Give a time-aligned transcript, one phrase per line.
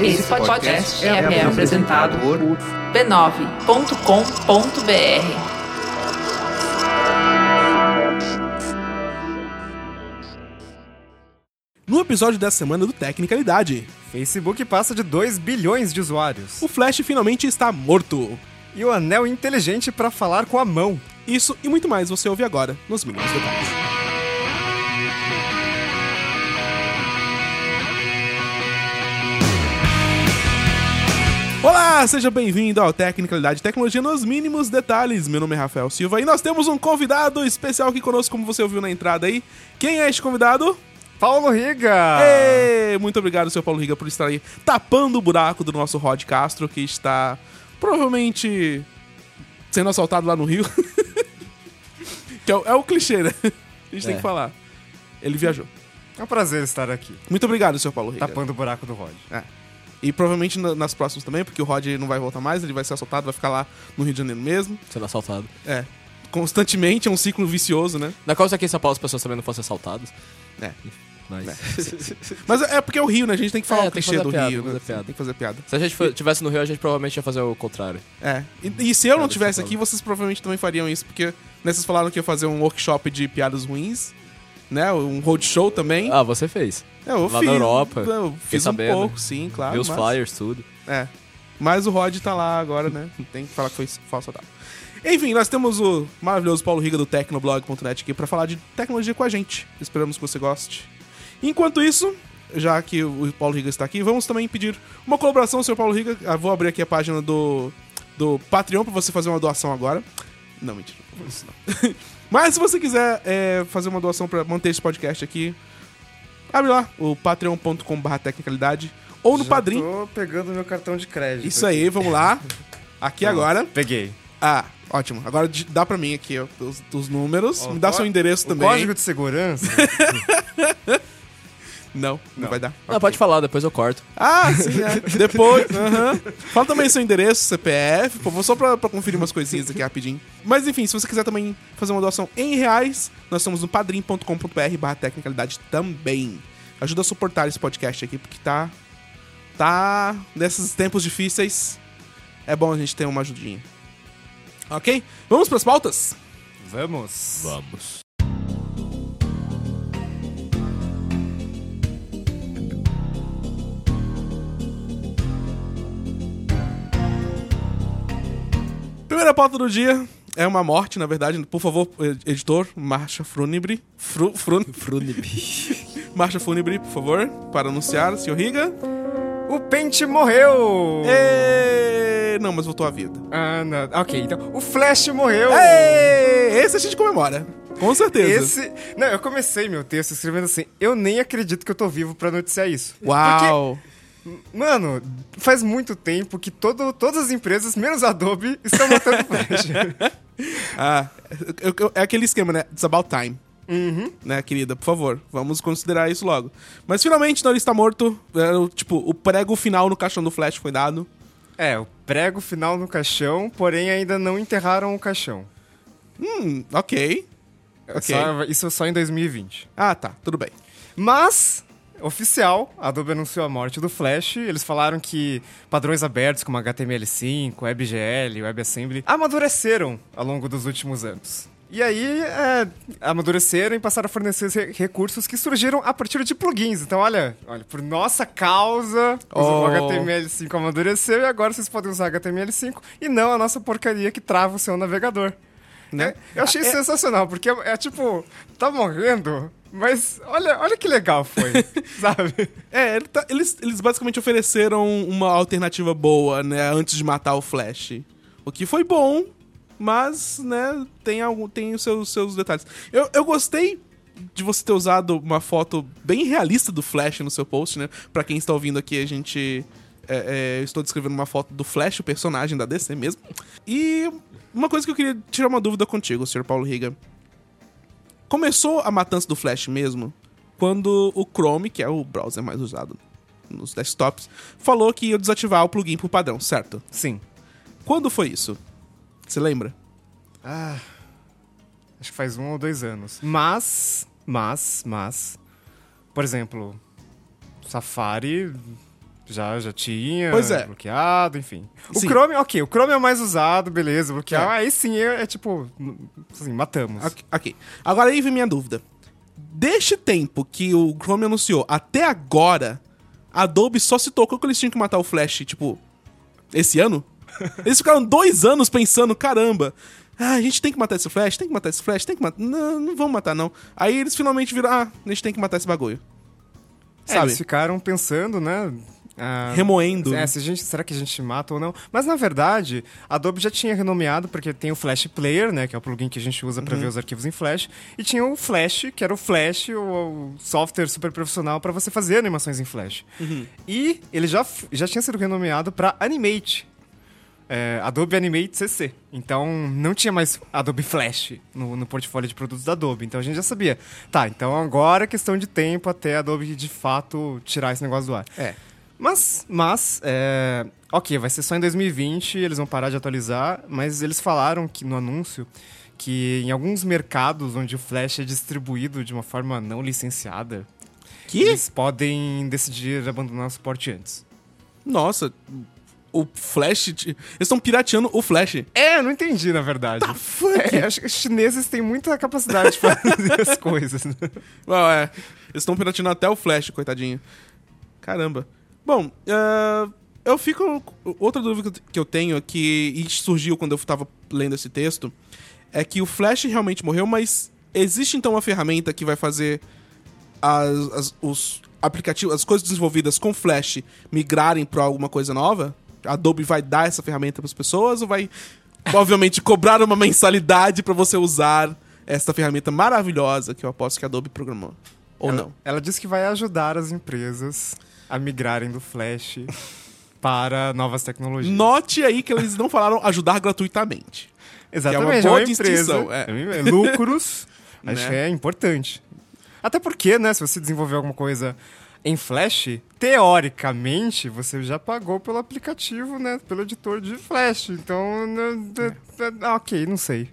[0.00, 2.38] Esse podcast é, é apresentado por
[2.92, 5.56] b9.com.br.
[11.86, 16.60] No episódio dessa semana do Tecnicalidade, Facebook passa de 2 bilhões de usuários.
[16.60, 18.38] o Flash finalmente está morto.
[18.74, 21.00] E o anel inteligente para falar com a mão.
[21.26, 23.85] Isso e muito mais você ouve agora nos mínimos detalhes.
[31.68, 35.26] Olá, seja bem-vindo ao Tecnicalidade Tecnologia nos mínimos detalhes.
[35.26, 38.62] Meu nome é Rafael Silva e nós temos um convidado especial aqui conosco, como você
[38.62, 39.42] ouviu na entrada aí.
[39.76, 40.78] Quem é este convidado?
[41.18, 42.20] Paulo Riga!
[42.22, 46.22] Ê, Muito obrigado, seu Paulo Riga, por estar aí tapando o buraco do nosso Rod
[46.22, 47.36] Castro, que está
[47.80, 48.80] provavelmente
[49.72, 50.64] sendo assaltado lá no Rio.
[52.46, 53.32] que é o, é o clichê, né?
[53.42, 54.16] A gente tem É.
[54.18, 54.52] que falar.
[55.20, 55.66] Ele viajou.
[56.16, 58.24] É um prazer estar aqui, Muito obrigado, seu Paulo Riga.
[58.28, 59.10] tapando o buraco do Rod.
[60.02, 62.84] E provavelmente na- nas próximas também, porque o Rod não vai voltar mais, ele vai
[62.84, 63.66] ser assaltado, vai ficar lá
[63.96, 64.78] no Rio de Janeiro mesmo.
[64.90, 65.44] sendo assaltado.
[65.66, 65.84] É.
[66.30, 68.12] Constantemente, é um ciclo vicioso, né?
[68.26, 70.12] Na qual aqui em São Paulo as pessoas também não fossem assaltadas.
[70.60, 70.70] É.
[71.30, 71.46] Mas.
[72.46, 73.34] Mas é porque é o Rio, né?
[73.34, 74.78] A gente tem que falar É, o que clichê fazer do piada, Rio, né?
[74.86, 75.56] Tem que fazer piada.
[75.66, 78.00] Se a gente for- tivesse no Rio, a gente provavelmente ia fazer o contrário.
[78.20, 78.42] É.
[78.62, 81.32] E, e se eu não tivesse aqui, vocês provavelmente também fariam isso, porque né,
[81.72, 84.12] vocês falaram que ia fazer um workshop de piadas ruins,
[84.70, 84.92] né?
[84.92, 86.10] Um roadshow também.
[86.12, 86.84] Ah, você fez.
[87.06, 87.48] É, eu lá fiz.
[87.48, 88.92] na Europa, Eu fiz um sabendo.
[88.94, 89.80] pouco, sim, claro.
[89.80, 90.64] Os mas- flyers, tudo.
[90.86, 91.06] É.
[91.58, 93.08] Mas o Rod tá lá agora, né?
[93.32, 94.42] Tem que falar que foi falso tal.
[95.04, 99.22] Enfim, nós temos o maravilhoso Paulo Riga do Tecnoblog.net aqui pra falar de tecnologia com
[99.22, 99.66] a gente.
[99.80, 100.84] Esperamos que você goste.
[101.40, 102.12] Enquanto isso,
[102.54, 104.74] já que o Paulo Riga está aqui, vamos também pedir
[105.06, 106.16] uma colaboração, senhor Paulo Riga.
[106.26, 107.72] Ah, vou abrir aqui a página do,
[108.18, 110.02] do Patreon pra você fazer uma doação agora.
[110.60, 110.98] Não, mentira.
[111.12, 111.94] Não vou isso não.
[112.28, 115.54] Mas se você quiser é, fazer uma doação pra manter esse podcast aqui,
[116.58, 119.80] abre lá o patreon.com.br tecnicalidade ou no Já Padrim.
[119.80, 121.46] Tô pegando meu cartão de crédito.
[121.46, 122.38] Isso aí, vamos lá.
[123.00, 123.64] Aqui agora.
[123.64, 124.12] Peguei.
[124.40, 125.22] Ah, ótimo.
[125.24, 127.62] Agora dá pra mim aqui ó, os, os números.
[127.66, 128.68] Ó, Me dá seu endereço também.
[128.68, 129.66] código de segurança.
[131.96, 132.48] Não, não, Não.
[132.50, 132.72] vai dar.
[132.86, 134.02] Não, pode falar, depois eu corto.
[134.16, 135.00] Ah, sim, é.
[135.16, 136.20] Depois, aham.
[136.52, 140.20] Fala também seu endereço, CPF, por favor, só pra, pra conferir umas coisinhas aqui rapidinho.
[140.44, 144.78] Mas enfim, se você quiser também fazer uma doação em reais, nós estamos no padrim.com.br
[144.78, 146.40] barra tecnicalidade também.
[146.80, 148.70] Ajuda a suportar esse podcast aqui, porque tá.
[149.56, 150.14] Tá.
[150.34, 151.78] Nesses tempos difíceis,
[152.46, 153.62] é bom a gente ter uma ajudinha.
[154.68, 155.02] Ok?
[155.30, 156.14] Vamos pras pautas?
[156.68, 157.40] Vamos.
[157.42, 158.05] Vamos.
[169.16, 170.06] Primeira pauta do dia
[170.36, 171.42] é uma morte, na verdade.
[171.46, 173.82] Por favor, ed- editor, marcha fúnebre.
[173.96, 174.60] Fru, frun,
[176.14, 178.70] marcha fúnebre, por favor, para anunciar, senhor Riga.
[179.48, 181.02] O Pente morreu!
[181.06, 183.18] Ê, Não, mas voltou à vida.
[183.32, 183.84] Ah, não.
[184.02, 184.50] Ok, então.
[184.52, 185.48] O Flash morreu!
[185.50, 187.46] Ê, Esse a gente comemora.
[187.80, 188.44] Com certeza.
[188.44, 188.72] Esse.
[188.98, 190.66] Não, eu comecei meu texto escrevendo assim.
[190.78, 192.94] Eu nem acredito que eu tô vivo pra noticiar isso.
[193.02, 193.78] Uau.
[194.52, 195.00] Mano,
[195.38, 199.66] faz muito tempo que todo, todas as empresas, menos a Adobe, estão matando Flash.
[200.76, 201.08] Ah,
[201.94, 202.64] é aquele esquema, né?
[202.70, 203.38] It's about time.
[203.66, 204.12] uhum.
[204.22, 204.76] Né, querida?
[204.76, 206.52] Por favor, vamos considerar isso logo.
[206.86, 208.18] Mas finalmente, ele está morto.
[208.34, 211.06] É, tipo, o prego final no caixão do Flash foi dado.
[211.56, 215.46] É, o prego final no caixão, porém ainda não enterraram o caixão.
[216.20, 217.26] Hum, ok.
[217.88, 218.14] Ok.
[218.14, 219.70] Só- isso só em 2020.
[219.74, 220.50] Ah, tá, tudo bem.
[220.94, 221.64] Mas,
[222.00, 224.36] oficial, a Adobe anunciou a morte do Flash.
[224.36, 231.48] Eles falaram que padrões abertos como HTML5, WebGL, WebAssembly amadureceram ao longo dos últimos anos.
[231.68, 232.68] E aí, é,
[233.00, 236.80] amadureceram e passaram a fornecer re- recursos que surgiram a partir de plugins.
[236.80, 239.66] Então, olha, olha por nossa causa, o Oh.
[239.68, 244.54] HTML5 amadureceu e agora vocês podem usar HTML5 e não a nossa porcaria que trava
[244.54, 245.32] o seu navegador.
[245.90, 246.14] Né?
[246.34, 248.24] É, eu achei sensacional, porque é, é tipo,
[248.58, 251.52] tá morrendo, mas olha, olha que legal foi,
[252.00, 252.48] sabe?
[252.70, 257.42] É, ele tá- eles, eles basicamente ofereceram uma alternativa boa, né, antes de matar o
[257.42, 258.00] Flash.
[258.44, 259.24] O que foi bom,
[259.78, 262.66] mas, né, tem, algum, tem os seus, seus detalhes.
[262.92, 263.80] Eu, eu gostei
[264.34, 267.88] de você ter usado uma foto bem realista do Flash no seu post, né?
[268.12, 269.62] Pra quem está ouvindo aqui, a gente.
[270.08, 273.20] é, é, estou descrevendo uma foto do Flash, o personagem da DC mesmo.
[273.66, 274.10] E
[274.54, 276.44] uma coisa que eu queria tirar uma dúvida contigo, Sr.
[276.44, 276.96] Paulo Riga.
[278.36, 280.12] Começou a matança do Flash mesmo
[280.58, 282.94] quando o Chrome, que é o browser mais usado
[283.48, 284.28] nos desktops,
[284.58, 286.82] falou que ia desativar o plugin por padrão, certo?
[286.90, 287.18] Sim.
[287.86, 288.54] Quando foi isso?
[289.26, 289.74] Você lembra?
[290.44, 290.78] Ah,
[291.98, 293.20] acho que faz um ou dois anos.
[293.22, 295.38] Mas, mas, mas,
[296.12, 296.78] por exemplo,
[297.66, 298.54] Safari
[299.26, 300.64] já, já tinha Pois é.
[300.66, 301.68] bloqueado, enfim.
[301.94, 302.08] O Sim.
[302.08, 304.42] Chrome, ok, o Chrome é o mais usado, beleza, bloquear.
[304.42, 304.58] É.
[304.58, 305.68] Aí sim, é, é tipo,
[306.32, 307.04] assim, matamos.
[307.04, 307.56] Ok, ok.
[307.84, 308.80] Agora aí vem minha dúvida.
[309.36, 312.80] Deste tempo que o Chrome anunciou até agora,
[313.32, 315.78] a Adobe só se tocou que eles tinham que matar o Flash, tipo,
[316.54, 317.04] esse ano?
[317.66, 319.74] Eles ficaram dois anos pensando, caramba,
[320.18, 322.22] ah, a gente tem que matar esse Flash, tem que matar esse Flash, tem que
[322.22, 322.40] matar.
[322.42, 323.52] Não, não vamos matar, não.
[323.76, 326.00] Aí eles finalmente viram, ah, a gente tem que matar esse bagulho.
[327.06, 327.26] É, Sabe?
[327.26, 328.72] eles ficaram pensando, né?
[329.18, 330.14] Ah, Remoendo.
[330.14, 331.74] É, se gente, será que a gente mata ou não?
[331.90, 335.66] Mas na verdade, a Adobe já tinha renomeado, porque tem o Flash Player, né?
[335.66, 336.66] Que é o plugin que a gente usa Uhum.
[336.66, 337.68] para ver os arquivos em Flash.
[337.96, 341.90] E tinha o Flash, que era o Flash, o, o software super profissional para você
[341.90, 343.04] fazer animações em Flash.
[343.18, 343.46] Uhum.
[343.66, 346.68] E ele já, já tinha sido renomeado para Animate.
[347.48, 348.92] É, Adobe Animate CC.
[349.12, 353.06] Então não tinha mais Adobe Flash no, no portfólio de produtos da Adobe.
[353.06, 353.78] Então a gente já sabia.
[354.10, 358.06] Tá, então agora é questão de tempo até a Adobe de fato tirar esse negócio
[358.06, 358.24] do ar.
[358.36, 358.54] É.
[358.98, 364.02] Mas, mas, é, ok, vai ser só em 2020, eles vão parar de atualizar, mas
[364.02, 365.46] eles falaram que no anúncio
[365.98, 370.66] que em alguns mercados onde o Flash é distribuído de uma forma não licenciada,
[371.26, 371.40] Que?
[371.42, 374.24] eles podem decidir abandonar o suporte antes.
[374.84, 375.32] Nossa,
[376.12, 376.88] o Flash.
[376.88, 378.56] Eles estão pirateando o Flash.
[378.74, 380.04] É, eu não entendi, na verdade.
[380.14, 380.74] fuck?
[380.76, 384.04] É, acho que os chineses têm muita capacidade de fazer as coisas.
[384.04, 384.14] né?
[384.68, 385.10] Well, é.
[385.48, 387.18] Eles estão pirateando até o Flash, coitadinho.
[388.00, 388.46] Caramba.
[388.86, 389.88] Bom, ah,
[390.24, 390.82] eu fico.
[391.18, 395.12] Outra dúvida que eu tenho aqui, e surgiu quando eu tava lendo esse texto,
[395.72, 399.60] é que o Flash realmente morreu, mas existe então uma ferramenta que vai fazer
[400.40, 403.78] as, as- os aplicativos, as coisas desenvolvidas com Flash
[404.10, 405.74] migrarem para alguma coisa nova?
[406.04, 408.30] A Adobe vai dar essa ferramenta para as pessoas ou vai,
[408.94, 414.08] obviamente, cobrar uma mensalidade para você usar essa ferramenta maravilhosa que eu aposto que a
[414.08, 414.72] Adobe programou?
[415.18, 415.52] Ou ela, não?
[415.64, 417.74] Ela disse que vai ajudar as empresas
[418.08, 419.38] a migrarem do Flash
[420.20, 421.54] para novas tecnologias.
[421.54, 424.30] Note aí que eles não falaram ajudar gratuitamente.
[424.72, 425.94] Exatamente, Que é uma boa é uma empresa.
[425.94, 426.58] distinção, é.
[426.58, 426.62] é.
[426.70, 427.46] Lucros,
[427.86, 428.08] acho Né?
[428.08, 429.02] que é importante.
[429.62, 431.56] Até porque, né, se você desenvolver alguma coisa
[432.04, 437.70] em Flash, teoricamente, você já pagou pelo aplicativo, né, pelo editor de Flash.
[437.70, 438.04] Então,
[439.40, 439.46] É.
[439.54, 440.30] ok, não sei.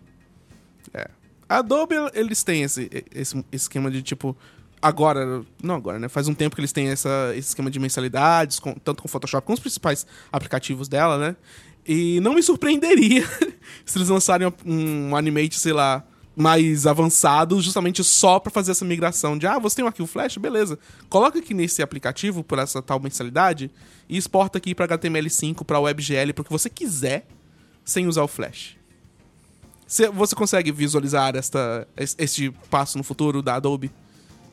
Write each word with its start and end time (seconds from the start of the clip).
A 1.49 1.57
Adobe, 1.57 1.95
eles 2.13 2.41
têm 2.43 2.63
esse, 2.63 2.89
esse 3.13 3.43
esquema 3.51 3.91
de 3.91 4.01
tipo. 4.01 4.35
Agora, 4.83 5.43
não 5.63 5.75
agora, 5.75 5.97
né? 5.97 6.09
Faz 6.09 6.27
um 6.27 6.33
tempo 6.33 6.55
que 6.55 6.59
eles 6.61 6.73
têm 6.73 6.89
essa, 6.89 7.31
esse 7.35 7.47
esquema 7.49 7.71
de 7.71 7.79
mensalidades, 7.79 8.59
com- 8.59 8.73
tanto 8.73 9.01
com 9.01 9.07
o 9.07 9.11
Photoshop, 9.11 9.47
com 9.47 9.53
os 9.53 9.59
principais 9.61 10.05
aplicativos 10.31 10.89
dela, 10.89 11.17
né? 11.17 11.35
E 11.87 12.19
não 12.19 12.33
me 12.33 12.43
surpreenderia 12.43 13.25
se 13.85 13.97
eles 13.97 14.09
lançarem 14.09 14.47
um, 14.65 15.09
um 15.11 15.15
animate, 15.15 15.57
sei 15.57 15.71
lá, 15.71 16.03
mais 16.35 16.85
avançado, 16.85 17.61
justamente 17.61 18.03
só 18.03 18.39
pra 18.39 18.51
fazer 18.51 18.71
essa 18.71 18.83
migração 18.83 19.37
de, 19.37 19.47
ah, 19.47 19.57
você 19.57 19.77
tem 19.77 19.85
um 19.85 19.87
arquivo 19.87 20.07
Flash? 20.07 20.37
Beleza. 20.37 20.77
Coloca 21.07 21.39
aqui 21.39 21.53
nesse 21.53 21.81
aplicativo 21.81 22.43
por 22.43 22.59
essa 22.59 22.81
tal 22.81 22.99
mensalidade 22.99 23.71
e 24.09 24.17
exporta 24.17 24.57
aqui 24.57 24.75
pra 24.75 24.85
HTML5, 24.87 25.63
pra 25.63 25.79
WebGL, 25.79 26.33
pro 26.33 26.43
que 26.43 26.51
você 26.51 26.69
quiser, 26.69 27.25
sem 27.85 28.05
usar 28.07 28.23
o 28.23 28.27
Flash. 28.27 28.75
Cê- 29.87 30.09
Você 30.09 30.35
consegue 30.35 30.71
visualizar 30.71 31.35
esta, 31.35 31.87
es- 31.95 32.15
este 32.17 32.51
passo 32.69 32.97
no 32.97 33.03
futuro 33.03 33.41
da 33.41 33.55
Adobe 33.55 33.91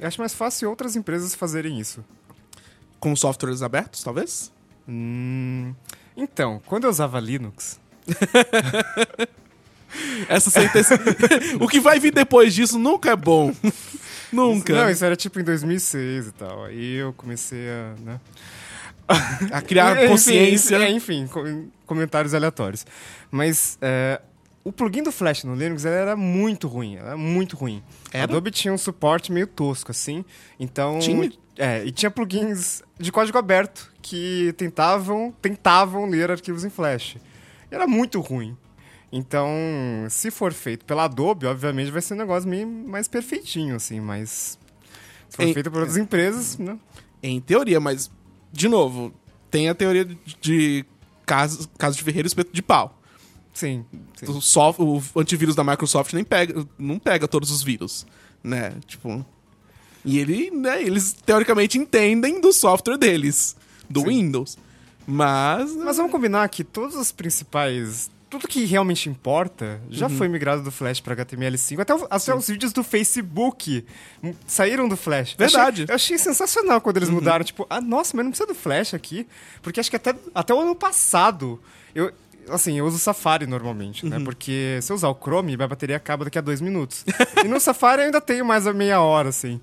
Eu 0.01 0.09
acho 0.09 0.19
mais 0.21 0.33
fácil 0.35 0.69
outras 0.71 0.97
empresas 0.97 1.35
fazerem 1.35 1.79
isso. 1.79 2.05
com 2.99 3.15
softwares 3.15 3.63
abertos, 3.63 4.03
talvez? 4.03 4.51
Hum, 4.89 5.75
então, 6.17 6.61
quando 6.67 6.85
eu 6.85 6.91
usava 6.91 7.21
Linux, 7.21 7.79
Essa 10.29 10.51
sentença. 10.51 10.99
o 11.61 11.67
que 11.67 11.81
vai 11.81 11.99
vir 11.99 12.13
depois 12.13 12.55
disso 12.55 12.79
nunca 12.79 13.11
é 13.11 13.17
bom. 13.17 13.53
nunca. 14.33 14.73
Não, 14.73 14.91
isso 14.91 15.05
era 15.05 15.17
tipo 15.17 15.41
em 15.41 15.45
2006 15.45 16.29
e 16.29 16.33
tal. 16.33 16.65
Aí 16.65 16.95
eu 16.95 17.13
comecei 17.13 17.69
a. 17.69 17.95
Né? 18.01 18.21
A 19.51 19.61
criar 19.61 19.97
Enfim, 19.99 20.09
consciência. 20.09 20.77
é, 20.77 20.89
enfim, 20.91 21.27
com- 21.27 21.69
comentários 21.85 22.33
aleatórios. 22.33 22.87
Mas 23.29 23.77
é, 23.83 24.21
o 24.63 24.71
plugin 24.71 25.03
do 25.03 25.11
Flash 25.11 25.43
no 25.43 25.57
Linux 25.57 25.85
era 25.85 26.15
muito 26.15 26.69
ruim. 26.69 26.95
Era 26.97 27.17
muito 27.17 27.57
ruim. 27.57 27.83
Era? 28.13 28.23
A 28.23 28.25
Adobe 28.25 28.51
tinha 28.51 28.73
um 28.73 28.79
suporte 28.79 29.31
meio 29.33 29.47
tosco, 29.47 29.91
assim. 29.91 30.25
Então. 30.59 30.99
Tinha? 30.99 31.33
É, 31.57 31.85
e 31.85 31.91
tinha 31.93 32.11
plugins 32.11 32.83
de 32.99 33.13
código 33.13 33.37
aberto 33.37 33.93
que 34.01 34.55
tentavam, 34.57 35.35
tentavam 35.43 36.07
ler 36.09 36.31
arquivos 36.31 36.65
em 36.65 36.71
Flash. 36.71 37.17
E 37.71 37.75
era 37.75 37.87
muito 37.87 38.21
ruim. 38.21 38.57
Então, 39.13 39.49
se 40.09 40.31
for 40.31 40.53
feito 40.53 40.85
pela 40.85 41.05
Adobe, 41.05 41.47
obviamente 41.47 41.91
vai 41.91 42.01
ser 42.01 42.15
um 42.15 42.19
negócio 42.19 42.49
meio 42.49 42.67
mais 42.67 43.09
perfeitinho, 43.09 43.77
assim, 43.77 44.01
mas. 44.01 44.59
Se 45.29 45.37
for 45.37 45.43
Em- 45.45 45.53
feito 45.55 45.71
por 45.71 45.81
outras 45.81 45.97
empresas, 45.97 46.57
né? 46.59 46.79
Em 47.23 47.41
teoria, 47.41 47.79
mas, 47.81 48.11
de 48.53 48.69
novo, 48.69 49.13
tem 49.51 49.69
a 49.69 49.75
teoria 49.75 50.09
de, 50.41 50.85
caso, 51.27 51.69
caso 51.77 51.97
de 51.97 52.03
ferreiro 52.05 52.27
espeto 52.27 52.51
de 52.53 52.63
pau. 52.63 53.00
Sim. 53.53 53.85
sim. 54.17 54.27
O, 54.27 54.41
soft, 54.41 54.79
o 54.81 55.03
antivírus 55.17 55.55
da 55.55 55.65
Microsoft 55.65 56.13
nem 56.13 56.25
pega, 56.25 56.67
não 56.79 56.99
pega 56.99 57.27
todos 57.29 57.51
os 57.51 57.63
vírus, 57.63 58.07
né? 58.43 58.73
Tipo. 58.87 59.25
E 60.05 60.19
ele, 60.19 60.51
né, 60.51 60.83
eles 60.83 61.13
teoricamente 61.13 61.77
entendem 61.77 62.41
do 62.41 62.53
software 62.53 62.97
deles, 62.97 63.55
do 63.89 64.05
Windows. 64.05 64.57
Mas. 65.07 65.75
Mas 65.77 65.97
vamos 65.97 66.13
combinar 66.13 66.49
que 66.49 66.65
todos 66.65 66.95
os 66.97 67.11
principais. 67.13 68.11
Tudo 68.31 68.47
que 68.47 68.65
realmente 68.65 69.09
importa 69.09 69.81
já 69.91 70.07
Uhum. 70.07 70.17
foi 70.17 70.29
migrado 70.29 70.63
do 70.63 70.71
Flash 70.71 71.01
para 71.01 71.15
HTML5. 71.17 71.81
Até, 71.81 71.93
o- 71.93 72.07
até 72.09 72.33
os 72.33 72.47
vídeos 72.47 72.73
do 72.73 72.85
Facebook 72.85 73.85
saíram 74.47 74.89
do 74.89 74.97
Flash. 74.97 75.35
Eu 75.37 75.47
achei- 75.47 75.57
Verdade. 75.59 75.81
Uhum. 75.83 75.87
Eu 75.89 75.95
achei, 75.97 76.17
sensacional 76.17 76.81
quando 76.81 76.99
eles 76.99 77.11
mudaram. 77.11 77.45
Tipo, 77.45 77.67
ah, 77.69 77.81
nossa, 77.81 78.17
mas 78.17 78.25
não 78.25 78.31
precisa 78.31 78.47
do 78.47 78.55
Flash 78.55 78.95
aqui. 78.95 79.27
Porque 79.61 79.81
acho 79.81 79.91
que 79.91 79.97
até, 79.97 80.15
até 80.33 80.55
o 80.55 80.61
ano 80.61 80.77
passado. 80.77 81.61
Eu, 81.93 82.13
assim, 82.53 82.79
eu 82.79 82.85
uso 82.87 82.97
o 82.97 82.99
Safari 82.99 83.47
normalmente, 83.47 84.05
Uhum. 84.05 84.11
né? 84.11 84.21
Porque 84.25 84.79
se 84.83 84.93
eu 84.93 84.97
usar 84.97 85.09
o 85.09 85.15
Chrome, 85.15 85.57
minha 85.57 85.69
bateria 85.69 85.97
acaba 85.97 86.25
daqui 86.25 86.39
a 86.39 86.41
dois 86.43 86.61
minutos. 86.61 87.05
e 87.45 87.49
no 87.49 87.59
Safari 87.61 88.03
eu 88.03 88.07
ainda 88.07 88.21
tenho 88.21 88.45
mais 88.45 88.67
a 88.67 88.73
meia 88.73 89.01
hora, 89.01 89.29
assim. 89.31 89.61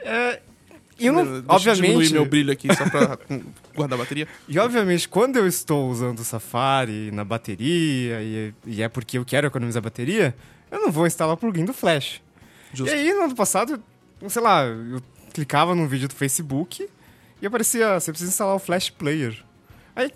É, 0.00 0.40
e 0.98 1.06
eu 1.06 1.12
não, 1.12 1.24
Deixa 1.24 1.38
eu 1.38 1.44
obviamente, 1.48 1.82
diminuir 1.82 2.12
meu 2.12 2.24
brilho 2.24 2.52
aqui 2.52 2.68
só 2.74 2.88
pra 2.88 3.18
guardar 3.74 3.98
a 3.98 4.02
bateria. 4.02 4.28
e 4.48 4.58
obviamente, 4.58 5.08
quando 5.08 5.36
eu 5.36 5.46
estou 5.46 5.88
usando 5.90 6.18
o 6.20 6.24
Safari 6.24 7.10
na 7.10 7.24
bateria, 7.24 8.20
e, 8.22 8.54
e 8.66 8.82
é 8.82 8.88
porque 8.88 9.18
eu 9.18 9.24
quero 9.24 9.46
economizar 9.46 9.82
bateria, 9.82 10.34
eu 10.70 10.80
não 10.80 10.90
vou 10.92 11.06
instalar 11.06 11.34
o 11.34 11.36
plugin 11.36 11.64
do 11.64 11.72
Flash. 11.72 12.20
Justo. 12.72 12.94
E 12.94 12.98
aí, 12.98 13.12
no 13.14 13.22
ano 13.24 13.34
passado, 13.34 13.82
eu- 14.20 14.30
sei 14.30 14.42
lá, 14.42 14.64
eu 14.64 15.00
clicava 15.32 15.74
num 15.74 15.86
vídeo 15.88 16.08
do 16.08 16.14
Facebook 16.14 16.88
e 17.42 17.46
aparecia, 17.46 17.98
você 17.98 18.10
precisa 18.12 18.30
instalar 18.30 18.54
o 18.54 18.58
Flash 18.58 18.90
Player. 18.90 19.36
Aí, 19.96 20.10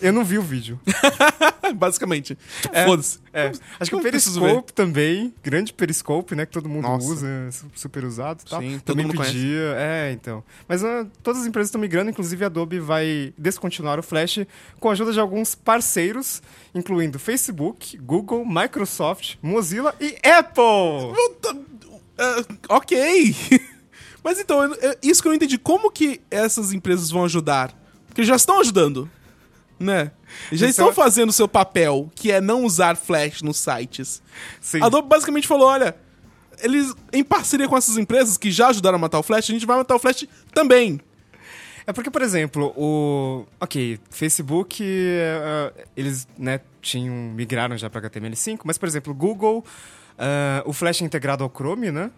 Eu 0.00 0.12
não 0.12 0.24
vi 0.24 0.38
o 0.38 0.42
vídeo. 0.42 0.80
Basicamente. 1.74 2.36
Tipo, 2.62 2.74
É. 2.76 2.84
Foda-se. 2.84 3.18
É. 3.32 3.52
Acho 3.78 3.90
que 3.90 3.96
o 3.96 4.00
Periscope 4.00 4.72
também, 4.72 5.32
grande 5.42 5.72
Periscope, 5.72 6.34
né? 6.34 6.44
Que 6.44 6.52
todo 6.52 6.68
mundo 6.68 6.82
Nossa. 6.82 7.06
usa, 7.06 7.26
é 7.28 7.50
su- 7.50 7.66
super 7.76 8.04
usado 8.04 8.42
e 8.44 8.50
tal. 8.50 8.60
Sim, 8.60 8.72
todo 8.78 8.82
também 8.84 9.06
mundo 9.06 9.16
conhece. 9.16 9.34
pedia. 9.34 9.74
É, 9.76 10.10
então. 10.12 10.42
Mas 10.68 10.82
ah, 10.84 11.06
todas 11.22 11.42
as 11.42 11.46
empresas 11.46 11.68
estão 11.68 11.80
migrando, 11.80 12.10
inclusive 12.10 12.42
a 12.42 12.46
Adobe 12.48 12.80
vai 12.80 13.32
descontinuar 13.38 13.98
o 13.98 14.02
Flash 14.02 14.40
com 14.80 14.88
a 14.88 14.92
ajuda 14.92 15.12
de 15.12 15.20
alguns 15.20 15.54
parceiros, 15.54 16.42
incluindo 16.74 17.18
Facebook, 17.18 17.96
Google, 17.98 18.44
Microsoft, 18.44 19.36
Mozilla 19.40 19.94
e 20.00 20.16
Apple. 20.28 21.14
Ah, 22.18 22.44
ok. 22.70 23.34
Mas 24.22 24.38
então, 24.38 24.60
isso 25.02 25.22
que 25.22 25.28
eu 25.28 25.30
não 25.30 25.36
entendi. 25.36 25.56
Como 25.56 25.90
que 25.90 26.20
essas 26.30 26.72
empresas 26.72 27.10
vão 27.10 27.24
ajudar? 27.24 27.72
Porque 28.06 28.22
já 28.24 28.36
estão 28.36 28.60
ajudando, 28.60 29.08
né? 29.80 30.12
Já 30.52 30.66
Isso 30.66 30.66
estão 30.66 30.90
é- 30.90 30.92
fazendo 30.92 31.30
o 31.30 31.32
seu 31.32 31.48
papel, 31.48 32.08
que 32.14 32.30
é 32.30 32.40
não 32.40 32.64
usar 32.64 32.96
Flash 32.96 33.42
nos 33.42 33.56
sites. 33.56 34.22
Sim. 34.60 34.82
A 34.82 34.86
Adobe 34.86 35.08
basicamente 35.08 35.48
falou, 35.48 35.66
olha... 35.66 35.96
Eles, 36.62 36.94
em 37.10 37.24
parceria 37.24 37.66
com 37.66 37.74
essas 37.74 37.96
empresas 37.96 38.36
que 38.36 38.50
já 38.50 38.68
ajudaram 38.68 38.96
a 38.96 38.98
matar 38.98 39.18
o 39.18 39.22
Flash, 39.22 39.48
a 39.48 39.52
gente 39.54 39.64
vai 39.64 39.78
matar 39.78 39.94
o 39.94 39.98
Flash 39.98 40.26
também. 40.52 41.00
É 41.86 41.92
porque, 41.92 42.10
por 42.10 42.20
exemplo, 42.20 42.72
o. 42.76 43.46
Ok, 43.58 43.98
Facebook, 44.10 44.82
eh, 44.84 45.72
eles, 45.96 46.28
né, 46.38 46.60
tinham. 46.82 47.14
migraram 47.34 47.78
já 47.78 47.88
para 47.88 48.02
HTML5, 48.02 48.60
mas, 48.64 48.76
por 48.76 48.86
exemplo, 48.86 49.14
Google, 49.14 49.64
eh, 50.18 50.62
o 50.66 50.72
Flash 50.74 51.00
é 51.00 51.04
integrado 51.06 51.42
ao 51.42 51.50
Chrome, 51.50 51.90
né? 51.90 52.10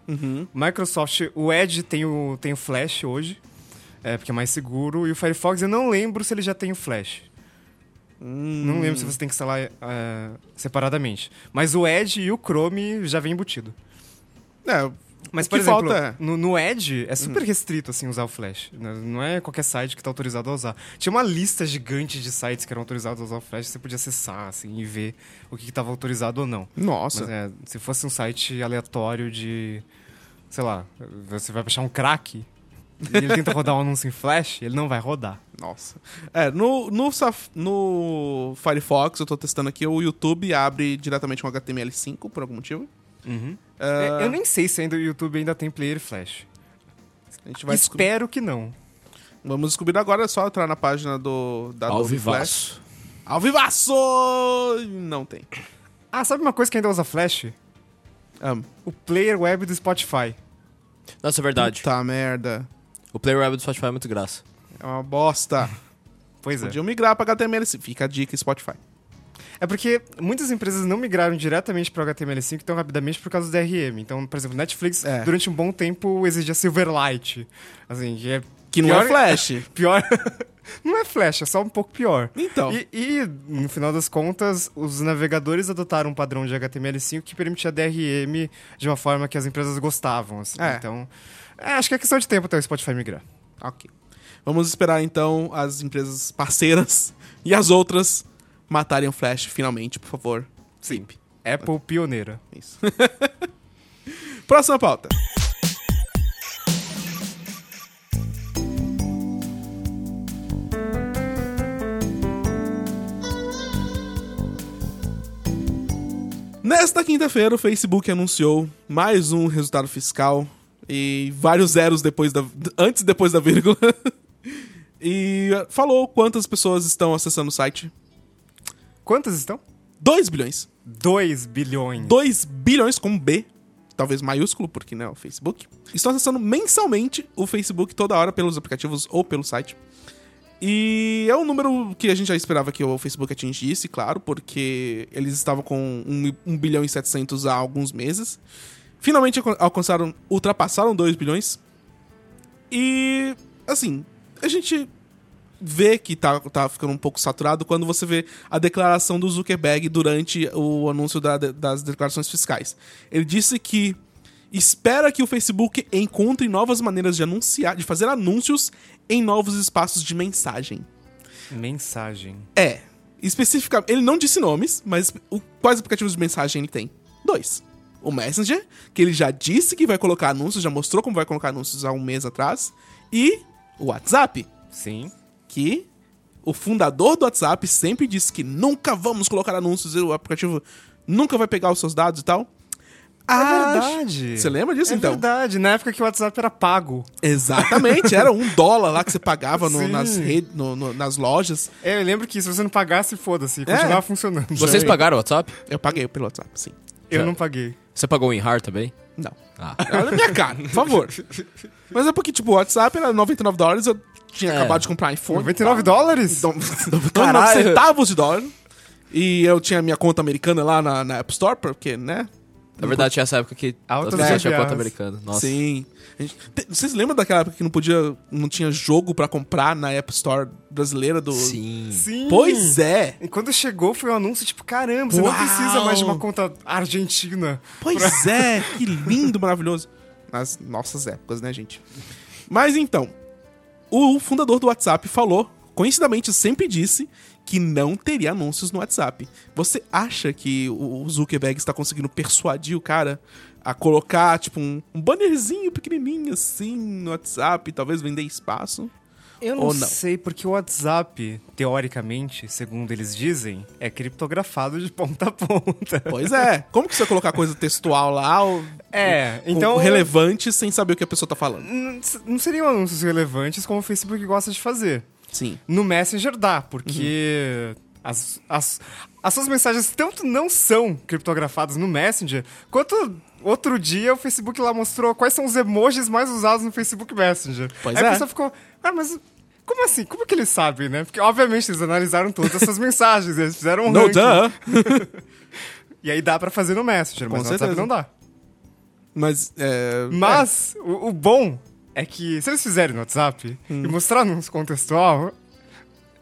Microsoft, 0.53 1.21
o 1.33 1.51
Edge 1.51 1.81
tem 1.81 2.03
o, 2.03 2.37
tem 2.39 2.51
o 2.51 2.57
Flash 2.57 3.05
hoje, 3.05 3.39
é, 4.03 4.17
porque 4.17 4.31
é 4.31 4.33
mais 4.35 4.49
seguro, 4.49 5.07
e 5.07 5.11
o 5.11 5.15
Firefox 5.15 5.61
eu 5.61 5.69
não 5.69 5.89
lembro 5.89 6.21
se 6.23 6.33
ele 6.33 6.41
já 6.41 6.53
tem 6.53 6.71
o 6.71 6.75
Flash. 6.75 7.21
Não 8.25 8.79
lembro 8.79 8.97
se 8.97 9.03
você 9.05 9.17
tem 9.17 9.27
que 9.27 9.33
instalar 9.33 9.59
eh, 9.59 10.29
separadamente. 10.55 11.29
Mas 11.51 11.75
o 11.75 11.85
Edge 11.85 12.21
e 12.21 12.31
o 12.31 12.37
Chrome 12.37 13.05
já 13.05 13.19
vem 13.19 13.33
embutido. 13.33 13.73
É, 14.65 14.89
Mas, 15.29 15.47
por 15.47 15.59
exemplo, 15.59 15.89
falta 15.89 15.97
é- 15.97 16.15
no, 16.23 16.37
no 16.37 16.57
Edge 16.57 17.05
é 17.09 17.15
super 17.17 17.43
restrito, 17.43 17.91
assim, 17.91 18.07
usar 18.07 18.23
o 18.23 18.27
Flash. 18.29 18.69
né? 18.71 18.93
Não 18.95 19.21
é 19.21 19.41
qualquer 19.41 19.63
site 19.63 19.95
que 19.97 20.01
tá 20.01 20.09
autorizado 20.09 20.49
a 20.49 20.53
usar. 20.53 20.75
Tinha 20.97 21.11
uma 21.11 21.21
lista 21.23 21.65
gigante 21.65 22.21
de 22.21 22.31
sites 22.31 22.63
que 22.65 22.71
eram 22.71 22.81
autorizados 22.81 23.19
a 23.21 23.25
usar 23.25 23.37
o 23.37 23.41
Flash, 23.41 23.67
você 23.67 23.77
podia 23.79 23.95
acessar, 23.95 24.47
assim, 24.47 24.77
e 24.79 24.85
ver 24.85 25.15
o 25.51 25.57
que 25.57 25.67
estava 25.67 25.89
autorizado 25.89 26.39
ou 26.41 26.47
não. 26.47 26.65
Nossa. 26.77 27.21
Mas 27.21 27.29
é, 27.29 27.51
se 27.65 27.77
fosse 27.77 28.05
um 28.05 28.09
site 28.09 28.61
aleatório 28.63 29.29
de... 29.29 29.83
Sei 30.49 30.63
lá, 30.63 30.85
você 31.27 31.51
vai 31.51 31.63
baixar 31.63 31.81
um 31.81 31.89
crack 31.89 32.45
e 33.11 33.17
ele 33.17 33.27
tenta 33.33 33.51
rodar 33.51 33.75
um 33.75 33.81
anúncio 33.81 34.07
em 34.07 34.11
Flash, 34.11 34.61
ele 34.61 34.75
não 34.75 34.87
vai 34.87 34.99
rodar. 34.99 35.39
Nossa. 35.59 35.95
É, 36.33 36.51
no, 36.51 36.89
no, 36.91 37.11
Saf- 37.11 37.49
no 37.55 38.53
Firefox, 38.57 39.19
eu 39.19 39.25
tô 39.25 39.35
testando 39.37 39.69
aqui, 39.69 39.85
o 39.87 40.01
YouTube 40.01 40.53
abre 40.53 40.97
diretamente 40.97 41.41
com 41.41 41.47
HTML5, 41.51 42.29
por 42.29 42.41
algum 42.41 42.55
motivo. 42.55 42.87
Ah, 43.79 44.19
É, 44.19 44.25
Eu 44.25 44.29
nem 44.29 44.43
sei 44.45 44.67
se 44.67 44.81
ainda 44.81 44.95
o 44.95 44.99
YouTube 44.99 45.37
ainda 45.39 45.55
tem 45.55 45.69
player 45.71 45.99
Flash. 45.99 46.45
a 47.45 47.47
gente 47.49 47.65
vai 47.65 47.75
descobrir. 47.75 48.03
Espero 48.03 48.27
que 48.27 48.41
não. 48.41 48.73
Vamos 49.45 49.71
descobrir 49.71 49.97
agora, 49.97 50.23
é 50.23 50.27
só 50.27 50.47
entrar 50.47 50.67
na 50.67 50.75
página 50.75 51.17
do, 51.19 51.73
da 51.75 51.87
Ao 51.87 51.99
Adobe 51.99 52.17
Flash. 52.17 52.79
vivaço. 52.79 52.81
Ao 53.25 53.39
vivaço! 53.39 53.93
Não 54.89 55.25
tem. 55.25 55.41
Ah, 56.11 56.23
sabe 56.23 56.41
uma 56.41 56.53
coisa 56.53 56.69
que 56.71 56.77
ainda 56.77 56.89
usa 56.89 57.03
Flash? 57.03 57.47
Ah, 58.41 58.55
O 58.85 58.91
player 58.91 59.39
web 59.39 59.65
do 59.65 59.73
Spotify. 59.75 60.35
Nossa, 61.21 61.41
é 61.41 61.43
verdade. 61.43 61.81
Puta 61.81 62.03
merda. 62.03 62.67
O 63.13 63.19
Player 63.19 63.39
Web 63.39 63.55
do 63.55 63.61
Spotify 63.61 63.85
é 63.85 63.91
muito 63.91 64.07
graça. 64.09 64.41
É 64.79 64.85
uma 64.85 65.03
bosta. 65.03 65.69
Pois 66.41 66.61
é. 66.61 66.65
Podiam 66.65 66.83
migrar 66.83 67.15
pra 67.15 67.25
HTML5. 67.37 67.79
Fica 67.81 68.03
a 68.03 68.07
dica, 68.07 68.35
Spotify. 68.35 68.73
É 69.61 69.65
porque 69.65 70.01
muitas 70.19 70.51
empresas 70.51 70.83
não 70.85 70.97
migraram 70.97 71.37
diretamente 71.37 71.89
para 71.89 72.03
o 72.03 72.07
HTML5 72.07 72.63
tão 72.63 72.75
rapidamente 72.75 73.17
por 73.21 73.29
causa 73.29 73.47
do 73.47 73.51
DRM. 73.53 73.97
Então, 73.99 74.27
por 74.27 74.35
exemplo, 74.35 74.57
Netflix, 74.57 75.05
É. 75.05 75.23
durante 75.23 75.49
um 75.49 75.53
bom 75.53 75.71
tempo, 75.71 76.27
exigia 76.27 76.53
Silverlight. 76.53 77.47
Assim, 77.87 78.17
que 78.17 78.29
é 78.29 78.41
Que 78.69 78.81
não 78.81 78.89
pior- 78.89 79.05
é 79.05 79.07
Flash. 79.07 79.53
Pior. 79.73 80.03
não 80.83 80.97
é 80.99 81.05
Flash, 81.05 81.43
é 81.43 81.45
só 81.45 81.61
um 81.61 81.69
pouco 81.69 81.91
pior. 81.93 82.29
Então. 82.35 82.73
E, 82.73 82.89
e, 82.91 83.25
no 83.47 83.69
final 83.69 83.93
das 83.93 84.09
contas, 84.09 84.69
os 84.75 84.99
navegadores 84.99 85.69
adotaram 85.69 86.09
um 86.09 86.13
padrão 86.13 86.45
de 86.45 86.53
HTML5 86.53 87.21
que 87.21 87.35
permitia 87.35 87.71
DRM 87.71 88.49
de 88.77 88.89
uma 88.89 88.97
forma 88.97 89.29
que 89.29 89.37
as 89.37 89.45
empresas 89.45 89.79
gostavam. 89.79 90.41
assim. 90.41 90.59
É. 90.61 90.75
Então, 90.75 91.07
é, 91.63 91.73
acho 91.73 91.89
que 91.89 91.95
é 91.95 91.97
questão 91.97 92.19
de 92.19 92.27
tempo 92.27 92.45
até 92.45 92.57
o 92.57 92.61
Spotify 92.61 92.93
migrar. 92.93 93.21
Ok. 93.61 93.89
Vamos 94.45 94.67
esperar 94.67 95.01
então 95.01 95.49
as 95.53 95.81
empresas 95.81 96.31
parceiras 96.31 97.13
e 97.45 97.53
as 97.53 97.69
outras 97.69 98.25
matarem 98.67 99.07
o 99.07 99.11
Flash 99.11 99.45
finalmente, 99.45 99.99
por 99.99 100.09
favor. 100.09 100.45
Sim. 100.81 101.05
Apple 101.45 101.79
pioneira. 101.79 102.39
Isso. 102.55 102.77
Próxima 104.47 104.77
pauta. 104.77 105.09
Nesta 116.61 117.03
quinta-feira, 117.03 117.53
o 117.53 117.57
Facebook 117.57 118.09
anunciou 118.09 118.69
mais 118.87 119.31
um 119.31 119.47
resultado 119.47 119.87
fiscal 119.87 120.47
e 120.87 121.33
vários 121.37 121.71
zeros 121.71 122.01
depois 122.01 122.31
da 122.33 122.45
antes 122.77 123.01
e 123.01 123.05
depois 123.05 123.31
da 123.31 123.39
vírgula. 123.39 123.77
e 125.01 125.49
falou 125.69 126.07
quantas 126.07 126.47
pessoas 126.47 126.85
estão 126.85 127.13
acessando 127.13 127.49
o 127.49 127.51
site. 127.51 127.91
Quantas 129.03 129.35
estão? 129.35 129.59
2 129.99 130.29
bilhões. 130.29 130.69
2 130.85 131.45
bilhões. 131.45 132.07
2 132.07 132.45
bilhões 132.45 132.99
com 132.99 133.17
B, 133.17 133.45
talvez 133.95 134.21
maiúsculo, 134.21 134.67
porque 134.67 134.95
não 134.95 135.05
é 135.05 135.09
o 135.09 135.15
Facebook. 135.15 135.65
Estão 135.93 136.11
acessando 136.11 136.39
mensalmente 136.39 137.25
o 137.35 137.47
Facebook 137.47 137.95
toda 137.95 138.15
hora 138.15 138.31
pelos 138.31 138.57
aplicativos 138.57 139.07
ou 139.09 139.23
pelo 139.23 139.43
site. 139.43 139.77
E 140.61 141.27
é 141.29 141.35
um 141.35 141.43
número 141.43 141.93
que 141.97 142.09
a 142.09 142.15
gente 142.15 142.27
já 142.27 142.35
esperava 142.35 142.71
que 142.71 142.83
o 142.83 142.97
Facebook 142.97 143.33
atingisse, 143.33 143.89
claro, 143.89 144.19
porque 144.19 145.09
eles 145.11 145.33
estavam 145.33 145.61
com 145.61 146.03
1, 146.45 146.57
bilhão 146.57 146.85
e 146.85 146.89
700 146.89 147.45
há 147.45 147.53
alguns 147.53 147.91
meses. 147.91 148.39
Finalmente 149.03 149.37
alcan- 149.37 149.57
alcançaram, 149.59 150.15
ultrapassaram 150.29 150.95
2 150.95 151.17
bilhões. 151.17 151.59
E, 152.71 153.35
assim, 153.67 154.05
a 154.41 154.47
gente 154.47 154.87
vê 155.59 155.97
que 155.97 156.15
tá, 156.15 156.39
tá 156.39 156.69
ficando 156.69 156.93
um 156.93 156.97
pouco 156.97 157.19
saturado 157.19 157.65
quando 157.65 157.85
você 157.85 158.05
vê 158.05 158.25
a 158.49 158.57
declaração 158.57 159.19
do 159.19 159.29
Zuckerberg 159.29 159.89
durante 159.89 160.49
o 160.53 160.89
anúncio 160.89 161.19
da- 161.19 161.37
das 161.37 161.83
declarações 161.83 162.29
fiscais. 162.29 162.77
Ele 163.11 163.25
disse 163.25 163.59
que 163.59 163.93
espera 164.53 165.11
que 165.11 165.21
o 165.21 165.27
Facebook 165.27 165.85
encontre 165.91 166.47
novas 166.47 166.79
maneiras 166.79 167.17
de 167.17 167.23
anunciar, 167.23 167.75
de 167.75 167.83
fazer 167.83 168.07
anúncios 168.07 168.71
em 169.09 169.21
novos 169.21 169.55
espaços 169.55 170.01
de 170.01 170.15
mensagem. 170.15 170.85
Mensagem. 171.51 172.37
É, 172.55 172.79
especificamente, 173.21 173.91
ele 173.91 174.01
não 174.01 174.17
disse 174.17 174.39
nomes, 174.39 174.81
mas 174.85 175.13
o- 175.29 175.41
quais 175.61 175.79
aplicativos 175.79 176.13
de 176.13 176.19
mensagem 176.19 176.61
ele 176.61 176.69
tem? 176.69 176.89
Dois. 177.25 177.61
O 178.03 178.11
Messenger, 178.11 178.65
que 178.93 179.01
ele 179.01 179.13
já 179.13 179.31
disse 179.31 179.75
que 179.75 179.87
vai 179.87 179.97
colocar 179.97 180.29
anúncios, 180.29 180.63
já 180.63 180.69
mostrou 180.69 181.01
como 181.01 181.15
vai 181.15 181.25
colocar 181.25 181.49
anúncios 181.49 181.85
há 181.85 181.91
um 181.91 181.99
mês 182.01 182.25
atrás, 182.25 182.73
e 183.11 183.39
o 183.79 183.85
WhatsApp, 183.85 184.45
Sim. 184.69 185.09
que 185.47 185.87
o 186.43 186.53
fundador 186.53 187.15
do 187.15 187.23
WhatsApp 187.23 187.65
sempre 187.67 188.05
disse 188.05 188.31
que 188.33 188.43
nunca 188.43 188.95
vamos 188.95 189.29
colocar 189.29 189.55
anúncios, 189.55 189.95
o 189.95 190.11
aplicativo 190.11 190.61
nunca 191.07 191.37
vai 191.37 191.47
pegar 191.47 191.71
os 191.71 191.79
seus 191.79 191.93
dados 191.93 192.19
e 192.19 192.23
tal. 192.23 192.41
É 193.25 193.25
Ah, 193.25 193.71
verdade. 193.71 194.37
Você 194.37 194.49
lembra 194.49 194.75
disso, 194.75 194.91
é 194.91 194.97
então? 194.97 195.11
verdade. 195.11 195.57
Na 195.57 195.69
época 195.69 195.93
que 195.93 196.01
o 196.01 196.05
WhatsApp 196.05 196.37
era 196.37 196.49
pago. 196.49 197.05
Exatamente, 197.21 198.13
era 198.13 198.29
um 198.33 198.45
dólar 198.53 198.91
lá 198.91 199.01
que 199.01 199.13
você 199.13 199.19
pagava 199.19 199.69
no- 199.69 199.87
nas, 199.87 200.17
rede, 200.17 200.49
no- 200.53 200.75
no- 200.75 200.93
nas 200.93 201.15
lojas. 201.15 201.71
É, 201.81 202.01
eu 202.01 202.03
lembro 202.03 202.27
que 202.27 202.41
se 202.41 202.47
você 202.53 202.61
não 202.61 202.69
pagasse, 202.69 203.15
foda-se. 203.15 203.61
É. 203.61 203.65
Continuava 203.65 204.01
funcionando. 204.01 204.53
Vocês 204.57 204.83
pagaram 204.83 205.15
o 205.15 205.19
WhatsApp? 205.19 205.49
Eu 205.69 205.79
paguei 205.79 206.05
pelo 206.09 206.25
WhatsApp, 206.25 206.49
sim. 206.53 206.71
Eu 207.13 207.19
Já. 207.21 207.25
não 207.25 207.33
paguei. 207.35 207.75
Você 207.93 208.07
pagou 208.07 208.29
o 208.29 208.33
InHar 208.33 208.59
também? 208.61 208.91
Não. 209.15 209.31
Ah. 209.57 209.75
Olha 209.91 210.09
a 210.09 210.11
minha 210.11 210.31
cara, 210.33 210.55
por 210.55 210.69
favor. 210.69 211.09
Mas 211.91 212.07
é 212.07 212.11
porque, 212.11 212.31
tipo, 212.31 212.51
o 212.51 212.55
WhatsApp 212.55 212.97
era 212.97 213.13
99 213.13 213.57
dólares, 213.57 213.85
eu 213.85 213.99
tinha 214.31 214.51
É. 214.51 214.57
acabado 214.57 214.81
de 214.81 214.87
comprar 214.87 215.13
iPhone. 215.13 215.39
99 215.39 215.83
dólares? 215.83 216.39
Então, 216.39 216.53
99 216.53 217.09
Caralho. 217.13 217.63
centavos 217.63 218.07
de 218.07 218.15
dólar. 218.15 218.43
E 219.11 219.45
eu 219.45 219.59
tinha 219.61 219.79
minha 219.81 219.95
conta 219.95 220.21
americana 220.21 220.63
lá 220.63 220.81
na, 220.81 221.03
na 221.03 221.17
App 221.19 221.31
Store, 221.31 221.55
porque, 221.55 221.95
né? 221.95 222.27
Na 222.83 222.87
verdade, 222.87 223.13
tinha 223.13 223.23
essa 223.23 223.37
época 223.37 223.55
que 223.55 223.75
Altas 223.87 224.13
as 224.13 224.19
pessoas 224.19 224.41
tinham 224.41 224.51
gambiarras. 224.51 224.65
conta 224.65 224.73
americana. 224.73 225.19
Nossa. 225.25 225.39
Sim. 225.41 225.85
Gente- 226.19 226.35
te- 226.53 226.65
vocês 226.69 226.93
lembram 226.93 227.15
daquela 227.15 227.39
época 227.41 227.55
que 227.57 227.63
não 227.63 227.69
podia. 227.71 228.15
não 228.31 228.47
tinha 228.47 228.71
jogo 228.71 229.15
pra 229.15 229.27
comprar 229.27 229.75
na 229.75 229.91
App 229.91 230.11
Store 230.11 230.47
brasileira 230.69 231.19
do. 231.19 231.31
Sim. 231.31 231.89
Sim. 231.91 232.27
Pois 232.29 232.77
é! 232.77 233.15
E 233.21 233.27
quando 233.27 233.51
chegou, 233.51 233.93
foi 233.93 234.11
um 234.11 234.15
anúncio 234.15 234.45
tipo, 234.45 234.63
caramba, 234.63 235.11
você 235.13 235.21
Uau. 235.21 235.31
não 235.31 235.37
precisa 235.39 235.81
mais 235.83 235.97
de 235.97 236.03
uma 236.05 236.17
conta 236.17 236.53
argentina. 236.65 237.59
Pois 237.81 238.27
é, 238.27 238.61
que 238.77 238.85
lindo, 238.85 239.39
maravilhoso. 239.39 239.89
Nas 240.31 240.57
nossas 240.59 241.07
épocas, 241.07 241.41
né, 241.41 241.51
gente? 241.53 241.81
Mas 242.49 242.75
então, 242.75 243.09
o 243.89 244.19
fundador 244.19 244.59
do 244.59 244.67
WhatsApp 244.67 245.07
falou 245.07 245.49
conhecidamente 245.75 246.31
sempre 246.31 246.67
disse 246.67 247.09
que 247.45 247.59
não 247.59 247.95
teria 247.95 248.31
anúncios 248.31 248.71
no 248.71 248.79
WhatsApp. 248.79 249.27
Você 249.55 249.83
acha 249.91 250.31
que 250.31 250.69
o 250.69 251.07
Zuckerberg 251.09 251.57
está 251.57 251.73
conseguindo 251.73 252.09
persuadir 252.09 252.75
o 252.77 252.81
cara 252.81 253.19
a 253.63 253.73
colocar, 253.73 254.37
tipo, 254.39 254.59
um, 254.59 254.81
um 254.93 255.01
bannerzinho 255.01 255.71
pequenininho 255.71 256.33
assim 256.33 256.75
no 256.75 257.11
WhatsApp, 257.11 257.71
talvez 257.71 258.01
vender 258.01 258.23
espaço? 258.23 258.89
Eu 259.41 259.57
não, 259.57 259.73
não? 259.73 259.73
sei, 259.73 260.17
porque 260.17 260.47
o 260.47 260.51
WhatsApp, 260.51 261.41
teoricamente, 261.53 262.47
segundo 262.47 262.91
eles 262.93 263.13
dizem, 263.13 263.65
é 263.77 263.89
criptografado 263.89 264.79
de 264.79 264.89
ponta 264.89 265.27
a 265.27 265.31
ponta. 265.31 265.99
Pois 266.09 266.31
é. 266.31 266.65
Como 266.71 266.87
que 266.87 266.95
você 266.95 267.03
vai 267.03 267.09
colocar 267.09 267.33
coisa 267.33 267.53
textual 267.53 268.09
lá, 268.09 268.41
ou, 268.41 268.63
É, 268.89 269.41
então. 269.45 269.75
relevante, 269.75 270.53
sem 270.53 270.71
saber 270.71 270.93
o 270.93 270.95
que 270.95 271.03
a 271.03 271.07
pessoa 271.07 271.27
tá 271.27 271.35
falando? 271.35 271.65
Não 272.25 272.39
seriam 272.39 272.67
anúncios 272.69 273.01
relevantes 273.01 273.65
como 273.65 273.79
o 273.79 273.81
Facebook 273.81 274.23
gosta 274.25 274.51
de 274.51 274.61
fazer. 274.61 275.03
Sim. 275.33 275.59
No 275.67 275.83
Messenger 275.83 276.37
dá, 276.37 276.61
porque 276.61 277.75
as, 278.03 278.39
as, 278.47 278.79
as 279.21 279.33
suas 279.33 279.47
mensagens 279.47 279.91
tanto 279.95 280.25
não 280.25 280.49
são 280.49 280.95
criptografadas 280.95 281.75
no 281.75 281.87
Messenger, 281.87 282.45
quanto 282.69 283.15
outro 283.41 283.77
dia 283.77 284.13
o 284.13 284.17
Facebook 284.17 284.61
lá 284.61 284.73
mostrou 284.73 285.13
quais 285.13 285.33
são 285.33 285.45
os 285.45 285.55
emojis 285.55 286.07
mais 286.07 286.29
usados 286.29 286.65
no 286.65 286.71
Facebook 286.71 287.13
Messenger. 287.13 287.71
Pois 287.81 287.95
Aí 287.95 288.03
é. 288.03 288.07
a 288.07 288.11
pessoa 288.11 288.27
ficou, 288.27 288.53
ah, 288.81 288.91
mas 288.91 289.19
como 289.65 289.85
assim? 289.85 290.05
Como 290.05 290.25
que 290.25 290.35
eles 290.35 290.49
sabem, 290.49 290.89
né? 290.89 291.03
Porque 291.03 291.19
obviamente 291.19 291.69
eles 291.71 291.81
analisaram 291.81 292.31
todas 292.31 292.53
essas 292.61 292.77
mensagens, 292.79 293.37
eles 293.37 293.55
fizeram 293.55 293.87
um 293.87 293.91
No 293.91 294.09
duh. 294.09 294.51
E 296.03 296.11
aí 296.11 296.21
dá 296.21 296.37
pra 296.37 296.51
fazer 296.51 296.73
no 296.73 296.83
Messenger, 296.83 297.29
Com 297.29 297.37
mas 297.37 297.45
WhatsApp 297.45 297.59
certeza. 297.59 297.79
não 297.79 297.87
dá. 297.87 298.05
Mas, 299.15 299.53
é... 299.57 300.09
Mas 300.11 300.75
o, 300.81 301.07
o 301.07 301.13
bom 301.13 301.57
é 301.95 302.05
que 302.05 302.41
se 302.41 302.49
eles 302.49 302.61
fizerem 302.63 302.93
no 302.93 302.99
WhatsApp 303.01 303.57
Hum. 303.69 303.83
e 303.83 303.87
mostrar 303.87 304.21
anúncio 304.21 304.51
contextual, 304.51 305.31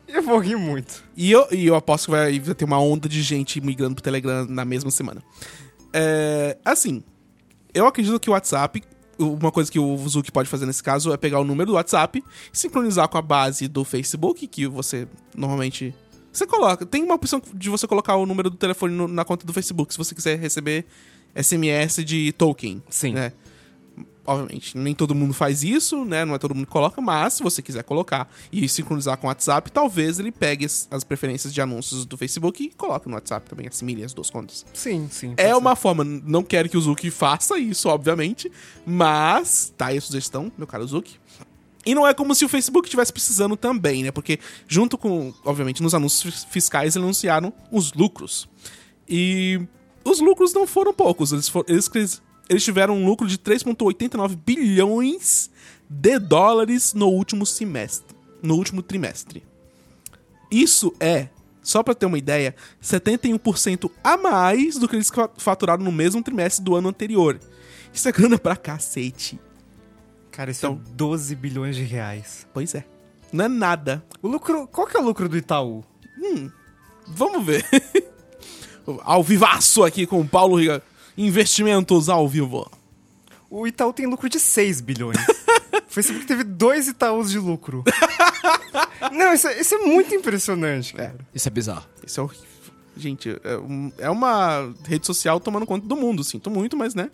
eu 0.08 0.22
vou 0.24 0.38
rir 0.40 0.56
muito. 0.58 1.04
E 1.16 1.32
eu, 1.32 1.48
e 1.52 1.66
eu 1.68 1.76
aposto 1.76 2.06
que 2.06 2.12
vai, 2.12 2.40
vai 2.40 2.56
ter 2.56 2.66
uma 2.66 2.80
onda 2.80 3.08
de 3.08 3.22
gente 3.22 3.62
migrando 3.62 3.96
pro 3.96 4.04
Telegram 4.04 4.46
na 4.46 4.66
mesma 4.66 4.92
semana. 4.92 5.22
É, 5.94 6.58
assim, 6.66 7.04
eu 7.74 7.86
acredito 7.88 8.20
que 8.20 8.30
o 8.30 8.34
WhatsApp, 8.34 8.84
uma 9.18 9.52
coisa 9.52 9.72
que 9.72 9.80
o 9.80 9.98
Zuki 10.08 10.32
pode 10.32 10.50
fazer 10.50 10.66
nesse 10.66 10.82
caso 10.84 11.14
é 11.14 11.18
pegar 11.18 11.40
o 11.40 11.44
número 11.44 11.68
do 11.72 11.76
WhatsApp, 11.76 12.24
sincronizar 12.52 13.08
com 13.08 13.18
a 13.18 13.22
base 13.22 13.68
do 13.68 13.84
Facebook, 13.86 14.48
que 14.48 14.68
você 14.68 15.08
normalmente. 15.36 15.94
Você 16.34 16.48
coloca. 16.48 16.86
Tem 16.86 17.04
uma 17.04 17.16
opção 17.16 17.42
de 17.54 17.70
você 17.70 17.86
colocar 17.86 18.16
o 18.16 18.26
número 18.26 18.50
do 18.50 18.56
telefone 18.56 18.96
no- 18.96 19.08
na 19.08 19.26
conta 19.26 19.46
do 19.46 19.52
Facebook, 19.52 19.94
se 19.94 19.98
você 19.98 20.16
quiser 20.16 20.40
receber 20.40 20.86
SMS 21.36 22.04
de 22.06 22.32
token. 22.34 22.82
Sim. 22.90 23.14
Né? 23.14 23.34
Obviamente, 24.26 24.78
nem 24.78 24.94
todo 24.94 25.16
mundo 25.16 25.34
faz 25.34 25.64
isso, 25.64 26.06
né? 26.06 26.24
Não 26.24 26.36
é 26.36 26.38
todo 26.38 26.54
mundo 26.54 26.66
que 26.68 26.72
coloca, 26.72 27.02
mas 27.02 27.34
se 27.34 27.44
você 27.44 27.60
quiser 27.62 27.84
colocar 27.84 28.32
e 28.52 28.70
sincronizar 28.70 29.18
com 29.18 29.26
o 29.26 29.30
WhatsApp, 29.30 29.72
talvez 29.72 30.20
ele 30.20 30.32
pegue 30.32 30.66
as 30.66 30.88
as 30.92 31.04
preferências 31.04 31.52
de 31.52 31.60
anúncios 31.60 32.06
do 32.06 32.16
Facebook 32.18 32.64
e 32.64 32.70
coloque 32.70 33.08
no 33.10 33.16
WhatsApp 33.16 33.50
também, 33.50 33.68
assimile 33.68 34.04
as 34.04 34.14
duas 34.14 34.30
contas. 34.30 34.64
Sim, 34.74 35.08
sim. 35.10 35.34
É 35.38 35.56
uma 35.56 35.76
forma, 35.76 36.04
não 36.04 36.44
quero 36.44 36.70
que 36.70 36.78
o 36.78 36.82
Zuki 36.82 37.10
faça 37.10 37.58
isso, 37.58 37.90
obviamente, 37.90 38.52
mas 38.86 39.74
tá 39.76 39.88
aí 39.88 39.98
a 39.98 40.02
sugestão, 40.02 40.52
meu 40.58 40.68
caro 40.68 40.86
Zuki. 40.86 41.16
E 41.84 41.96
não 41.96 42.06
é 42.08 42.14
como 42.14 42.36
se 42.36 42.46
o 42.46 42.50
Facebook 42.50 42.88
estivesse 42.88 43.12
precisando 43.12 43.58
também, 43.58 44.04
né? 44.04 44.12
Porque 44.12 44.38
junto 44.68 45.00
com, 45.00 45.34
obviamente, 45.44 45.82
nos 45.82 45.96
anúncios 45.96 46.22
fis- 46.22 46.44
fiscais 46.48 46.84
eles 46.96 46.98
anunciaram 46.98 47.52
os 47.72 47.92
lucros. 47.94 48.48
E 49.10 49.60
os 50.06 50.20
lucros 50.20 50.54
não 50.54 50.68
foram 50.68 50.94
poucos, 50.94 51.32
eles, 51.32 51.50
for- 51.50 51.66
eles, 51.68 51.90
eles 52.52 52.64
tiveram 52.64 52.96
um 52.98 53.06
lucro 53.06 53.28
de 53.28 53.38
3,89 53.38 54.36
bilhões 54.46 55.50
de 55.90 56.20
dólares 56.20 56.94
no 56.94 57.08
último 57.08 57.46
semestre, 57.46 58.16
no 58.44 58.56
último 58.56 58.82
trimestre. 58.82 59.44
Isso 60.52 60.94
é, 61.00 61.30
só 61.64 61.82
pra 61.82 61.96
ter 61.96 62.06
uma 62.06 62.18
ideia, 62.18 62.54
71% 62.84 63.90
a 64.04 64.18
mais 64.18 64.78
do 64.78 64.88
que 64.88 64.96
eles 64.98 65.10
fa- 65.10 65.30
faturaram 65.38 65.84
no 65.84 65.92
mesmo 65.92 66.22
trimestre 66.22 66.64
do 66.64 66.76
ano 66.76 66.90
anterior. 66.90 67.40
Isso 67.94 68.08
é 68.08 68.12
grana 68.12 68.38
pra 68.38 68.56
cacete. 68.56 69.40
Cara, 70.32 70.52
isso 70.52 70.66
Então- 70.66 70.82
é 70.86 70.90
12 70.94 71.36
bilhões 71.36 71.76
de 71.76 71.84
reais. 71.84 72.48
Pois 72.54 72.76
é. 72.76 72.86
Não 73.32 73.46
é 73.46 73.48
nada. 73.48 74.04
O 74.22 74.28
lucro. 74.28 74.68
Qual 74.68 74.86
que 74.88 74.96
é 74.98 75.00
o 75.00 75.04
lucro 75.04 75.28
do 75.30 75.38
Itaú? 75.38 75.84
Vamos 77.08 77.46
ver. 77.46 77.66
ao 79.04 79.24
vivaço 79.24 79.84
aqui 79.84 80.06
com 80.06 80.20
o 80.22 80.28
Paulo 80.28 80.58
Riga. 80.58 80.82
Investimentos 81.18 82.10
ao 82.10 82.28
vivo. 82.28 82.70
O 83.50 83.68
Itaú 83.68 83.92
tem 83.92 84.06
lucro 84.06 84.30
de 84.30 84.40
6 84.40 84.82
bilhões. 84.82 85.18
o 85.88 85.92
Facebook 85.92 86.26
teve 86.26 86.44
dois 86.44 86.88
Itaús 86.88 87.30
de 87.32 87.40
lucro. 87.40 87.84
Não, 89.12 89.34
isso 89.34 89.48
é, 89.48 89.60
isso 89.60 89.76
é 89.76 89.78
muito 89.80 90.16
impressionante, 90.16 90.94
cara. 90.94 91.18
Isso 91.34 91.48
é 91.48 91.52
bizarro. 91.52 91.86
Isso 92.06 92.20
é 92.20 92.24
horrível. 92.24 92.48
Gente, 92.96 93.30
é, 93.30 94.06
é 94.06 94.10
uma 94.10 94.74
rede 94.86 95.06
social 95.06 95.40
tomando 95.40 95.66
conta 95.66 95.86
do 95.88 95.96
mundo. 95.96 96.24
Sinto 96.24 96.50
muito, 96.50 96.78
mas 96.78 96.96
né? 96.96 97.10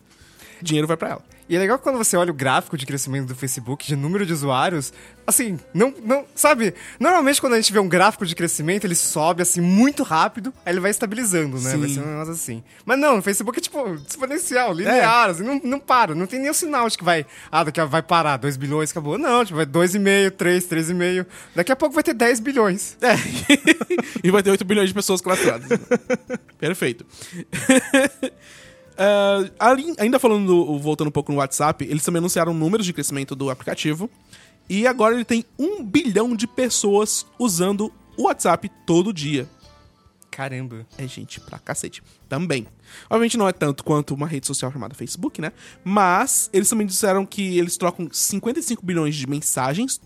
Dinheiro 0.61 0.87
vai 0.87 0.97
pra 0.97 1.09
ela. 1.09 1.25
E 1.49 1.55
é 1.55 1.59
legal 1.59 1.79
quando 1.79 1.97
você 1.97 2.17
olha 2.17 2.31
o 2.31 2.33
gráfico 2.33 2.77
de 2.77 2.85
crescimento 2.85 3.27
do 3.27 3.35
Facebook, 3.35 3.85
de 3.85 3.95
número 3.95 4.25
de 4.25 4.33
usuários, 4.33 4.91
assim, 5.25 5.57
não, 5.73 5.93
não, 6.03 6.25
sabe? 6.35 6.73
Normalmente 6.99 7.39
quando 7.39 7.53
a 7.53 7.55
gente 7.55 7.71
vê 7.71 7.79
um 7.79 7.87
gráfico 7.87 8.25
de 8.25 8.35
crescimento, 8.35 8.85
ele 8.85 8.95
sobe 8.95 9.41
assim 9.41 9.61
muito 9.61 10.03
rápido, 10.03 10.53
aí 10.65 10.73
ele 10.73 10.79
vai 10.79 10.91
estabilizando, 10.91 11.59
né? 11.59 11.71
Sim. 11.71 11.77
Vai 11.77 11.89
ser 11.89 11.99
um 12.01 12.05
negócio 12.05 12.33
assim. 12.33 12.63
Mas 12.85 12.99
não, 12.99 13.17
no 13.17 13.21
Facebook 13.21 13.59
é 13.59 13.61
tipo 13.61 13.95
exponencial, 14.07 14.73
linear, 14.73 15.29
assim, 15.29 15.43
não, 15.43 15.59
não 15.63 15.79
para, 15.79 16.13
não 16.13 16.27
tem 16.27 16.39
nenhum 16.39 16.53
sinal 16.53 16.89
de 16.89 16.97
que 16.97 17.03
vai, 17.03 17.25
ah, 17.51 17.63
daqui 17.63 17.79
a 17.79 17.85
vai 17.85 18.01
parar, 18.01 18.37
2 18.37 18.57
bilhões, 18.57 18.91
acabou. 18.91 19.17
Não, 19.17 19.45
tipo, 19.45 19.55
vai 19.57 19.65
2,5, 19.65 20.31
3, 20.31 20.67
3,5. 20.67 21.25
Daqui 21.55 21.71
a 21.71 21.75
pouco 21.75 21.95
vai 21.95 22.03
ter 22.03 22.13
10 22.13 22.39
bilhões. 22.41 22.97
É. 23.01 23.15
e 24.23 24.29
vai 24.31 24.43
ter 24.43 24.51
8 24.51 24.65
bilhões 24.65 24.89
de 24.89 24.93
pessoas 24.93 25.21
cadastradas. 25.21 25.67
Perfeito. 26.59 27.05
Ah, 28.97 29.69
ali- 29.71 29.93
ainda 29.97 30.19
falando, 30.19 30.47
do- 30.47 30.79
voltando 30.79 31.07
um 31.09 31.11
pouco 31.11 31.31
no 31.31 31.37
WhatsApp, 31.37 31.85
eles 31.85 32.03
também 32.03 32.19
anunciaram 32.19 32.53
números 32.53 32.85
de 32.85 32.93
crescimento 32.93 33.35
do 33.35 33.49
aplicativo. 33.49 34.09
E 34.69 34.85
agora 34.85 35.15
ele 35.15 35.23
tem 35.25 35.45
um 35.57 35.83
bilhão 35.83 36.35
de 36.35 36.45
pessoas 36.47 37.25
usando 37.39 37.91
o 38.17 38.23
WhatsApp 38.23 38.69
todo 38.85 39.13
dia. 39.13 39.47
Caramba. 40.29 40.85
É 40.97 41.07
gente 41.07 41.39
pra 41.39 41.57
cacete. 41.57 42.03
Também. 42.29 42.67
Obviamente 43.09 43.37
não 43.37 43.47
é 43.47 43.53
tanto 43.53 43.83
quanto 43.83 44.13
uma 44.13 44.27
rede 44.27 44.45
social 44.45 44.71
chamada 44.71 44.93
Facebook, 44.93 45.39
né? 45.41 45.51
Mas 45.83 46.49
eles 46.53 46.69
também 46.69 46.85
disseram 46.85 47.25
que 47.25 47.57
eles 47.57 47.77
trocam 47.77 48.07
55 48.11 48.85
bilhões 48.85 49.15
de 49.15 49.25
mensagens, 49.27 49.99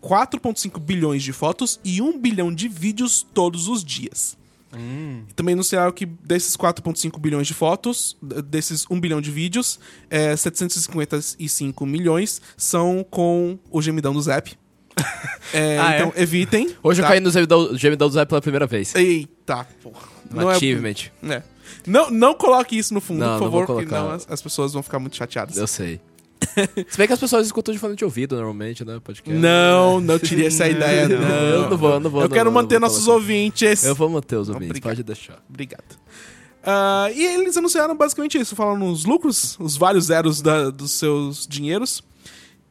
4,5 0.00 0.80
bilhões 0.80 1.22
de 1.22 1.32
fotos 1.32 1.78
e 1.84 2.00
1 2.00 2.18
bilhão 2.18 2.52
de 2.52 2.66
vídeos 2.68 3.26
todos 3.34 3.68
os 3.68 3.84
dias. 3.84 4.36
E 4.76 5.32
também 5.34 5.54
anunciaram 5.54 5.90
que 5.92 6.04
desses 6.04 6.56
4,5 6.56 7.18
bilhões 7.18 7.46
de 7.46 7.54
fotos, 7.54 8.16
desses 8.46 8.84
1 8.90 9.00
bilhão 9.00 9.20
de 9.20 9.30
vídeos, 9.30 9.78
é, 10.10 10.36
755 10.36 11.86
milhões 11.86 12.40
são 12.56 13.04
com 13.08 13.58
o 13.70 13.80
gemidão 13.80 14.12
do 14.12 14.20
Zap. 14.20 14.50
É, 15.54 15.78
Ah, 15.78 15.94
é? 15.94 15.96
então 15.96 16.12
evitem. 16.14 16.76
Hoje 16.82 17.00
eu 17.00 17.04
tá? 17.04 17.08
caí 17.12 17.20
no 17.20 17.30
gemidão 17.30 17.74
gemidão 17.74 18.06
do 18.08 18.12
Zap 18.12 18.28
pela 18.28 18.42
primeira 18.42 18.66
vez. 18.66 18.94
Eita, 18.94 19.66
porra. 19.82 20.06
Um 20.34 20.46
achievement. 20.46 21.10
É. 21.22 21.42
Não, 21.86 22.10
não 22.10 22.34
coloque 22.34 22.76
isso 22.76 22.92
no 22.92 23.00
fundo, 23.00 23.20
Não, 23.20 23.38
por 23.38 23.44
não 23.44 23.50
favor, 23.50 23.66
porque 23.66 23.94
não, 23.94 24.10
as 24.10 24.42
pessoas 24.42 24.74
vão 24.74 24.82
ficar 24.82 24.98
muito 24.98 25.16
chateadas. 25.16 25.56
Eu 25.56 25.66
sei. 25.66 26.00
Se 26.88 26.96
bem 26.98 27.06
que 27.06 27.12
as 27.12 27.20
pessoas 27.20 27.46
escutam 27.46 27.72
de 27.72 27.78
fone 27.80 27.94
de 27.96 28.04
ouvido 28.04 28.34
normalmente, 28.36 28.84
né? 28.84 29.00
Podcast. 29.02 29.38
Não, 29.38 30.00
não 30.00 30.18
tirei 30.18 30.46
essa 30.46 30.68
ideia, 30.68 31.08
não. 31.08 31.16
Eu 31.18 31.70
não 31.70 31.76
vou, 31.76 32.00
não 32.00 32.10
vou. 32.10 32.22
Eu 32.22 32.28
não, 32.28 32.34
quero 32.34 32.44
não, 32.46 32.52
manter 32.52 32.74
não 32.74 32.80
vou 32.80 32.88
nossos 32.88 33.04
colocar. 33.04 33.20
ouvintes. 33.22 33.84
Eu 33.84 33.94
vou 33.94 34.08
manter 34.08 34.36
os 34.36 34.48
ouvintes, 34.48 34.68
Obrigado. 34.70 34.90
pode 34.90 35.02
deixar. 35.02 35.42
Obrigado. 35.48 35.98
Ah, 36.64 37.08
e 37.14 37.24
eles 37.24 37.56
anunciaram 37.56 37.96
basicamente 37.96 38.38
isso, 38.38 38.54
falando 38.56 38.80
nos 38.84 39.04
lucros, 39.04 39.56
os 39.60 39.76
vários 39.76 40.06
zeros 40.06 40.42
da- 40.42 40.70
dos 40.70 40.90
seus 40.92 41.46
dinheiros. 41.46 42.02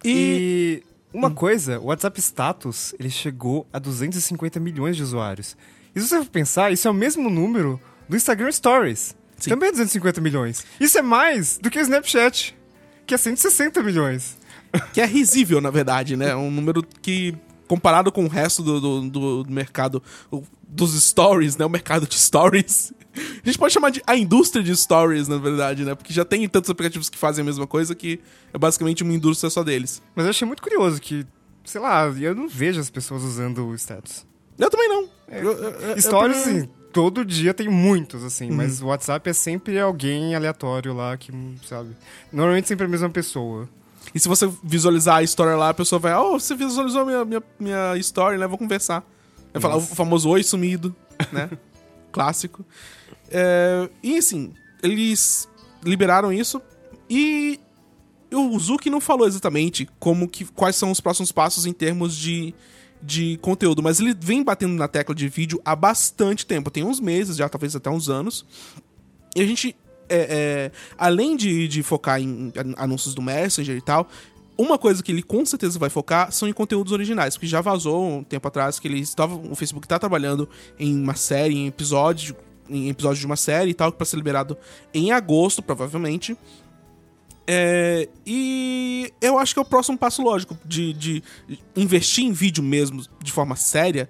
E, 0.04 0.84
E 1.14 1.18
uma 1.18 1.32
coisa, 1.32 1.80
o 1.80 1.86
WhatsApp 1.86 2.20
Status, 2.20 2.94
ele 3.00 3.10
chegou 3.10 3.66
a 3.74 3.80
250 3.80 4.60
milhões 4.60 4.96
de 4.96 5.04
usuários. 5.04 5.56
E 5.96 6.00
se 6.02 6.08
você 6.08 6.18
for 6.20 6.26
pensar, 6.30 6.72
isso 6.72 6.88
é 6.88 6.92
o 6.92 6.94
mesmo 6.94 7.30
número 7.30 7.80
do 8.08 8.16
Instagram 8.16 8.52
Stories. 8.52 9.16
Sim. 9.40 9.52
Também 9.52 9.70
é 9.70 9.72
250 9.72 10.20
milhões. 10.20 10.66
Isso 10.80 10.98
é 10.98 11.02
mais 11.02 11.58
do 11.60 11.70
que 11.70 11.78
o 11.80 11.82
Snapchat, 11.82 12.57
que 13.08 13.14
é 13.16 13.18
160 13.18 13.82
milhões. 13.82 14.38
que 14.94 15.02
é 15.02 15.06
risível, 15.06 15.60
na 15.62 15.72
verdade, 15.72 16.16
né? 16.18 16.36
Um 16.36 16.52
número 16.52 16.84
que, 17.02 17.34
comparado 17.68 18.12
com 18.12 18.26
o 18.26 18.28
resto 18.28 18.62
do, 18.62 18.80
do, 18.82 19.10
do- 19.10 19.44
do 19.44 19.52
mercado 19.52 20.04
dos 20.68 20.92
stories, 21.02 21.56
né? 21.58 21.66
O 21.66 21.70
mercado 21.70 22.06
de 22.06 22.16
stories. 22.20 22.94
A 23.16 23.46
gente 23.48 23.58
pode 23.58 23.74
chamar 23.74 23.90
de 23.90 24.02
a 24.06 24.16
indústria 24.16 24.64
de 24.64 24.76
stories, 24.76 25.28
na 25.28 25.38
verdade, 25.38 25.84
né? 25.84 25.96
Porque 25.96 26.14
já 26.14 26.24
tem 26.26 26.48
tantos 26.48 26.70
aplicativos 26.70 27.10
que 27.10 27.18
fazem 27.18 27.42
a 27.42 27.46
mesma 27.46 27.66
coisa 27.66 27.96
que 27.96 28.20
é 28.54 28.58
basicamente 28.60 29.02
uma 29.04 29.14
indústria 29.14 29.50
só 29.50 29.64
deles. 29.64 30.02
Mas 30.16 30.26
eu 30.26 30.30
achei 30.30 30.46
muito 30.46 30.62
curioso 30.62 31.00
que, 31.02 31.26
sei 31.64 31.82
lá, 31.82 32.06
eu 32.08 32.36
não 32.36 32.48
vejo 32.48 32.80
as 32.80 32.90
pessoas 32.92 33.24
usando 33.24 33.66
o 33.66 33.74
Status. 33.76 34.26
Eu 34.60 34.70
também 34.70 34.88
não. 34.90 35.10
Eu- 35.30 35.52
eu- 35.52 35.70
eu- 35.72 36.02
Stories, 36.02 36.46
eu- 36.46 36.70
todo 36.98 37.24
dia 37.24 37.54
tem 37.54 37.70
muitos, 37.70 38.24
assim, 38.24 38.50
Uhum. 38.50 38.56
mas 38.56 38.82
o 38.82 38.88
WhatsApp 38.88 39.30
é 39.30 39.34
sempre 39.34 39.80
alguém 39.80 40.34
aleatório 40.34 40.96
lá 40.96 41.16
que, 41.16 41.32
sabe? 41.64 41.96
Normalmente 42.34 42.68
sempre 42.68 42.86
a 42.86 42.90
mesma 42.90 43.08
pessoa. 43.08 43.70
E 44.16 44.20
se 44.20 44.28
você 44.28 44.50
visualizar 44.64 45.18
a 45.18 45.22
história 45.22 45.56
lá, 45.56 45.70
a 45.70 45.74
pessoa 45.76 46.00
vai, 46.00 46.16
oh, 46.16 46.40
você 46.40 46.56
visualizou 46.56 47.06
minha, 47.06 47.24
minha, 47.24 47.44
minha 47.60 47.96
história, 47.98 48.36
né? 48.36 48.48
Vou 48.48 48.58
conversar. 48.58 49.08
Vai 49.54 49.62
falar 49.62 49.76
o 49.76 49.82
famoso 49.82 50.28
oi 50.28 50.42
sumido, 50.42 50.96
né? 51.32 51.52
Clássico. 52.12 52.66
É, 53.30 53.88
e 54.02 54.18
assim, 54.18 54.52
eles 54.82 55.48
liberaram 55.84 56.34
isso 56.34 56.60
e 57.08 57.60
o 58.34 58.58
Zuki 58.58 58.90
não 58.90 59.00
falou 59.00 59.28
exatamente 59.28 59.88
como 60.00 60.28
que, 60.28 60.46
quais 60.46 60.76
são 60.76 60.90
os 60.90 61.00
próximos 61.00 61.32
passos 61.32 61.68
em 61.68 61.74
termos 61.74 62.18
de, 62.18 62.56
de 63.02 63.38
conteúdo, 63.38 63.82
mas 63.82 64.00
ele 64.00 64.16
vem 64.20 64.44
batendo 64.44 64.74
na 64.74 64.88
tecla 64.88 65.14
de 65.14 65.28
vídeo 65.30 65.62
há 65.64 65.76
bastante 65.76 66.46
tempo. 66.46 66.72
Tem 66.72 66.84
uns 66.84 67.00
meses, 67.00 67.38
já 67.38 67.48
talvez 67.48 67.76
até 67.76 67.90
uns 67.90 68.10
anos. 68.10 68.46
E 69.36 69.42
a 69.42 69.46
gente, 69.46 69.76
é, 70.10 70.18
é, 70.18 70.72
além 70.98 71.36
de, 71.36 71.68
de 71.68 71.84
focar 71.84 72.20
em 72.20 72.52
anúncios 72.76 73.14
do 73.14 73.22
Messenger 73.22 73.76
e 73.76 73.82
tal, 73.82 74.10
uma 74.58 74.78
coisa 74.78 75.04
que 75.04 75.12
ele 75.12 75.22
com 75.22 75.46
certeza 75.46 75.78
vai 75.78 75.90
focar 75.90 76.32
são 76.32 76.48
em 76.48 76.54
conteúdos 76.54 76.92
originais, 76.92 77.36
porque 77.36 77.46
já 77.46 77.62
vazou 77.62 78.18
um 78.18 78.24
tempo 78.24 78.48
atrás 78.48 78.80
que 78.80 78.88
ele 78.88 79.00
estava, 79.00 79.36
o 79.36 79.56
Facebook 79.56 79.86
está 79.86 80.00
trabalhando 80.00 80.50
em 80.80 81.00
uma 81.00 81.14
série, 81.14 81.56
em 81.56 81.68
episódio, 81.68 82.36
em 82.68 82.90
episódio 82.90 83.20
de 83.20 83.26
uma 83.26 83.36
série 83.36 83.72
e 83.72 83.74
tal, 83.74 83.92
que 83.92 83.98
para 83.98 84.06
ser 84.06 84.18
liberado 84.18 84.58
em 84.94 85.12
agosto, 85.12 85.62
provavelmente. 85.62 86.36
É, 87.50 88.10
e 88.26 89.14
eu 89.22 89.40
acho 89.40 89.54
que 89.54 89.60
é 89.60 89.62
o 89.62 89.66
próximo 89.66 89.98
passo 89.98 90.22
lógico 90.22 90.58
de, 90.66 90.92
de 90.92 91.24
investir 91.78 92.26
em 92.26 92.34
vídeo 92.34 92.62
mesmo 92.62 93.02
de 93.24 93.32
forma 93.32 93.56
séria. 93.56 94.10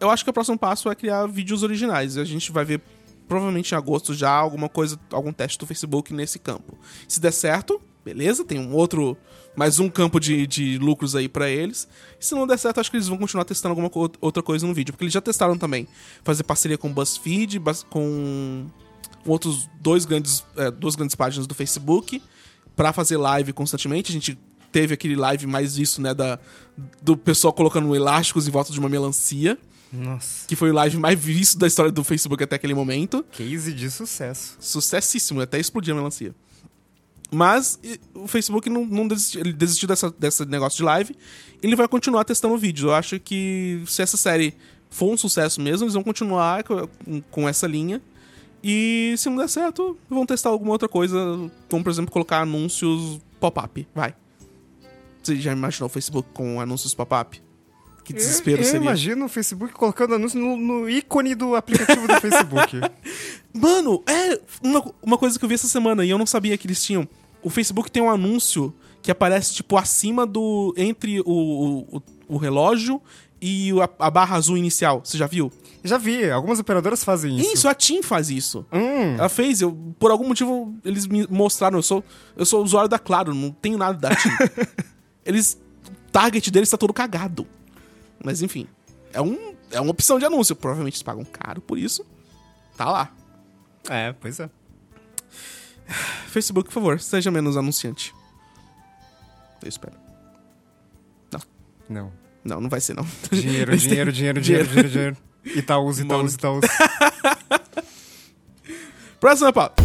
Eu 0.00 0.08
acho 0.10 0.24
que 0.24 0.30
o 0.30 0.32
próximo 0.32 0.58
passo 0.58 0.90
é 0.90 0.94
criar 0.94 1.26
vídeos 1.26 1.62
originais. 1.62 2.16
A 2.16 2.24
gente 2.24 2.50
vai 2.50 2.64
ver 2.64 2.80
provavelmente 3.28 3.72
em 3.72 3.76
agosto 3.76 4.14
já 4.14 4.30
alguma 4.30 4.68
coisa, 4.68 4.98
algum 5.12 5.30
teste 5.30 5.58
do 5.58 5.66
Facebook 5.66 6.14
nesse 6.14 6.38
campo. 6.38 6.78
Se 7.06 7.20
der 7.20 7.32
certo, 7.32 7.82
beleza, 8.02 8.42
tem 8.42 8.58
um 8.58 8.72
outro, 8.74 9.18
mais 9.54 9.78
um 9.78 9.90
campo 9.90 10.18
de, 10.18 10.46
de 10.46 10.78
lucros 10.78 11.14
aí 11.14 11.28
para 11.28 11.50
eles. 11.50 11.86
Se 12.18 12.34
não 12.34 12.46
der 12.46 12.58
certo, 12.58 12.80
acho 12.80 12.90
que 12.90 12.96
eles 12.96 13.08
vão 13.08 13.18
continuar 13.18 13.44
testando 13.44 13.72
alguma 13.72 13.90
co 13.90 14.10
outra 14.22 14.42
coisa 14.42 14.66
no 14.66 14.72
vídeo, 14.72 14.94
porque 14.94 15.04
eles 15.04 15.12
já 15.12 15.20
testaram 15.20 15.58
também 15.58 15.86
fazer 16.24 16.44
parceria 16.44 16.78
com 16.78 16.90
BuzzFeed, 16.90 17.60
com 17.90 18.66
outros 19.26 19.68
dois 19.78 20.06
grandes, 20.06 20.42
é, 20.56 20.70
duas 20.70 20.96
grandes 20.96 21.14
páginas 21.14 21.46
do 21.46 21.54
Facebook 21.54 22.22
para 22.78 22.92
fazer 22.92 23.16
live 23.16 23.52
constantemente. 23.52 24.12
A 24.12 24.14
gente 24.14 24.38
teve 24.70 24.94
aquele 24.94 25.16
live 25.16 25.48
mais 25.48 25.76
isso, 25.78 26.00
né, 26.00 26.14
da 26.14 26.38
do 27.02 27.16
pessoal 27.16 27.52
colocando 27.52 27.92
elásticos 27.94 28.46
em 28.46 28.52
volta 28.52 28.72
de 28.72 28.78
uma 28.78 28.88
melancia. 28.88 29.58
Nossa. 29.92 30.46
Que 30.46 30.54
foi 30.54 30.70
o 30.70 30.74
live 30.74 30.96
mais 30.96 31.18
visto 31.18 31.58
da 31.58 31.66
história 31.66 31.90
do 31.90 32.04
Facebook 32.04 32.44
até 32.44 32.54
aquele 32.54 32.74
momento. 32.74 33.24
Case 33.32 33.72
de 33.72 33.90
sucesso. 33.90 34.56
Sucessíssimo, 34.60 35.40
até 35.40 35.58
explodir 35.58 35.92
a 35.92 35.96
melancia. 35.96 36.32
Mas 37.32 37.80
o 38.14 38.28
Facebook 38.28 38.70
não, 38.70 38.86
não 38.86 39.08
desistiu, 39.08 39.40
ele 39.40 39.52
desistiu 39.52 39.88
dessa, 39.88 40.14
desse 40.16 40.44
negócio 40.44 40.76
de 40.76 40.84
live. 40.84 41.16
Ele 41.60 41.74
vai 41.74 41.88
continuar 41.88 42.22
testando 42.24 42.56
vídeos. 42.56 42.84
Eu 42.84 42.94
acho 42.94 43.18
que 43.18 43.82
se 43.88 44.02
essa 44.02 44.16
série 44.16 44.54
for 44.88 45.12
um 45.12 45.16
sucesso 45.16 45.60
mesmo, 45.60 45.84
eles 45.84 45.94
vão 45.94 46.04
continuar 46.04 46.62
com, 46.62 46.88
com 47.28 47.48
essa 47.48 47.66
linha. 47.66 48.00
E 48.62 49.14
se 49.16 49.28
não 49.28 49.36
der 49.36 49.48
certo, 49.48 49.96
vão 50.08 50.26
testar 50.26 50.50
alguma 50.50 50.72
outra 50.72 50.88
coisa. 50.88 51.16
Como, 51.68 51.84
por 51.84 51.90
exemplo, 51.90 52.10
colocar 52.10 52.40
anúncios 52.40 53.20
pop-up. 53.38 53.86
Vai. 53.94 54.14
Você 55.22 55.36
já 55.36 55.52
imaginou 55.52 55.86
o 55.86 55.90
Facebook 55.90 56.28
com 56.32 56.60
anúncios 56.60 56.94
pop-up? 56.94 57.40
Que 58.04 58.14
desespero 58.14 58.62
eu, 58.62 58.64
eu 58.64 58.64
seria. 58.64 58.80
imagino 58.80 59.26
o 59.26 59.28
Facebook 59.28 59.74
colocando 59.74 60.14
anúncio 60.14 60.40
no, 60.40 60.56
no 60.56 60.88
ícone 60.88 61.34
do 61.34 61.54
aplicativo 61.54 62.08
do 62.08 62.18
Facebook. 62.20 62.80
Mano, 63.52 64.02
é 64.06 64.40
uma, 64.62 64.94
uma 65.02 65.18
coisa 65.18 65.38
que 65.38 65.44
eu 65.44 65.48
vi 65.48 65.54
essa 65.56 65.68
semana 65.68 66.04
e 66.04 66.10
eu 66.10 66.16
não 66.16 66.24
sabia 66.24 66.56
que 66.56 66.66
eles 66.66 66.82
tinham. 66.82 67.06
O 67.42 67.50
Facebook 67.50 67.90
tem 67.90 68.02
um 68.02 68.08
anúncio 68.08 68.74
que 69.02 69.10
aparece, 69.10 69.54
tipo, 69.54 69.76
acima 69.76 70.26
do. 70.26 70.72
entre 70.76 71.20
o, 71.20 71.24
o, 71.26 72.02
o 72.28 72.36
relógio 72.38 73.00
e 73.40 73.70
a, 73.80 74.06
a 74.06 74.10
barra 74.10 74.36
azul 74.36 74.56
inicial. 74.56 75.00
Você 75.04 75.16
já 75.16 75.26
viu? 75.26 75.52
Já 75.84 75.96
vi, 75.96 76.28
algumas 76.30 76.58
operadoras 76.58 77.04
fazem 77.04 77.38
isso. 77.38 77.52
Isso, 77.54 77.68
a 77.68 77.74
TIM 77.74 78.02
faz 78.02 78.30
isso. 78.30 78.66
Hum, 78.72 79.14
Ela 79.16 79.28
fez, 79.28 79.60
eu, 79.60 79.72
por 79.98 80.10
algum 80.10 80.26
motivo 80.26 80.74
eles 80.84 81.06
me 81.06 81.26
mostraram, 81.28 81.78
eu 81.78 81.82
sou, 81.82 82.04
eu 82.36 82.44
sou 82.44 82.62
usuário 82.62 82.88
da 82.88 82.98
Claro, 82.98 83.32
não 83.32 83.50
tenho 83.52 83.78
nada 83.78 83.96
da 83.96 84.14
TIM. 84.14 84.28
eles, 85.24 85.58
o 85.86 86.10
target 86.10 86.50
deles 86.50 86.68
tá 86.68 86.76
todo 86.76 86.92
cagado. 86.92 87.46
Mas 88.22 88.42
enfim, 88.42 88.66
é, 89.12 89.20
um, 89.22 89.54
é 89.70 89.80
uma 89.80 89.92
opção 89.92 90.18
de 90.18 90.24
anúncio, 90.24 90.56
provavelmente 90.56 90.94
eles 90.94 91.02
pagam 91.02 91.24
caro 91.24 91.60
por 91.60 91.78
isso. 91.78 92.04
Tá 92.76 92.90
lá. 92.90 93.12
é, 93.88 94.12
pois 94.12 94.40
é. 94.40 94.50
Facebook, 96.26 96.68
por 96.68 96.74
favor, 96.74 97.00
seja 97.00 97.30
menos 97.30 97.56
anunciante. 97.56 98.14
Eu 99.62 99.68
espero. 99.68 99.96
Não. 101.32 101.40
Não, 101.88 102.12
não 102.44 102.68
vai 102.68 102.80
ser 102.80 102.94
não. 102.94 103.06
Dinheiro, 103.30 103.76
dinheiro, 103.76 104.12
dinheiro, 104.12 104.40
dinheiro, 104.40 104.68
dinheiro, 104.68 104.88
dinheiro. 104.88 105.16
Itaús, 105.44 105.98
Itaús, 105.98 106.34
Itaús. 106.34 106.64
Próxima 109.20 109.52
pauta. 109.52 109.82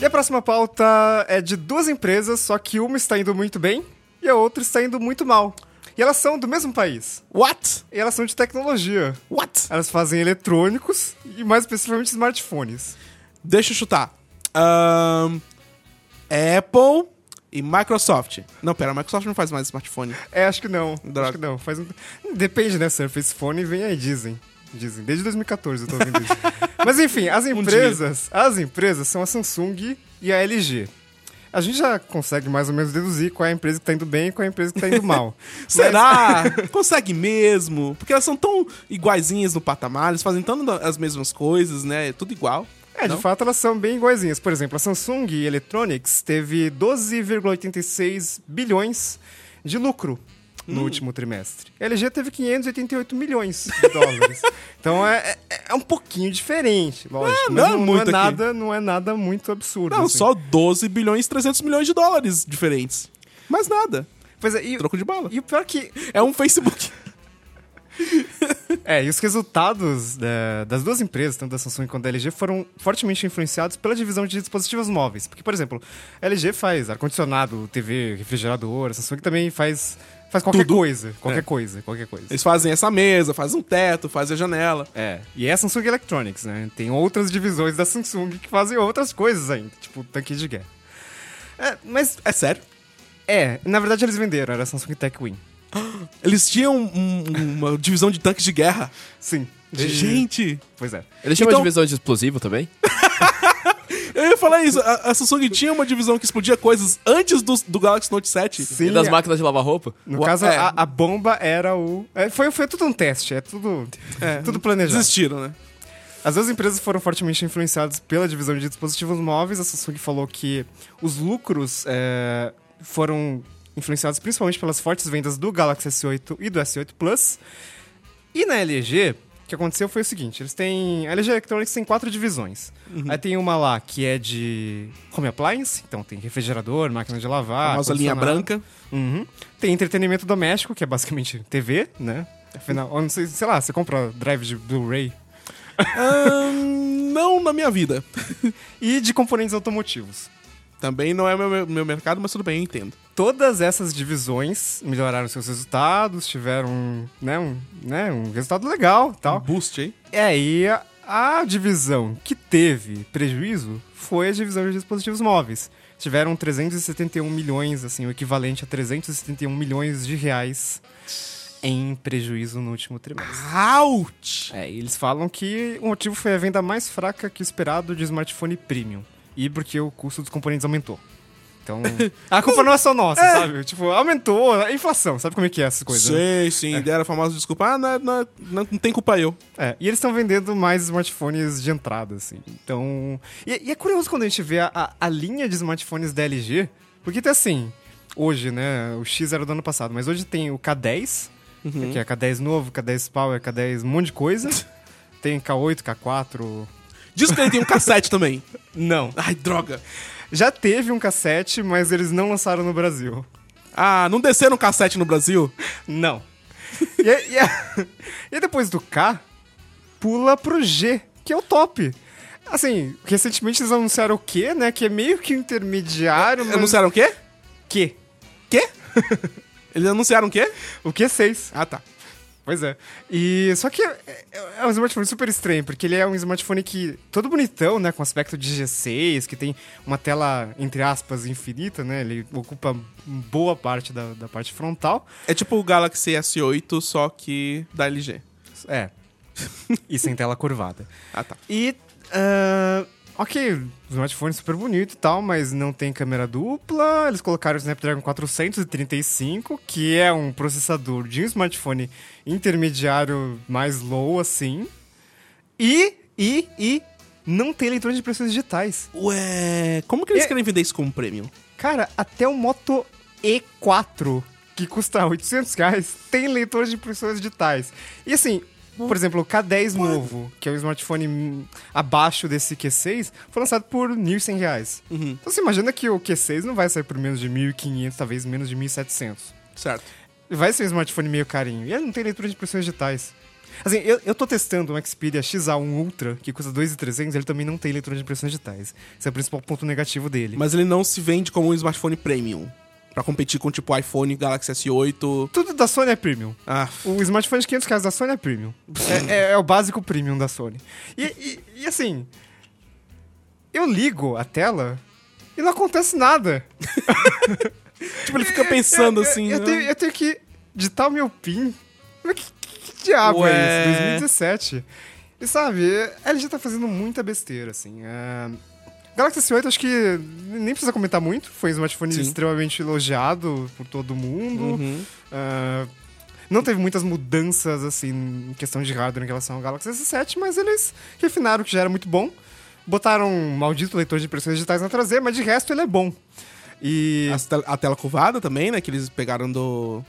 E 0.00 0.04
a 0.04 0.08
próxima 0.08 0.40
pauta 0.40 1.26
é 1.28 1.42
de 1.42 1.56
duas 1.56 1.86
empresas, 1.86 2.40
só 2.40 2.56
que 2.56 2.80
uma 2.80 2.96
está 2.96 3.18
indo 3.18 3.34
muito 3.34 3.58
bem 3.58 3.84
e 4.22 4.28
a 4.30 4.34
outra 4.34 4.62
está 4.62 4.82
indo 4.82 4.98
muito 4.98 5.26
mal. 5.26 5.54
E 5.96 6.02
elas 6.02 6.16
são 6.16 6.38
do 6.38 6.48
mesmo 6.48 6.72
país. 6.72 7.22
What? 7.32 7.84
E 7.92 7.98
elas 7.98 8.14
são 8.14 8.24
de 8.24 8.34
tecnologia. 8.34 9.14
What? 9.30 9.66
Elas 9.68 9.90
fazem 9.90 10.20
eletrônicos 10.20 11.14
e 11.36 11.44
mais 11.44 11.64
especificamente 11.64 12.08
smartphones. 12.08 12.96
Deixa 13.42 13.72
eu 13.72 13.76
chutar. 13.76 14.14
Ahn, 14.54 15.40
Apple 16.58 17.08
e 17.52 17.62
Microsoft. 17.62 18.40
Não, 18.62 18.74
pera, 18.74 18.92
a 18.92 18.94
Microsoft 18.94 19.26
não 19.26 19.34
faz 19.34 19.50
mais 19.50 19.66
smartphone. 19.68 20.14
É, 20.30 20.46
acho 20.46 20.60
que 20.60 20.68
não. 20.68 20.94
Droga. 21.02 21.22
Acho 21.22 21.32
que 21.32 21.38
não. 21.38 21.58
Faz 21.58 21.78
um... 21.78 21.86
Depende, 22.34 22.78
né? 22.78 22.88
Surface 22.88 23.34
Phone 23.34 23.64
vem 23.64 23.84
aí, 23.84 23.96
dizem. 23.96 24.38
Dizem. 24.72 25.04
Desde 25.04 25.24
2014 25.24 25.84
eu 25.84 25.88
tô 25.88 25.96
ouvindo 25.96 26.22
isso. 26.22 26.36
Mas 26.84 26.98
enfim, 26.98 27.28
as 27.28 27.46
empresas. 27.46 28.28
as 28.30 28.58
empresas 28.58 29.08
são 29.08 29.20
a 29.20 29.26
Samsung 29.26 29.96
e 30.22 30.32
a 30.32 30.36
LG. 30.36 30.88
A 31.52 31.60
gente 31.60 31.78
já 31.78 31.98
consegue 31.98 32.48
mais 32.48 32.68
ou 32.68 32.74
menos 32.74 32.92
deduzir 32.92 33.32
qual 33.32 33.46
é 33.46 33.50
a 33.50 33.52
empresa 33.52 33.80
que 33.80 33.84
tá 33.86 33.92
indo 33.92 34.06
bem 34.06 34.28
e 34.28 34.32
qual 34.32 34.44
é 34.44 34.46
a 34.46 34.50
empresa 34.50 34.72
que 34.72 34.80
tá 34.80 34.88
indo 34.88 35.02
mal. 35.02 35.36
Será? 35.66 36.44
Consegue 36.70 37.12
mesmo? 37.12 37.96
Porque 37.98 38.12
elas 38.12 38.24
são 38.24 38.36
tão 38.36 38.66
iguaizinhas 38.88 39.54
no 39.54 39.60
patamar, 39.60 40.10
eles 40.10 40.22
fazem 40.22 40.42
tanto 40.42 40.70
as 40.70 40.96
mesmas 40.96 41.32
coisas, 41.32 41.82
né? 41.82 42.08
É 42.08 42.12
tudo 42.12 42.32
igual. 42.32 42.66
É, 42.94 43.02
de 43.02 43.08
Não? 43.14 43.20
fato 43.20 43.42
elas 43.42 43.56
são 43.56 43.78
bem 43.78 43.96
iguaizinhas. 43.96 44.38
Por 44.38 44.52
exemplo, 44.52 44.76
a 44.76 44.78
Samsung 44.78 45.26
Electronics 45.44 46.22
teve 46.22 46.70
12,86 46.70 48.40
bilhões 48.46 49.18
de 49.64 49.78
lucro 49.78 50.18
Hum. 50.70 50.74
no 50.76 50.82
último 50.82 51.12
trimestre. 51.12 51.72
A 51.80 51.84
LG 51.84 52.10
teve 52.10 52.30
588 52.30 53.14
milhões 53.16 53.68
de 53.80 53.88
dólares. 53.90 54.40
então 54.80 55.06
é, 55.06 55.36
é, 55.50 55.60
é 55.70 55.74
um 55.74 55.80
pouquinho 55.80 56.30
diferente, 56.30 57.08
lógico. 57.10 57.38
É, 57.38 57.44
mas 57.50 57.56
não 57.56 57.64
é 57.66 57.68
não, 57.70 57.78
não 57.78 57.86
muito 57.86 57.98
é 57.98 58.02
aqui. 58.02 58.12
nada, 58.12 58.52
não 58.52 58.74
é 58.74 58.80
nada 58.80 59.16
muito 59.16 59.50
absurdo. 59.52 59.96
Não, 59.96 60.04
assim. 60.04 60.18
só 60.18 60.34
12 60.34 60.88
bilhões 60.88 61.26
e 61.26 61.28
300 61.28 61.60
milhões 61.62 61.86
de 61.86 61.94
dólares 61.94 62.44
diferentes. 62.46 63.10
Mais 63.48 63.68
nada. 63.68 64.06
Pois 64.40 64.54
é, 64.54 64.64
e, 64.64 64.78
Troco 64.78 64.96
de 64.96 65.04
bala. 65.04 65.28
e 65.32 65.38
o 65.38 65.42
pior 65.42 65.64
que 65.64 65.90
É 66.14 66.22
um 66.22 66.32
Facebook. 66.32 66.90
É, 68.84 69.04
e 69.04 69.08
os 69.08 69.18
resultados 69.18 70.16
da- 70.16 70.64
das 70.66 70.82
duas 70.82 71.00
empresas, 71.00 71.36
tanto 71.36 71.50
da 71.50 71.58
Samsung 71.58 71.86
quanto 71.86 72.04
da 72.04 72.08
LG, 72.08 72.30
foram 72.30 72.64
fortemente 72.76 73.26
influenciados 73.26 73.76
pela 73.76 73.94
divisão 73.94 74.26
de 74.26 74.38
dispositivos 74.40 74.88
móveis. 74.88 75.26
Porque, 75.26 75.42
por 75.42 75.52
exemplo, 75.52 75.82
a 76.20 76.26
LG 76.26 76.52
faz 76.52 76.88
ar-condicionado, 76.88 77.68
TV, 77.72 78.14
refrigerador, 78.16 78.90
a 78.90 78.94
Samsung 78.94 79.18
também 79.18 79.50
faz, 79.50 79.98
faz 80.30 80.42
qualquer 80.44 80.64
Tudo. 80.64 80.74
coisa. 80.76 81.14
Qualquer 81.20 81.38
É. 81.40 81.42
coisa, 81.42 81.82
qualquer 81.82 82.06
coisa. 82.06 82.26
Eles 82.30 82.42
fazem 82.42 82.72
essa 82.72 82.90
mesa, 82.90 83.34
fazem 83.34 83.58
um 83.58 83.62
teto, 83.62 84.08
fazem 84.08 84.34
a 84.34 84.38
janela. 84.38 84.86
É, 84.94 85.20
e 85.36 85.46
é 85.46 85.52
a 85.52 85.56
Samsung 85.56 85.84
Electronics, 85.86 86.44
né? 86.44 86.70
Tem 86.76 86.90
outras 86.90 87.30
divisões 87.30 87.76
da 87.76 87.84
Samsung 87.84 88.30
que 88.38 88.48
fazem 88.48 88.78
outras 88.78 89.12
coisas 89.12 89.50
ainda, 89.50 89.70
tipo 89.80 90.02
tanque 90.04 90.34
de 90.34 90.48
guerra. 90.48 90.66
É, 91.58 91.76
mas, 91.84 92.16
É 92.24 92.32
sério? 92.32 92.62
é, 93.28 93.60
na 93.64 93.78
verdade 93.80 94.04
eles 94.04 94.16
venderam, 94.16 94.54
era 94.54 94.62
a 94.62 94.66
Samsung 94.66 94.94
Tech 94.94 95.16
Win. 95.22 95.36
Eles 96.24 96.48
tinham 96.50 96.74
um- 96.76 97.24
uma 97.58 97.76
divisão 97.78 98.10
de 98.10 98.18
tanques 98.18 98.44
de 98.44 98.50
guerra. 98.52 98.90
Sim. 99.20 99.46
de- 99.72 99.88
Gente! 99.88 100.58
Pois 100.76 100.92
é. 100.92 101.04
Eles 101.22 101.38
tinham 101.38 101.48
Então- 101.48 101.60
uma 101.60 101.64
divisão 101.64 101.84
de 101.84 101.94
explosivo 101.94 102.40
também? 102.40 102.68
Eu 104.20 104.30
ia 104.30 104.36
falar 104.36 104.62
isso. 104.64 104.78
A, 104.80 105.10
a 105.10 105.14
Samsung 105.14 105.48
tinha 105.48 105.72
uma 105.72 105.86
divisão 105.86 106.18
que 106.18 106.24
explodia 106.24 106.56
coisas 106.56 106.98
antes 107.06 107.42
do, 107.42 107.54
do 107.66 107.80
Galaxy 107.80 108.10
Note 108.12 108.28
7. 108.28 108.64
Sim, 108.64 108.86
e 108.86 108.90
das 108.90 109.06
é- 109.06 109.10
máquinas 109.10 109.38
de 109.38 109.42
lavar 109.44 109.62
roupa? 109.64 109.94
No 110.06 110.18
Ua- 110.20 110.26
caso, 110.26 110.46
é. 110.46 110.56
a, 110.56 110.72
a 110.76 110.86
bomba 110.86 111.38
era 111.40 111.76
o. 111.76 112.04
é, 112.14 112.28
foi, 112.30 112.50
foi 112.50 112.66
tudo 112.68 112.84
um 112.84 112.92
teste, 112.92 113.34
é 113.34 113.40
tudo, 113.40 113.88
É, 114.20 114.38
tudo 114.42 114.60
planejado. 114.60 114.98
Desistiram, 114.98 115.40
né? 115.40 115.54
As 116.22 116.34
duas 116.34 116.50
empresas 116.50 116.78
foram 116.78 117.00
fortemente 117.00 117.44
influenciadas 117.44 117.98
pela 117.98 118.28
divisão 118.28 118.56
de 118.58 118.68
dispositivos 118.68 119.18
móveis. 119.18 119.58
A 119.58 119.64
Samsung 119.64 119.96
falou 119.96 120.26
que 120.26 120.66
os 121.00 121.16
lucros 121.16 121.84
é, 121.86 122.52
foram 122.82 123.42
influenciados 123.74 124.18
principalmente 124.18 124.58
pelas 124.58 124.78
fortes 124.80 125.08
vendas 125.08 125.38
do 125.38 125.50
Galaxy 125.50 125.88
S8 125.88 126.36
e 126.38 126.50
do 126.50 126.60
S8 126.60 126.88
Plus. 126.98 127.38
E 128.34 128.44
na 128.44 128.56
LG, 128.56 129.12
o 129.12 129.14
que 129.50 129.54
aconteceu 129.54 129.88
foi 129.88 130.02
o 130.02 130.04
seguinte: 130.04 130.42
eles 130.42 130.54
têm. 130.54 131.06
A 131.06 131.12
LG 131.12 131.30
Electronics 131.30 131.74
tem 131.74 131.84
quatro 131.84 132.10
divisões. 132.10 132.72
Aí 133.08 133.18
tem 133.18 133.36
uma 133.36 133.56
lá 133.56 133.78
que 133.78 134.06
é 134.06 134.18
de 134.18 134.88
home 135.14 135.28
appliance, 135.28 135.82
então 135.86 136.02
tem 136.02 136.18
refrigerador, 136.18 136.90
máquina 136.90 137.18
de 137.18 137.26
lavar. 137.26 137.68
a 137.68 137.70
famosa 137.72 137.94
linha 137.94 138.14
branca. 138.14 138.62
Uhum. 138.90 139.26
Tem 139.60 139.72
entretenimento 139.72 140.24
doméstico, 140.24 140.74
que 140.74 140.82
é 140.82 140.86
basicamente 140.86 141.44
TV, 141.50 141.88
né? 141.98 142.26
Afinal, 142.54 142.88
não 143.00 143.08
sei, 143.08 143.26
sei 143.26 143.46
lá, 143.46 143.60
você 143.60 143.72
compra 143.72 144.10
drive 144.14 144.44
de 144.44 144.56
Blu-ray. 144.56 145.12
Ahn, 145.78 147.12
não 147.12 147.42
na 147.42 147.52
minha 147.52 147.70
vida. 147.70 148.02
E 148.80 149.00
de 149.00 149.12
componentes 149.12 149.52
automotivos. 149.52 150.30
Também 150.80 151.12
não 151.12 151.28
é 151.28 151.36
meu, 151.36 151.66
meu 151.66 151.84
mercado, 151.84 152.20
mas 152.20 152.32
tudo 152.32 152.42
bem, 152.42 152.56
eu 152.56 152.62
entendo. 152.62 152.94
Todas 153.14 153.60
essas 153.60 153.92
divisões 153.92 154.82
melhoraram 154.84 155.28
seus 155.28 155.46
resultados, 155.48 156.26
tiveram 156.26 157.08
né, 157.20 157.38
um, 157.38 157.56
né, 157.82 158.12
um 158.12 158.30
resultado 158.30 158.66
legal 158.68 159.12
tal. 159.12 159.38
Um 159.38 159.40
boost 159.40 159.80
aí. 159.80 159.94
É, 160.10 160.38
e 160.38 160.68
a, 160.68 160.82
a 161.06 161.44
divisão 161.44 162.16
que 162.24 162.34
teve 162.34 163.04
prejuízo 163.12 163.80
foi 163.94 164.28
a 164.28 164.32
divisão 164.32 164.64
de 164.64 164.72
dispositivos 164.72 165.20
móveis. 165.20 165.70
Tiveram 165.98 166.34
371 166.34 167.28
milhões, 167.28 167.84
assim, 167.84 168.06
o 168.06 168.10
equivalente 168.10 168.64
a 168.64 168.66
371 168.66 169.54
milhões 169.54 170.06
de 170.06 170.16
reais 170.16 170.80
em 171.62 171.94
prejuízo 171.94 172.60
no 172.60 172.70
último 172.70 172.98
trimestre. 172.98 173.36
Ouch! 173.80 174.50
É, 174.54 174.70
eles 174.70 174.96
falam 174.96 175.28
que 175.28 175.78
o 175.82 175.88
motivo 175.88 176.14
foi 176.14 176.34
a 176.34 176.38
venda 176.38 176.62
mais 176.62 176.88
fraca 176.88 177.28
que 177.28 177.42
o 177.42 177.44
esperado 177.44 177.94
de 177.94 178.04
smartphone 178.04 178.56
premium. 178.56 179.04
E 179.36 179.48
porque 179.48 179.78
o 179.78 179.90
custo 179.90 180.22
dos 180.22 180.30
componentes 180.30 180.64
aumentou. 180.64 180.98
Então, 181.78 182.10
a 182.30 182.42
culpa 182.42 182.62
não 182.62 182.72
é 182.72 182.76
só 182.78 182.92
nossa, 182.92 183.20
sabe? 183.20 183.64
Tipo, 183.64 183.90
aumentou 183.90 184.54
a 184.54 184.72
inflação, 184.72 185.18
sabe 185.18 185.34
como 185.34 185.46
é 185.46 185.50
que 185.50 185.62
é 185.62 185.66
essas 185.66 185.82
coisas? 185.82 186.10
né? 186.10 186.16
Sei, 186.18 186.50
sim. 186.50 186.80
Deram 186.80 187.02
a 187.02 187.04
famosa 187.04 187.34
desculpa. 187.34 187.66
Ah, 187.74 187.78
não, 187.78 187.88
é- 187.88 187.98
não, 187.98 188.20
é- 188.20 188.26
não, 188.50 188.68
não 188.70 188.78
tem 188.78 188.92
culpa 188.92 189.18
eu. 189.18 189.34
É, 189.56 189.76
e 189.78 189.86
eles 189.86 189.98
estão 189.98 190.12
vendendo 190.12 190.54
mais 190.56 190.82
smartphones 190.84 191.62
de 191.62 191.70
entrada, 191.70 192.14
assim. 192.16 192.36
Então. 192.48 193.20
E, 193.46 193.68
e 193.68 193.70
é 193.70 193.74
curioso 193.74 194.08
quando 194.10 194.22
a 194.22 194.28
gente 194.28 194.42
vê 194.42 194.58
a, 194.60 194.70
a, 194.74 194.92
a 195.00 195.08
linha 195.08 195.48
de 195.48 195.54
smartphones 195.54 196.12
da 196.12 196.22
LG, 196.24 196.68
porque 197.04 197.22
tem 197.22 197.30
assim, 197.32 197.72
hoje, 198.16 198.50
né? 198.50 198.94
O 199.00 199.04
X 199.04 199.32
era 199.32 199.44
do 199.46 199.52
ano 199.52 199.62
passado, 199.62 199.92
mas 199.94 200.08
hoje 200.08 200.24
tem 200.24 200.50
o 200.50 200.58
K10, 200.58 201.28
que 201.92 201.98
é 201.98 202.04
K10 202.04 202.38
novo, 202.40 202.70
K10 202.72 203.10
Power, 203.10 203.40
K10, 203.40 203.84
um 203.84 203.88
monte 203.88 204.06
de 204.06 204.12
coisa. 204.12 204.48
tem 205.22 205.38
K8, 205.38 205.82
K4. 205.82 206.66
Diz 207.14 207.30
que 207.30 207.40
ele 207.40 207.50
tem 207.50 207.60
um 207.60 207.64
cassete 207.64 208.08
também. 208.10 208.42
Não. 208.74 209.12
Ai, 209.16 209.34
droga. 209.34 209.80
Já 210.32 210.50
teve 210.50 210.92
um 210.92 210.98
cassete, 210.98 211.62
mas 211.62 211.90
eles 211.92 212.10
não 212.10 212.30
lançaram 212.30 212.62
no 212.62 212.72
Brasil. 212.72 213.24
Ah, 213.74 214.08
não 214.10 214.20
desceram 214.20 214.54
um 214.54 214.58
cassete 214.58 214.98
no 214.98 215.04
Brasil? 215.04 215.52
Não. 215.86 216.22
e, 216.98 217.08
e 217.08 217.86
e 218.36 218.40
depois 218.40 218.70
do 218.70 218.80
K, 218.80 219.20
pula 219.98 220.36
pro 220.36 220.62
G, 220.62 221.00
que 221.24 221.32
é 221.32 221.36
o 221.36 221.42
top. 221.42 221.92
Assim, 222.46 222.96
recentemente 223.04 223.62
eles 223.62 223.72
anunciaram 223.72 224.14
o 224.14 224.18
Q, 224.18 224.54
né? 224.54 224.72
Que 224.72 224.86
é 224.86 224.88
meio 224.88 225.18
que 225.18 225.32
intermediário, 225.34 226.44
mas... 226.44 226.54
Anunciaram 226.54 226.88
o 226.88 226.92
quê? 226.92 227.12
Q. 227.68 227.94
Quê? 228.48 228.68
Eles 229.72 229.88
anunciaram 229.88 230.26
o 230.26 230.30
quê? 230.30 230.50
O 230.82 230.92
Q6. 230.92 231.50
Ah, 231.54 231.64
tá. 231.64 231.80
Pois 232.44 232.62
é. 232.62 232.76
E 233.10 233.52
só 233.56 233.68
que 233.70 233.82
é, 233.82 234.24
é- 234.32 234.66
um 234.66 234.70
smartphone 234.70 235.06
super 235.06 235.28
estranho, 235.28 235.62
porque 235.62 235.86
ele 235.86 235.94
é 235.94 236.06
um 236.06 236.14
smartphone 236.14 236.62
que 236.62 236.98
todo 237.12 237.28
bonitão, 237.28 237.78
né, 237.78 237.92
com 237.92 238.02
aspecto 238.02 238.36
de 238.36 238.62
G6, 238.62 239.26
que 239.26 239.36
tem 239.36 239.54
uma 239.86 239.98
tela 239.98 240.54
entre 240.58 240.82
aspas 240.82 241.26
infinita, 241.26 241.84
né? 241.84 242.00
Ele 242.00 242.26
ocupa 242.32 242.76
boa 243.06 243.54
parte 243.54 243.92
da, 243.92 244.14
da 244.14 244.28
parte 244.28 244.52
frontal. 244.52 245.06
É 245.26 245.34
tipo 245.34 245.56
o 245.56 245.62
Galaxy 245.62 246.12
S8, 246.12 246.80
só 246.80 247.08
que 247.08 247.66
da 247.74 247.86
LG. 247.86 248.20
É. 248.68 248.90
e 249.88 249.98
sem 249.98 250.14
tela 250.16 250.34
curvada. 250.36 250.86
Ah, 251.12 251.22
tá. 251.24 251.36
E 251.48 251.74
ah, 252.12 252.84
OK, 253.18 253.62
smartphone 253.90 254.32
super 254.32 254.54
bonito 254.56 254.94
e 254.94 254.96
tal, 254.96 255.20
mas 255.20 255.52
não 255.52 255.72
tem 255.72 255.92
câmera 255.92 256.26
dupla. 256.26 257.06
Eles 257.08 257.20
colocaram 257.20 257.56
o 257.56 257.58
Snapdragon 257.60 258.00
435, 258.00 259.60
que 259.66 259.96
é 259.96 260.10
um 260.12 260.32
processador 260.32 261.06
de 261.06 261.22
um 261.22 261.26
smartphone 261.26 261.90
intermediário 262.26 263.38
mais 263.48 263.80
low 263.82 264.18
assim. 264.18 264.66
E 265.58 265.94
e 266.16 266.48
e 266.58 266.82
não 267.26 267.52
tem 267.52 267.68
leitor 267.68 267.92
de 267.92 267.98
impressões 267.98 268.30
digitais. 268.30 268.88
Ué, 268.94 269.82
como 269.86 270.06
que 270.06 270.12
eles 270.14 270.24
É- 270.24 270.28
querem 270.28 270.42
vender 270.42 270.62
isso 270.62 270.74
como 270.74 270.90
premium? 270.90 271.28
Cara, 271.58 271.90
até 271.96 272.26
o 272.26 272.32
Moto 272.34 272.86
E4, 273.22 274.22
que 274.56 274.66
custa 274.66 275.04
800 275.06 275.52
reais, 275.54 275.94
tem 276.10 276.26
leitor 276.28 276.64
de 276.64 276.74
impressões 276.74 277.18
digitais. 277.18 277.70
E 278.06 278.14
assim, 278.14 278.40
por 278.86 278.96
exemplo, 278.96 279.20
o 279.20 279.24
K10 279.24 279.74
novo, 279.74 280.32
que 280.40 280.48
é 280.48 280.52
um 280.52 280.56
smartphone 280.56 281.48
abaixo 281.72 282.28
desse 282.28 282.56
Q6, 282.56 283.12
foi 283.30 283.40
lançado 283.40 283.62
por 283.64 283.90
1.100 283.90 284.38
reais. 284.38 284.82
Uhum. 284.90 285.18
Então 285.20 285.32
você 285.32 285.40
imagina 285.40 285.72
que 285.72 285.88
o 285.88 285.98
Q6 285.98 286.44
não 286.44 286.54
vai 286.54 286.68
sair 286.68 286.82
por 286.82 286.98
menos 286.98 287.20
de 287.20 287.28
1.500, 287.28 287.94
talvez 287.96 288.24
menos 288.24 288.48
de 288.48 288.56
1.700. 288.56 289.16
Certo. 289.56 289.84
Vai 290.28 290.52
ser 290.52 290.64
um 290.64 290.66
smartphone 290.66 291.08
meio 291.08 291.26
carinho. 291.26 291.66
E 291.66 291.72
ele 291.72 291.84
não 291.84 291.92
tem 291.92 292.04
leitura 292.04 292.28
de 292.28 292.34
impressões 292.34 292.64
digitais. 292.64 293.12
Assim, 293.64 293.78
eu, 293.78 294.00
eu 294.06 294.14
tô 294.14 294.26
testando 294.26 294.74
um 294.74 294.82
Xperia 294.82 295.20
XA1 295.20 295.60
Ultra, 295.60 296.16
que 296.22 296.32
custa 296.32 296.52
2.300, 296.52 297.14
ele 297.14 297.24
também 297.24 297.44
não 297.44 297.58
tem 297.58 297.72
leitura 297.72 297.96
de 297.96 298.02
impressões 298.02 298.32
digitais. 298.32 298.74
Esse 298.98 299.08
é 299.08 299.10
o 299.10 299.12
principal 299.12 299.42
ponto 299.42 299.66
negativo 299.66 300.08
dele. 300.08 300.36
Mas 300.36 300.54
ele 300.54 300.64
não 300.64 300.82
se 300.82 301.00
vende 301.00 301.30
como 301.30 301.48
um 301.48 301.54
smartphone 301.54 301.96
premium. 301.96 302.48
Pra 302.94 303.04
competir 303.04 303.38
com, 303.38 303.50
tipo, 303.50 303.76
iPhone, 303.76 304.16
Galaxy 304.16 304.50
S8. 304.52 305.30
Tudo 305.32 305.54
da 305.54 305.66
Sony 305.68 305.92
é 305.92 305.96
premium. 305.96 306.34
Ah, 306.46 306.68
O 306.84 307.00
smartphone 307.02 307.40
de 307.40 307.46
500 307.46 307.68
reais 307.68 307.82
da 307.84 307.90
Sony 307.90 308.12
é 308.12 308.16
premium. 308.16 308.52
É, 309.08 309.12
é- 309.14 309.30
é 309.32 309.36
o 309.36 309.42
básico 309.44 309.80
premium 309.80 310.18
da 310.18 310.26
Sony. 310.26 310.60
E, 310.98 311.04
e- 311.04 311.40
e, 311.62 311.66
assim, 311.68 312.04
eu 313.52 313.64
ligo 313.64 314.16
a 314.16 314.24
tela 314.24 314.78
e 315.36 315.42
não 315.42 315.50
acontece 315.50 315.96
nada. 315.96 316.44
tipo, 318.04 318.18
ele 318.18 318.24
fica 318.24 318.44
pensando 318.44 319.00
Eu- 319.00 319.04
eu- 319.04 319.10
assim. 319.10 319.28
Eu, 319.30 319.38
né? 319.38 319.44
tenho, 319.44 319.60
eu 319.62 319.74
tenho 319.76 319.92
que 319.92 320.20
digitar 320.54 320.88
o 320.88 320.90
meu 320.90 321.08
PIN. 321.08 321.54
Mas 322.02 322.14
que, 322.14 322.24
que- 322.40 322.72
que 322.72 322.84
diabo 322.86 323.20
Ué. 323.20 323.30
é 323.32 323.70
isso? 323.70 324.08
2017. 324.08 324.64
E 325.20 325.26
sabe, 325.26 325.62
a 326.04 326.10
LG 326.10 326.28
tá 326.28 326.38
fazendo 326.38 326.66
muita 326.66 327.02
besteira, 327.02 327.50
assim. 327.50 327.82
É... 327.84 328.30
Galaxy 329.00 329.20
S8 329.20 329.46
acho 329.46 329.58
que 329.60 330.00
nem 330.28 330.52
precisa 330.54 330.72
comentar 330.72 331.00
muito. 331.00 331.30
Foi 331.30 331.50
um 331.50 331.54
smartphone 331.54 331.92
Sim. 331.92 332.02
extremamente 332.02 332.62
elogiado 332.62 333.50
por 333.56 333.66
todo 333.66 333.94
mundo. 333.94 334.42
Uhum. 334.42 334.82
Ah, 335.10 335.66
não 336.28 336.42
teve 336.42 336.60
muitas 336.60 336.82
mudanças, 336.82 337.64
assim, 337.64 337.88
em 338.30 338.34
questão 338.34 338.62
de 338.62 338.72
hardware 338.72 339.02
em 339.04 339.06
relação 339.08 339.36
ao 339.36 339.42
Galaxy 339.42 339.68
S7, 339.70 340.16
mas 340.18 340.36
eles 340.38 340.72
refinaram 341.00 341.42
o 341.42 341.44
que 341.44 341.50
já 341.52 341.60
era 341.60 341.68
muito 341.68 341.88
bom. 341.88 342.10
Botaram 342.66 343.10
um 343.12 343.36
maldito 343.36 343.76
leitor 343.76 343.98
de 343.98 344.04
impressões 344.06 344.36
digitais 344.36 344.60
na 344.62 344.68
traseira, 344.68 345.02
mas 345.02 345.16
de 345.16 345.22
resto 345.22 345.52
ele 345.52 345.62
é 345.62 345.66
bom. 345.66 345.92
E. 346.62 347.08
Tel- 347.28 347.42
a 347.46 347.56
tela 347.56 347.74
curvada 347.74 348.20
também, 348.20 348.50
né? 348.50 348.60
Que 348.60 348.70
eles 348.70 348.88
pegaram 348.88 349.30
do. 349.30 349.82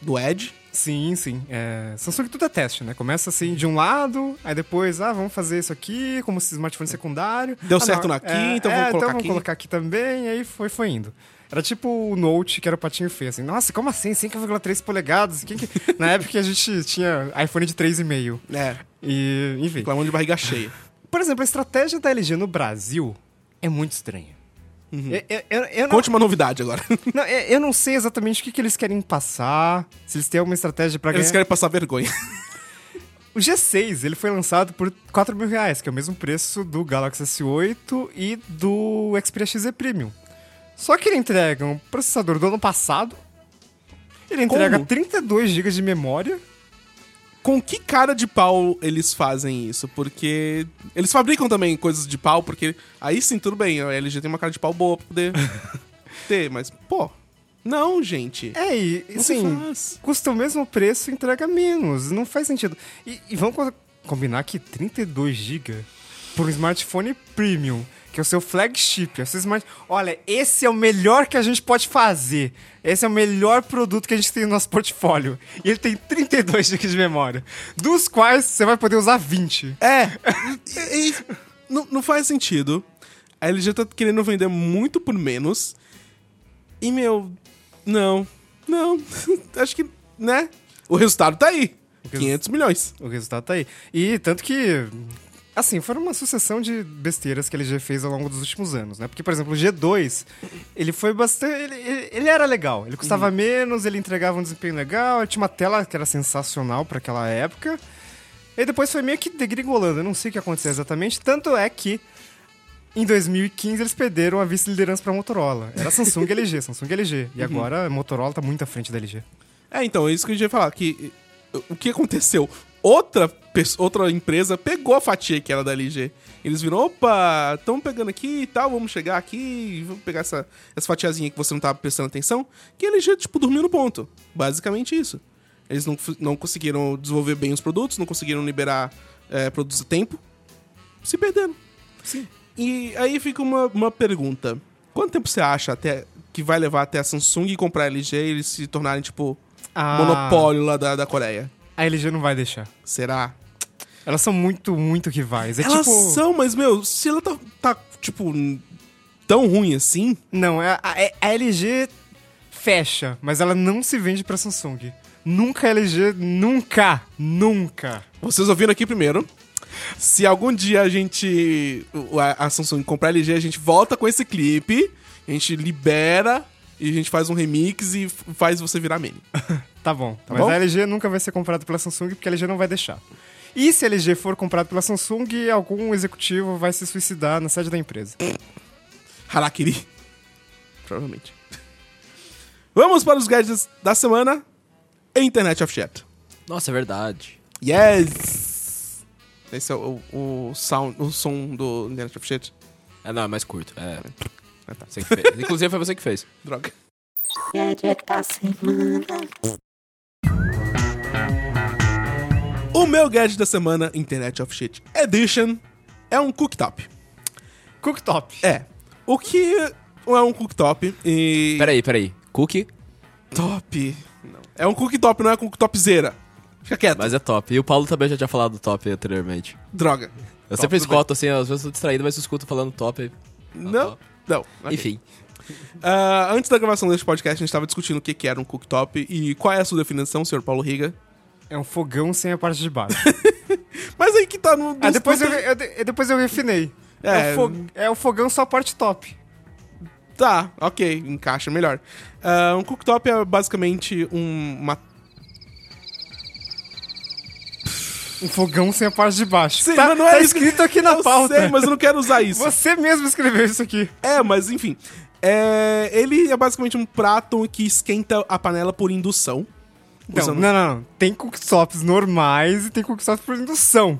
Do 0.00 0.18
Edge. 0.18 0.54
Sim, 0.74 1.14
sim. 1.14 1.40
É, 1.48 1.94
Samsung 1.96 2.26
tudo 2.28 2.44
é 2.44 2.48
teste, 2.48 2.82
né? 2.82 2.94
Começa 2.94 3.30
assim 3.30 3.54
de 3.54 3.64
um 3.64 3.76
lado, 3.76 4.36
aí 4.42 4.56
depois, 4.56 5.00
ah, 5.00 5.12
vamos 5.12 5.32
fazer 5.32 5.60
isso 5.60 5.72
aqui, 5.72 6.20
como 6.24 6.40
se 6.40 6.52
smartphone 6.54 6.88
secundário. 6.88 7.56
Deu 7.62 7.78
Ah, 7.78 7.80
certo 7.80 8.02
não, 8.02 8.08
na 8.08 8.16
aqui, 8.16 8.56
então 8.56 8.72
é, 8.72 8.74
vamos 8.74 8.88
é, 8.88 8.90
colocar 8.90 8.96
então 8.96 9.08
vamos 9.08 9.20
aqui. 9.20 9.28
colocar 9.28 9.52
aqui 9.52 9.68
também, 9.68 10.24
e 10.24 10.28
aí 10.28 10.44
foi, 10.44 10.68
foi 10.68 10.88
indo. 10.90 11.14
Era 11.52 11.62
tipo 11.62 11.88
o 11.88 12.16
Note, 12.16 12.60
que 12.60 12.68
era 12.68 12.74
o 12.74 12.78
patinho 12.78 13.08
feio, 13.08 13.28
assim. 13.28 13.42
Nossa, 13.44 13.72
como 13.72 13.88
assim? 13.88 14.10
5,3 14.10 14.82
polegadas? 14.82 15.44
Quem 15.44 15.56
que... 15.56 15.68
Na 15.96 16.10
época 16.10 16.36
a 16.36 16.42
gente 16.42 16.82
tinha 16.82 17.30
iPhone 17.44 17.64
de 17.64 17.74
3,5. 17.74 18.40
É. 18.52 18.74
E, 19.00 19.56
enfim. 19.60 19.78
Reclamando 19.78 20.06
de 20.06 20.10
barriga 20.10 20.36
cheia. 20.36 20.72
Por 21.08 21.20
exemplo, 21.20 21.42
a 21.42 21.44
estratégia 21.44 22.00
da 22.00 22.10
LG 22.10 22.34
no 22.34 22.48
Brasil 22.48 23.14
é 23.62 23.68
muito 23.68 23.92
estranha. 23.92 24.33
Eu, 25.10 25.22
eu- 25.28 25.42
eu- 25.50 25.64
eu 25.64 25.82
não, 25.82 25.88
Conte 25.96 26.08
uma 26.08 26.18
novidade 26.18 26.62
agora. 26.62 26.82
não, 27.14 27.24
eu, 27.24 27.58
não 27.60 27.72
sei 27.72 27.94
exatamente 27.94 28.40
o 28.40 28.44
que, 28.44 28.52
que 28.52 28.60
eles 28.60 28.76
querem 28.76 29.00
passar, 29.00 29.86
se 30.06 30.16
eles 30.18 30.28
têm 30.28 30.38
alguma 30.38 30.54
estratégia 30.54 30.98
pra 30.98 31.10
Eles 31.10 31.22
ganhar. 31.22 31.32
querem 31.32 31.46
passar 31.46 31.68
vergonha. 31.68 32.10
O 33.34 33.38
G6, 33.40 34.04
ele 34.04 34.14
foi 34.14 34.30
lançado 34.30 34.72
por 34.74 34.92
4 35.10 35.34
mil 35.34 35.48
reais, 35.48 35.82
que 35.82 35.88
é 35.88 35.92
o 35.92 35.94
mesmo 35.94 36.14
preço 36.14 36.62
do 36.62 36.84
Galaxy 36.84 37.22
S8 37.24 38.08
e 38.14 38.36
do 38.48 39.12
Xperia 39.24 39.46
XZ 39.46 39.70
Premium. 39.76 40.12
Só 40.76 40.96
que 40.96 41.08
ele 41.08 41.16
entrega 41.16 41.64
um 41.66 41.76
processador 41.90 42.38
do 42.38 42.46
ano 42.46 42.58
passado, 42.60 43.16
ele 44.30 44.44
entrega 44.44 44.76
Como? 44.76 44.86
32 44.86 45.50
GB 45.50 45.70
de 45.70 45.82
memória, 45.82 46.38
Com 47.44 47.60
que 47.60 47.78
cara 47.78 48.14
de 48.14 48.26
pau 48.26 48.76
eles 48.80 49.12
fazem 49.14 49.68
isso? 49.68 49.86
Porque 49.86 50.66
eles 50.96 51.12
fabricam 51.12 51.46
também 51.48 51.76
coisas 51.76 52.06
de 52.08 52.16
pau, 52.18 52.42
porque 52.42 52.74
aí 53.00 53.20
sim, 53.20 53.38
tudo 53.38 53.54
bem, 53.54 53.80
a 53.82 53.92
LG 53.92 54.20
tem 54.22 54.28
uma 54.30 54.38
cara 54.38 54.50
de 54.50 54.58
pau 54.58 54.72
boa 54.74 54.96
pra 54.96 55.06
poder 55.06 55.32
ter, 56.26 56.50
mas, 56.50 56.70
pô, 56.88 57.10
não, 57.62 58.02
gente. 58.02 58.50
é, 58.54 58.76
e 58.76 59.04
assim, 59.14 59.44
custa 60.00 60.30
o 60.30 60.34
mesmo 60.34 60.64
preço 60.66 61.10
entrega 61.10 61.46
menos, 61.46 62.10
não 62.10 62.24
faz 62.24 62.46
sentido. 62.46 62.76
E, 63.06 63.20
e 63.28 63.36
vamos 63.36 63.54
co- 63.54 63.72
combinar 64.06 64.42
que 64.44 64.58
32 64.58 65.36
GB 65.36 65.84
por 66.34 66.46
um 66.46 66.50
smartphone 66.50 67.14
premium, 67.36 67.84
que 68.14 68.20
é 68.20 68.22
o 68.22 68.24
seu 68.24 68.40
flagship, 68.40 69.10
é 69.18 69.22
o 69.24 69.26
seu 69.26 69.40
smart... 69.40 69.66
Olha, 69.88 70.16
esse 70.24 70.64
é 70.64 70.70
o 70.70 70.72
melhor 70.72 71.26
que 71.26 71.36
a 71.36 71.42
gente 71.42 71.60
pode 71.60 71.88
fazer. 71.88 72.52
Esse 72.84 73.04
é 73.04 73.08
o 73.08 73.10
melhor 73.10 73.60
produto 73.60 74.06
que 74.06 74.14
a 74.14 74.16
gente 74.16 74.32
tem 74.32 74.44
no 74.44 74.50
nosso 74.50 74.68
portfólio. 74.68 75.36
E 75.64 75.68
ele 75.70 75.78
tem 75.78 75.96
32 75.96 76.68
GB 76.68 76.86
de 76.86 76.96
memória, 76.96 77.44
dos 77.76 78.06
quais 78.06 78.44
você 78.44 78.64
vai 78.64 78.76
poder 78.76 78.94
usar 78.94 79.16
20. 79.16 79.76
É. 79.80 80.12
E- 80.94 81.08
e- 81.10 81.14
não, 81.68 81.88
não 81.90 82.02
faz 82.02 82.28
sentido. 82.28 82.84
A 83.40 83.48
LG 83.48 83.72
tá 83.74 83.84
querendo 83.84 84.22
vender 84.22 84.46
muito 84.46 85.00
por 85.00 85.12
menos. 85.14 85.74
E, 86.80 86.92
meu. 86.92 87.32
Não. 87.84 88.24
Não. 88.68 89.00
Acho 89.56 89.74
que, 89.74 89.86
né? 90.16 90.48
O 90.88 90.94
resultado 90.96 91.36
tá 91.36 91.48
aí. 91.48 91.74
500 92.12 92.48
milhões. 92.48 92.94
O 93.00 93.08
resultado 93.08 93.42
tá 93.42 93.54
aí. 93.54 93.66
E 93.92 94.20
tanto 94.20 94.44
que. 94.44 94.86
Assim, 95.56 95.80
foram 95.80 96.02
uma 96.02 96.12
sucessão 96.12 96.60
de 96.60 96.82
besteiras 96.82 97.48
que 97.48 97.54
a 97.54 97.58
LG 97.60 97.78
fez 97.78 98.04
ao 98.04 98.10
longo 98.10 98.28
dos 98.28 98.40
últimos 98.40 98.74
anos, 98.74 98.98
né? 98.98 99.06
Porque, 99.06 99.22
por 99.22 99.32
exemplo, 99.32 99.52
o 99.52 99.56
G2, 99.56 100.26
ele 100.74 100.90
foi 100.90 101.14
bastante. 101.14 101.54
Ele, 101.54 102.08
ele- 102.10 102.28
era 102.28 102.44
legal. 102.44 102.86
Ele 102.86 102.96
custava 102.96 103.30
menos, 103.30 103.84
ele 103.86 103.96
entregava 103.96 104.36
um 104.38 104.42
desempenho 104.42 104.74
legal, 104.74 105.24
tinha 105.26 105.40
uma 105.40 105.48
tela 105.48 105.84
que 105.86 105.94
era 105.94 106.04
sensacional 106.04 106.84
para 106.84 106.98
aquela 106.98 107.28
época. 107.28 107.78
E 108.56 108.64
depois 108.66 108.90
foi 108.90 109.00
meio 109.02 109.16
que 109.18 109.30
degringolando. 109.30 110.00
Eu 110.00 110.04
não 110.04 110.14
sei 110.14 110.28
o 110.28 110.32
que 110.32 110.38
aconteceu 110.38 110.70
exatamente. 110.72 111.20
Tanto 111.20 111.56
é 111.56 111.68
que. 111.70 112.00
Em 112.96 113.04
2015 113.04 113.82
eles 113.82 113.92
perderam 113.94 114.38
a 114.40 114.44
vice-liderança 114.44 115.02
pra 115.02 115.12
Motorola. 115.12 115.72
Era 115.76 115.90
Samsung 115.90 116.26
e 116.28 116.32
LG, 116.32 116.62
Samsung 116.62 116.86
e 116.88 116.92
LG. 116.92 117.28
E 117.34 117.42
agora 117.42 117.86
a 117.86 117.90
Motorola 117.90 118.32
tá 118.32 118.40
muito 118.40 118.62
à 118.62 118.66
frente 118.66 118.92
da 118.92 118.98
LG. 118.98 119.20
É, 119.70 119.84
então, 119.84 120.08
é 120.08 120.12
isso 120.12 120.24
que 120.24 120.30
a 120.30 120.34
gente 120.34 120.42
ia 120.42 120.48
falar. 120.48 120.70
Que, 120.70 121.12
o 121.68 121.74
que 121.74 121.90
aconteceu? 121.90 122.48
Outra, 122.86 123.32
outra 123.78 124.10
empresa 124.10 124.58
pegou 124.58 124.94
a 124.94 125.00
fatia 125.00 125.40
que 125.40 125.50
era 125.50 125.64
da 125.64 125.72
LG. 125.72 126.12
Eles 126.44 126.60
viram, 126.60 126.76
opa, 126.76 127.56
estamos 127.58 127.82
pegando 127.82 128.10
aqui 128.10 128.42
e 128.42 128.46
tal, 128.46 128.70
vamos 128.70 128.92
chegar 128.92 129.16
aqui, 129.16 129.82
vamos 129.86 130.02
pegar 130.02 130.20
essa, 130.20 130.46
essa 130.76 130.86
fatiazinha 130.86 131.30
que 131.30 131.36
você 131.38 131.54
não 131.54 131.60
tava 131.62 131.78
prestando 131.78 132.08
atenção. 132.08 132.46
Que 132.76 132.84
a 132.84 132.90
LG, 132.90 133.16
tipo, 133.16 133.38
dormiu 133.38 133.62
no 133.62 133.70
ponto. 133.70 134.06
Basicamente 134.34 134.94
isso. 134.94 135.18
Eles 135.70 135.86
não, 135.86 135.96
não 136.20 136.36
conseguiram 136.36 136.98
desenvolver 137.00 137.36
bem 137.36 137.54
os 137.54 137.60
produtos, 137.62 137.96
não 137.96 138.04
conseguiram 138.04 138.44
liberar 138.44 138.92
eh, 139.30 139.48
produtos 139.48 139.80
a 139.80 139.84
tempo. 139.84 140.18
Se 141.02 141.16
perderam. 141.16 141.54
Sim. 142.02 142.28
E 142.54 142.94
aí 142.98 143.18
fica 143.18 143.40
uma, 143.40 143.64
uma 143.68 143.90
pergunta. 143.90 144.58
Quanto 144.92 145.10
tempo 145.10 145.26
você 145.26 145.40
acha 145.40 145.72
até 145.72 146.04
que 146.34 146.42
vai 146.42 146.58
levar 146.58 146.82
até 146.82 146.98
a 146.98 147.04
Samsung 147.04 147.56
comprar 147.56 147.84
a 147.84 147.86
LG 147.86 148.14
e 148.14 148.30
eles 148.30 148.46
se 148.46 148.66
tornarem, 148.66 149.00
tipo, 149.00 149.38
Ah. 149.74 149.96
monopólio 149.98 150.62
lá 150.62 150.76
da, 150.76 150.94
da 150.96 151.06
Coreia? 151.06 151.50
A 151.76 151.84
LG 151.86 152.10
não 152.10 152.20
vai 152.20 152.34
deixar. 152.34 152.68
Será? 152.84 153.34
Elas 154.06 154.20
são 154.20 154.32
muito, 154.32 154.76
muito 154.76 155.08
rivais. 155.10 155.58
É 155.58 155.62
Elas 155.62 155.78
tipo. 155.86 156.10
são, 156.10 156.32
mas, 156.34 156.54
meu, 156.54 156.84
se 156.84 157.08
ela 157.08 157.22
tá, 157.22 157.36
tá, 157.60 157.76
tipo, 158.00 158.32
tão 159.26 159.46
ruim 159.48 159.74
assim, 159.74 160.16
Não, 160.30 160.62
é- 160.62 160.72
a, 160.72 160.80
a- 160.82 161.10
a 161.28 161.34
LG 161.34 161.88
fecha, 162.50 163.18
mas 163.22 163.40
ela 163.40 163.54
não 163.54 163.82
se 163.82 163.98
vende 163.98 164.22
pra 164.22 164.36
Samsung. 164.36 164.92
Nunca 165.24 165.68
LG, 165.68 166.12
nunca, 166.16 167.00
nunca. 167.18 168.04
vocês 168.20 168.48
ouviram 168.48 168.72
aqui 168.72 168.84
primeiro. 168.86 169.26
Se 169.98 170.24
algum 170.26 170.52
dia 170.52 170.82
a 170.82 170.88
gente. 170.88 171.84
A, 172.38 172.48
Samsung 172.50 172.82
comprar 172.82 173.08
a 173.08 173.10
LG, 173.10 173.32
a 173.32 173.40
gente 173.40 173.58
volta 173.58 173.96
com 173.96 174.06
esse 174.06 174.24
clipe, 174.24 174.90
a 175.26 175.30
gente 175.32 175.56
libera 175.56 176.44
e 176.78 176.90
a 176.90 176.92
gente 176.92 177.08
faz 177.10 177.28
um 177.30 177.34
remix 177.34 177.94
e 177.94 178.06
faz 178.08 178.60
você 178.60 178.78
virar 178.78 178.98
meme. 178.98 179.20
Tá 179.84 179.92
bom. 179.92 180.16
Tá 180.26 180.32
mas 180.32 180.40
bom? 180.40 180.48
a 180.48 180.54
LG 180.54 180.86
nunca 180.86 181.10
vai 181.10 181.20
ser 181.20 181.30
comprada 181.30 181.64
pela 181.64 181.78
Samsung 181.78 182.08
porque 182.08 182.26
a 182.26 182.32
LG 182.32 182.46
não 182.46 182.56
vai 182.56 182.66
deixar. 182.66 182.98
E 183.54 183.70
se 183.70 183.84
a 183.84 183.88
LG 183.88 184.14
for 184.14 184.34
comprada 184.34 184.66
pela 184.66 184.80
Samsung, 184.80 185.50
algum 185.52 185.92
executivo 185.94 186.56
vai 186.56 186.72
se 186.72 186.86
suicidar 186.86 187.38
na 187.38 187.50
sede 187.50 187.68
da 187.68 187.76
empresa. 187.76 188.16
Harakiri. 189.28 189.86
Provavelmente. 190.86 191.34
Vamos 192.74 193.04
para 193.04 193.18
os 193.18 193.28
gadgets 193.28 193.68
da 193.82 193.94
semana. 193.94 194.42
Internet 195.14 195.62
of 195.62 195.72
Chat. 195.72 196.04
Nossa, 196.48 196.70
é 196.70 196.74
verdade. 196.74 197.38
Yes! 197.62 199.04
Esse 199.52 199.70
é 199.70 199.74
o, 199.76 200.00
o, 200.12 200.52
sound, 200.54 200.96
o 200.98 201.12
som 201.12 201.54
do 201.54 201.88
Internet 201.90 202.16
of 202.16 202.26
Shit. 202.26 202.52
É, 203.04 203.12
não, 203.12 203.22
é 203.22 203.28
mais 203.28 203.44
curto. 203.44 203.74
É. 203.76 204.00
Ah, 204.66 204.74
tá. 204.74 204.86
Você 204.88 205.02
que 205.02 205.14
fez. 205.14 205.38
Inclusive 205.38 205.70
foi 205.70 205.78
você 205.78 205.94
que 205.94 206.02
fez. 206.02 206.26
Droga. 206.42 206.72
Gadget 207.54 208.04
da 208.06 208.22
semana. 208.22 209.06
O 212.74 212.86
meu 212.86 213.08
gadget 213.08 213.38
da 213.38 213.46
semana, 213.46 213.90
Internet 213.94 214.42
of 214.42 214.52
Shit 214.52 214.82
Edition, 214.94 215.56
é 216.10 216.18
um 216.18 216.32
cooktop. 216.32 216.84
Cooktop. 217.80 218.34
É. 218.42 218.62
O 219.06 219.16
que 219.16 219.54
é 220.06 220.20
um 220.20 220.32
cooktop 220.32 220.92
e... 221.04 221.54
Peraí, 221.56 221.82
peraí. 221.82 222.12
Cookie, 222.32 222.66
Top. 223.32 223.96
Não. 224.24 224.40
É 224.56 224.66
um 224.66 224.74
cooktop, 224.74 225.22
não 225.22 225.30
é 225.30 225.36
cooktopzera. 225.36 226.14
Fica 226.64 226.76
quieto. 226.76 226.98
mas 226.98 227.14
é 227.14 227.18
top. 227.18 227.54
E 227.54 227.58
o 227.60 227.64
Paulo 227.64 227.86
também 227.86 228.08
já 228.08 228.16
tinha 228.16 228.26
falado 228.26 228.52
do 228.52 228.58
top 228.58 228.90
anteriormente. 228.90 229.56
Droga. 229.72 230.10
Eu 230.50 230.56
Top, 230.56 230.60
sempre 230.62 230.76
escuto 230.78 231.12
assim, 231.12 231.28
às 231.28 231.48
vezes 231.48 231.64
eu 231.64 231.70
tô 231.70 231.72
distraído, 231.72 232.02
mas 232.02 232.16
eu 232.16 232.20
escuto 232.20 232.46
falando 232.46 232.72
top. 232.72 233.10
Não, 233.54 233.90
top. 233.90 234.02
não. 234.26 234.40
Ok. 234.64 234.72
Enfim. 234.72 235.00
Ah, 235.82 236.32
antes 236.32 236.48
da 236.48 236.56
gravação 236.56 236.88
deste 236.88 237.04
podcast, 237.04 237.36
a 237.36 237.40
gente 237.40 237.48
estava 237.50 237.66
discutindo 237.66 237.98
o 237.98 238.00
que 238.00 238.14
que 238.14 238.26
era 238.26 238.40
um 238.40 238.44
cooktop 238.44 239.06
e 239.10 239.34
qual 239.34 239.52
é 239.52 239.60
a 239.60 239.64
sua 239.66 239.76
definição, 239.76 240.24
senhor 240.24 240.40
Paulo 240.40 240.62
Riga. 240.62 240.94
É 241.50 241.58
um 241.58 241.64
fogão 241.64 242.12
sem 242.12 242.32
a 242.32 242.38
parte 242.38 242.60
de 242.60 242.70
baixo. 242.70 242.96
Mas 243.98 244.14
aí 244.16 244.26
que 244.26 244.38
tá 244.38 244.56
no... 244.56 244.76
ah, 244.80 244.90
depois 244.90 245.20
eu, 245.20 245.28
eu- 245.32 245.56
eu- 245.76 245.84
depois 245.84 246.10
eu 246.10 246.16
refinei. 246.16 246.72
É, 247.02 247.30
É. 247.30 247.32
o 247.32 247.34
fo- 247.36 247.52
é 247.74 247.90
o 247.90 247.94
fogão 247.94 248.28
só 248.30 248.42
a 248.42 248.46
parte 248.46 248.74
top. 248.74 249.16
Tá, 250.16 250.50
ok, 250.60 251.02
encaixa 251.06 251.50
melhor. 251.50 251.80
Ah, 252.22 252.56
um 252.56 252.62
cooktop 252.62 253.08
é 253.10 253.24
basicamente 253.24 254.08
um, 254.12 254.58
uma... 254.60 254.78
Um 258.22 258.28
fogão 258.28 258.72
sem 258.72 258.86
a 258.86 258.90
parte 258.90 259.16
de 259.16 259.24
baixo. 259.26 259.62
Sim, 259.62 259.74
tá, 259.74 259.88
mas 259.88 259.98
não 259.98 260.08
é 260.08 260.12
tá 260.12 260.20
escrito 260.20 260.62
aqui 260.62 260.80
na 260.80 260.92
eu 260.92 261.02
pauta. 261.02 261.34
sei, 261.36 261.48
mas 261.48 261.64
eu 261.64 261.70
não 261.70 261.76
quero 261.76 261.98
usar 261.98 262.22
isso. 262.22 262.40
Você 262.42 262.74
mesmo 262.74 263.06
escreveu 263.06 263.44
isso 263.44 263.62
aqui. 263.62 263.88
É, 264.02 264.22
mas 264.22 264.48
enfim. 264.50 264.76
É, 265.20 265.90
ele 265.92 266.30
é 266.30 266.36
basicamente 266.36 266.76
um 266.76 266.86
prato 266.86 267.46
que 267.50 267.66
esquenta 267.66 268.24
a 268.28 268.38
panela 268.38 268.72
por 268.72 268.90
indução. 268.90 269.46
Não, 270.08 270.22
Usando- 270.22 270.40
não, 270.40 270.52
não, 270.52 270.74
não. 270.76 270.86
Tem 270.98 271.14
cooktops 271.14 271.82
normais 271.82 272.66
e 272.66 272.70
tem 272.70 272.82
cooktops 272.82 273.24
por 273.24 273.36
indução. 273.36 273.98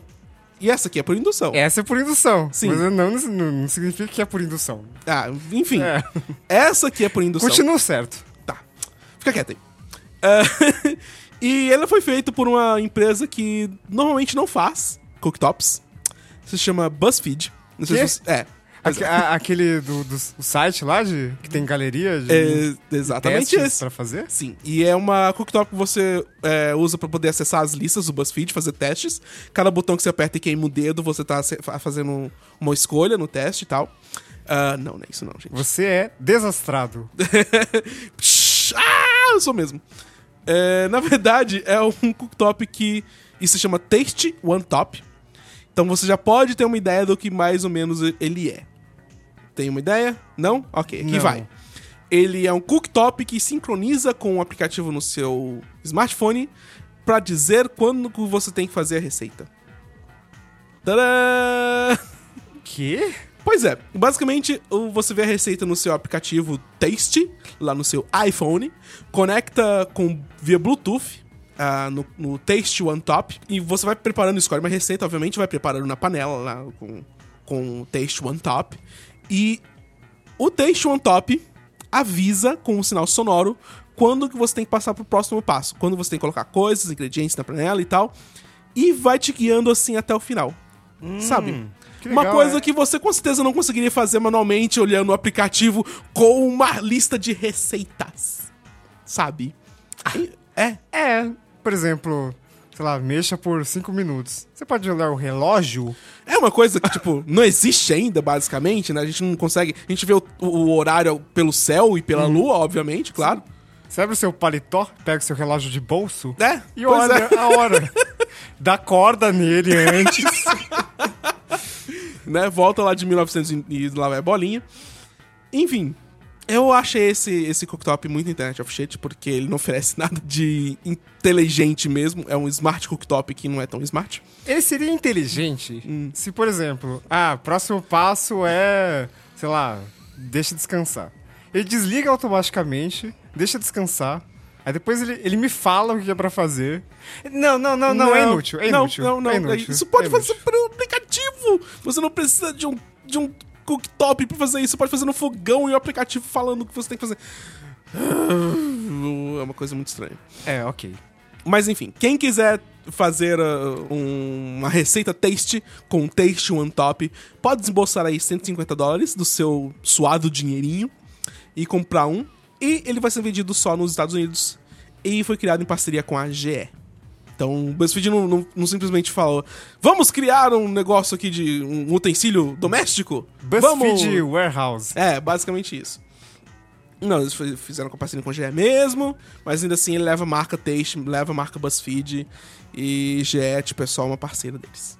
E 0.60 0.70
essa 0.70 0.88
aqui 0.88 0.98
é 0.98 1.02
por 1.02 1.16
indução. 1.16 1.52
Essa 1.54 1.80
é 1.80 1.82
por 1.82 1.98
indução. 1.98 2.48
Sim. 2.52 2.68
Mas 2.68 2.78
não, 2.78 2.90
não, 2.90 3.52
não 3.52 3.68
significa 3.68 4.06
que 4.06 4.22
é 4.22 4.24
por 4.24 4.40
indução. 4.40 4.84
Ah, 5.06 5.30
enfim. 5.52 5.82
É. 5.82 6.02
Essa 6.48 6.88
aqui 6.88 7.04
é 7.04 7.08
por 7.08 7.22
indução. 7.22 7.48
Continua 7.48 7.78
certo. 7.78 8.24
Tá. 8.46 8.58
Fica 9.18 9.32
quieto 9.32 9.50
aí. 9.50 9.58
Ah, 10.22 10.42
e 11.40 11.70
ele 11.70 11.86
foi 11.86 12.00
feito 12.00 12.32
por 12.32 12.48
uma 12.48 12.80
empresa 12.80 13.26
que 13.26 13.68
normalmente 13.88 14.36
não 14.36 14.46
faz 14.46 15.00
cooktops. 15.20 15.82
Se 16.46 16.56
chama 16.56 16.88
BuzzFeed. 16.88 17.52
Não 17.78 17.86
sei 17.86 18.06
se 18.06 18.20
você... 18.22 18.30
É. 18.30 18.46
A- 19.06 19.34
aquele 19.34 19.80
do, 19.80 20.04
do 20.04 20.18
site 20.18 20.84
lá, 20.84 21.02
de, 21.02 21.32
que 21.42 21.48
tem 21.48 21.64
galeria 21.64 22.20
de 22.20 22.30
É 22.32 22.74
exatamente 22.96 23.50
testes 23.50 23.62
esse. 23.72 23.78
pra 23.80 23.90
fazer? 23.90 24.26
Sim, 24.28 24.56
e 24.62 24.84
é 24.84 24.94
uma 24.94 25.32
cooktop 25.32 25.70
que 25.70 25.76
você 25.76 26.24
é, 26.42 26.74
usa 26.74 26.98
pra 26.98 27.08
poder 27.08 27.28
acessar 27.28 27.62
as 27.62 27.72
listas 27.72 28.06
do 28.06 28.12
BuzzFeed, 28.12 28.52
fazer 28.52 28.72
testes. 28.72 29.22
Cada 29.52 29.70
botão 29.70 29.96
que 29.96 30.02
você 30.02 30.08
aperta 30.10 30.36
e 30.36 30.40
queima 30.40 30.66
o 30.66 30.68
dedo, 30.68 31.02
você 31.02 31.24
tá 31.24 31.40
fazendo 31.78 32.30
uma 32.60 32.74
escolha 32.74 33.16
no 33.16 33.26
teste 33.26 33.64
e 33.64 33.66
tal. 33.66 33.90
Ah, 34.46 34.76
não, 34.76 34.92
não 34.94 35.00
é 35.02 35.06
isso 35.08 35.24
não, 35.24 35.32
gente. 35.38 35.50
Você 35.52 35.84
é 35.84 36.10
desastrado. 36.20 37.08
Ah, 38.74 39.32
eu 39.34 39.40
sou 39.40 39.52
mesmo. 39.52 39.80
É, 40.46 40.88
na 40.88 41.00
verdade, 41.00 41.62
é 41.66 41.80
um 41.80 42.12
cooktop 42.12 42.66
que 42.66 43.04
isso 43.40 43.52
se 43.54 43.58
chama 43.58 43.78
Taste 43.78 44.34
One 44.42 44.62
Top. 44.62 45.02
Então 45.72 45.86
você 45.86 46.06
já 46.06 46.16
pode 46.16 46.54
ter 46.54 46.64
uma 46.64 46.76
ideia 46.76 47.04
do 47.04 47.16
que 47.16 47.30
mais 47.30 47.64
ou 47.64 47.70
menos 47.70 48.00
ele 48.20 48.50
é. 48.50 48.62
Tem 49.54 49.68
uma 49.68 49.80
ideia? 49.80 50.16
Não? 50.36 50.64
Ok, 50.72 51.00
aqui 51.00 51.12
Não. 51.12 51.20
vai. 51.20 51.46
Ele 52.10 52.46
é 52.46 52.52
um 52.52 52.60
cooktop 52.60 53.24
que 53.24 53.40
sincroniza 53.40 54.12
com 54.12 54.38
o 54.38 54.40
aplicativo 54.40 54.92
no 54.92 55.00
seu 55.00 55.60
smartphone 55.82 56.48
pra 57.04 57.18
dizer 57.20 57.68
quando 57.68 58.08
você 58.26 58.50
tem 58.50 58.66
que 58.66 58.72
fazer 58.72 58.98
a 58.98 59.00
receita. 59.00 59.48
Tadã! 60.84 61.98
Que? 62.62 63.14
Pois 63.44 63.62
é, 63.64 63.76
basicamente 63.94 64.60
você 64.92 65.12
vê 65.12 65.22
a 65.22 65.26
receita 65.26 65.66
no 65.66 65.76
seu 65.76 65.92
aplicativo 65.92 66.58
Taste, 66.78 67.30
lá 67.60 67.74
no 67.74 67.84
seu 67.84 68.06
iPhone, 68.26 68.72
conecta 69.12 69.86
com 69.92 70.18
via 70.40 70.58
Bluetooth 70.58 71.22
ah, 71.58 71.90
no, 71.90 72.06
no 72.16 72.38
Taste 72.38 72.82
One 72.82 73.02
Top 73.02 73.38
e 73.48 73.60
você 73.60 73.84
vai 73.84 73.94
preparando, 73.94 74.38
escolhe 74.38 74.60
uma 74.60 74.68
receita, 74.68 75.04
obviamente 75.04 75.36
vai 75.36 75.46
preparando 75.46 75.84
na 75.84 75.94
panela 75.94 76.36
lá 76.38 76.66
com, 76.78 77.04
com 77.44 77.82
o 77.82 77.86
Taste 77.86 78.24
One 78.24 78.38
Top 78.38 78.78
e 79.30 79.60
o 80.38 80.50
Taste 80.50 80.86
One 80.86 81.00
Top 81.00 81.40
avisa 81.90 82.56
com 82.56 82.76
um 82.76 82.82
sinal 82.82 83.06
sonoro 83.06 83.56
quando 83.94 84.28
que 84.28 84.36
você 84.36 84.56
tem 84.56 84.64
que 84.64 84.70
passar 84.70 84.92
pro 84.94 85.04
próximo 85.04 85.40
passo, 85.40 85.76
quando 85.76 85.96
você 85.96 86.10
tem 86.10 86.18
que 86.18 86.22
colocar 86.22 86.44
coisas, 86.44 86.90
ingredientes 86.90 87.36
na 87.36 87.44
panela 87.44 87.80
e 87.80 87.84
tal, 87.84 88.12
e 88.74 88.92
vai 88.92 89.18
te 89.18 89.32
guiando 89.32 89.70
assim 89.70 89.96
até 89.96 90.12
o 90.14 90.18
final, 90.18 90.52
sabe? 91.20 91.68
que 92.04 92.08
Uma 92.08 92.22
legal, 92.22 92.36
coisa 92.36 92.58
é. 92.58 92.60
que 92.60 92.72
você 92.72 92.98
com 92.98 93.12
certeza 93.12 93.42
não 93.42 93.52
conseguiria 93.52 93.90
fazer 93.90 94.18
manualmente 94.18 94.78
olhando 94.78 95.08
o 95.08 95.12
aplicativo 95.12 95.84
com 96.12 96.46
uma 96.46 96.80
lista 96.80 97.18
de 97.18 97.32
receitas. 97.32 98.52
Sabe? 99.06 99.54
É. 100.54 100.76
É, 100.92 101.30
por 101.62 101.72
exemplo, 101.72 102.34
sei 102.74 102.84
lá, 102.84 102.98
mexa 102.98 103.38
por 103.38 103.64
5 103.64 103.92
minutos. 103.92 104.46
Você 104.52 104.64
pode 104.64 104.90
olhar 104.90 105.10
o 105.10 105.14
relógio? 105.14 105.94
É 106.26 106.36
uma 106.36 106.50
coisa 106.50 106.80
que, 106.80 106.90
tipo, 106.90 107.22
não 107.26 107.44
existe 107.44 107.92
ainda, 107.92 108.20
basicamente, 108.20 108.92
né? 108.92 109.00
A 109.00 109.06
gente 109.06 109.22
não 109.22 109.36
consegue. 109.36 109.74
A 109.88 109.92
gente 109.92 110.04
vê 110.04 110.12
o, 110.12 110.22
o 110.40 110.76
horário 110.76 111.20
pelo 111.32 111.52
céu 111.52 111.96
e 111.96 112.02
pela 112.02 112.26
lua, 112.26 112.54
obviamente, 112.54 113.12
claro. 113.12 113.42
Você 113.88 114.00
abre 114.00 114.14
o 114.14 114.16
seu 114.16 114.32
paletó, 114.32 114.90
pega 115.04 115.18
o 115.18 115.22
seu 115.22 115.36
relógio 115.36 115.70
de 115.70 115.80
bolso 115.80 116.34
É, 116.40 116.60
e 116.76 116.84
olha 116.84 117.12
é. 117.12 117.38
a 117.38 117.48
hora. 117.48 117.92
Dá 118.58 118.76
corda 118.76 119.32
nele 119.32 119.72
antes. 119.76 120.24
né? 122.26 122.50
Volta 122.50 122.82
lá 122.82 122.92
de 122.92 123.06
1900 123.06 123.50
e 123.52 123.64
e 123.68 123.88
lá 123.90 124.08
vai 124.08 124.18
a 124.18 124.22
bolinha. 124.22 124.62
Enfim, 125.52 125.94
eu 126.46 126.72
achei 126.72 127.10
esse, 127.10 127.32
esse 127.44 127.66
cooktop 127.66 128.08
muito 128.08 128.30
Internet 128.30 128.60
of 128.60 128.72
Shit, 128.72 128.98
porque 128.98 129.30
ele 129.30 129.48
não 129.48 129.56
oferece 129.56 129.96
nada 129.98 130.20
de 130.24 130.76
inteligente 130.84 131.88
mesmo. 131.88 132.24
É 132.28 132.36
um 132.36 132.48
smart 132.48 132.88
cooktop 132.88 133.34
que 133.34 133.48
não 133.48 133.60
é 133.60 133.66
tão 133.66 133.80
smart. 133.82 134.22
Ele 134.46 134.60
seria 134.60 134.90
inteligente 134.90 135.82
Hum. 135.86 136.10
se, 136.12 136.30
por 136.30 136.48
exemplo, 136.48 137.02
ah, 137.08 137.38
próximo 137.42 137.80
passo 137.80 138.44
é, 138.46 139.08
sei 139.36 139.48
lá, 139.48 139.80
deixa 140.16 140.54
descansar. 140.54 141.12
Ele 141.52 141.64
desliga 141.64 142.10
automaticamente, 142.10 143.14
deixa 143.34 143.58
descansar. 143.58 144.22
Aí 144.64 144.72
depois 144.72 145.02
ele, 145.02 145.20
ele 145.22 145.36
me 145.36 145.48
fala 145.48 145.94
o 145.94 146.02
que 146.02 146.10
é 146.10 146.14
pra 146.14 146.30
fazer. 146.30 146.82
Não, 147.30 147.58
não, 147.58 147.76
não, 147.76 147.92
não, 147.92 148.14
é 148.14 148.22
inútil. 148.22 148.60
É 148.60 148.70
não, 148.70 148.80
inútil. 148.80 149.04
Não, 149.04 149.20
não, 149.20 149.30
é 149.30 149.36
inútil, 149.36 149.70
Isso 149.70 149.86
pode 149.86 150.06
é 150.06 150.10
fazer 150.10 150.34
por 150.36 150.54
um 150.54 150.66
aplicativo. 150.66 151.60
Você 151.82 152.00
não 152.00 152.10
precisa 152.10 152.52
de 152.52 152.66
um, 152.66 152.76
de 153.04 153.18
um 153.18 153.30
cooktop 153.64 154.26
pra 154.26 154.36
fazer 154.36 154.60
isso. 154.60 154.72
Você 154.72 154.76
pode 154.76 154.90
fazer 154.90 155.04
no 155.04 155.12
fogão 155.12 155.68
e 155.68 155.72
o 155.72 155.76
aplicativo 155.76 156.24
falando 156.26 156.62
o 156.62 156.66
que 156.66 156.74
você 156.74 156.88
tem 156.90 156.98
que 156.98 157.06
fazer. 157.06 157.18
É 157.94 159.42
uma 159.42 159.54
coisa 159.54 159.74
muito 159.74 159.88
estranha. 159.88 160.16
É, 160.46 160.64
ok. 160.64 160.94
Mas 161.44 161.68
enfim, 161.68 161.92
quem 161.98 162.16
quiser 162.16 162.60
fazer 162.90 163.38
uh, 163.38 163.86
um- 163.90 164.56
uma 164.58 164.68
receita 164.68 165.12
taste 165.14 165.62
com 165.88 166.06
taste 166.06 166.52
one 166.52 166.70
top, 166.70 167.10
pode 167.40 167.60
desembolsar 167.60 168.06
aí 168.06 168.18
150 168.20 168.74
dólares 168.76 169.14
do 169.14 169.24
seu 169.24 169.74
suado 169.82 170.30
dinheirinho 170.30 170.90
e 171.56 171.64
comprar 171.66 172.06
um. 172.06 172.26
E 172.60 172.82
ele 172.86 173.00
vai 173.00 173.10
ser 173.10 173.22
vendido 173.22 173.52
só 173.54 173.76
nos 173.76 173.90
Estados 173.92 174.14
Unidos 174.14 174.58
e 175.02 175.22
foi 175.22 175.36
criado 175.36 175.62
em 175.62 175.66
parceria 175.66 176.02
com 176.02 176.16
a 176.16 176.30
GE. 176.30 176.68
Então, 177.34 177.68
o 177.68 177.72
BuzzFeed 177.72 178.10
não, 178.10 178.28
não- 178.28 178.46
não 178.54 178.66
simplesmente 178.66 179.10
falou 179.10 179.44
vamos 179.82 180.10
criar 180.10 180.52
um 180.52 180.68
negócio 180.68 181.14
aqui 181.16 181.28
de 181.30 181.62
um 181.64 181.92
utensílio 181.92 182.56
doméstico? 182.60 183.26
BuzzFeed 183.42 183.60
Vamos... 184.20 184.32
Warehouse. 184.32 184.92
É, 184.96 185.20
basicamente 185.20 185.76
isso. 185.80 186.00
Não, 187.00 187.20
eles 187.20 187.34
fi- 187.34 187.56
fizeram 187.56 187.90
com 187.90 187.98
parceria 187.98 188.22
com 188.22 188.30
a 188.30 188.32
GE 188.32 188.50
mesmo, 188.52 189.16
mas 189.44 189.62
ainda 189.62 189.74
assim 189.74 189.94
ele 189.96 190.04
leva 190.04 190.22
a 190.22 190.26
marca 190.26 190.56
Taste, 190.56 190.98
leva 191.00 191.32
a 191.32 191.34
marca 191.34 191.58
BuzzFeed 191.58 192.26
e 192.72 193.20
GE, 193.24 193.38
tipo, 193.64 193.82
é 193.82 193.86
só 193.86 194.06
uma 194.06 194.16
parceira 194.16 194.56
deles. 194.56 194.96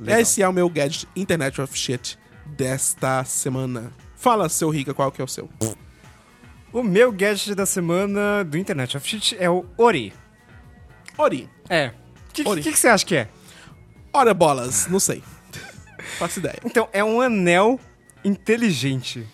Legal. 0.00 0.18
Esse 0.20 0.40
é 0.42 0.48
o 0.48 0.52
meu 0.52 0.68
gadget 0.68 1.06
Internet 1.14 1.60
of 1.60 1.76
Shit 1.78 2.18
desta 2.46 3.22
semana. 3.24 3.92
Fala, 4.16 4.48
seu 4.48 4.70
Rica, 4.70 4.92
qual 4.94 5.12
que 5.12 5.20
é 5.20 5.24
o 5.24 5.28
seu? 5.28 5.48
O 6.72 6.82
meu 6.82 7.12
gadget 7.12 7.54
da 7.54 7.66
semana 7.66 8.42
do 8.44 8.56
Internet 8.56 8.96
of 8.96 9.06
Shit 9.06 9.36
é 9.38 9.48
o 9.50 9.66
Ori. 9.76 10.12
Ori. 11.20 11.48
É. 11.68 11.88
O 12.28 12.32
que, 12.32 12.48
Ori. 12.48 12.62
que, 12.62 12.72
que 12.72 12.78
você 12.78 12.88
acha 12.88 13.04
que 13.04 13.14
é? 13.16 13.28
Ora 14.12 14.32
bolas, 14.34 14.86
não 14.88 14.98
sei. 15.00 15.22
Faço 16.18 16.38
ideia. 16.38 16.58
Então, 16.64 16.88
é 16.92 17.02
um 17.04 17.20
anel 17.20 17.78
inteligente. 18.24 19.26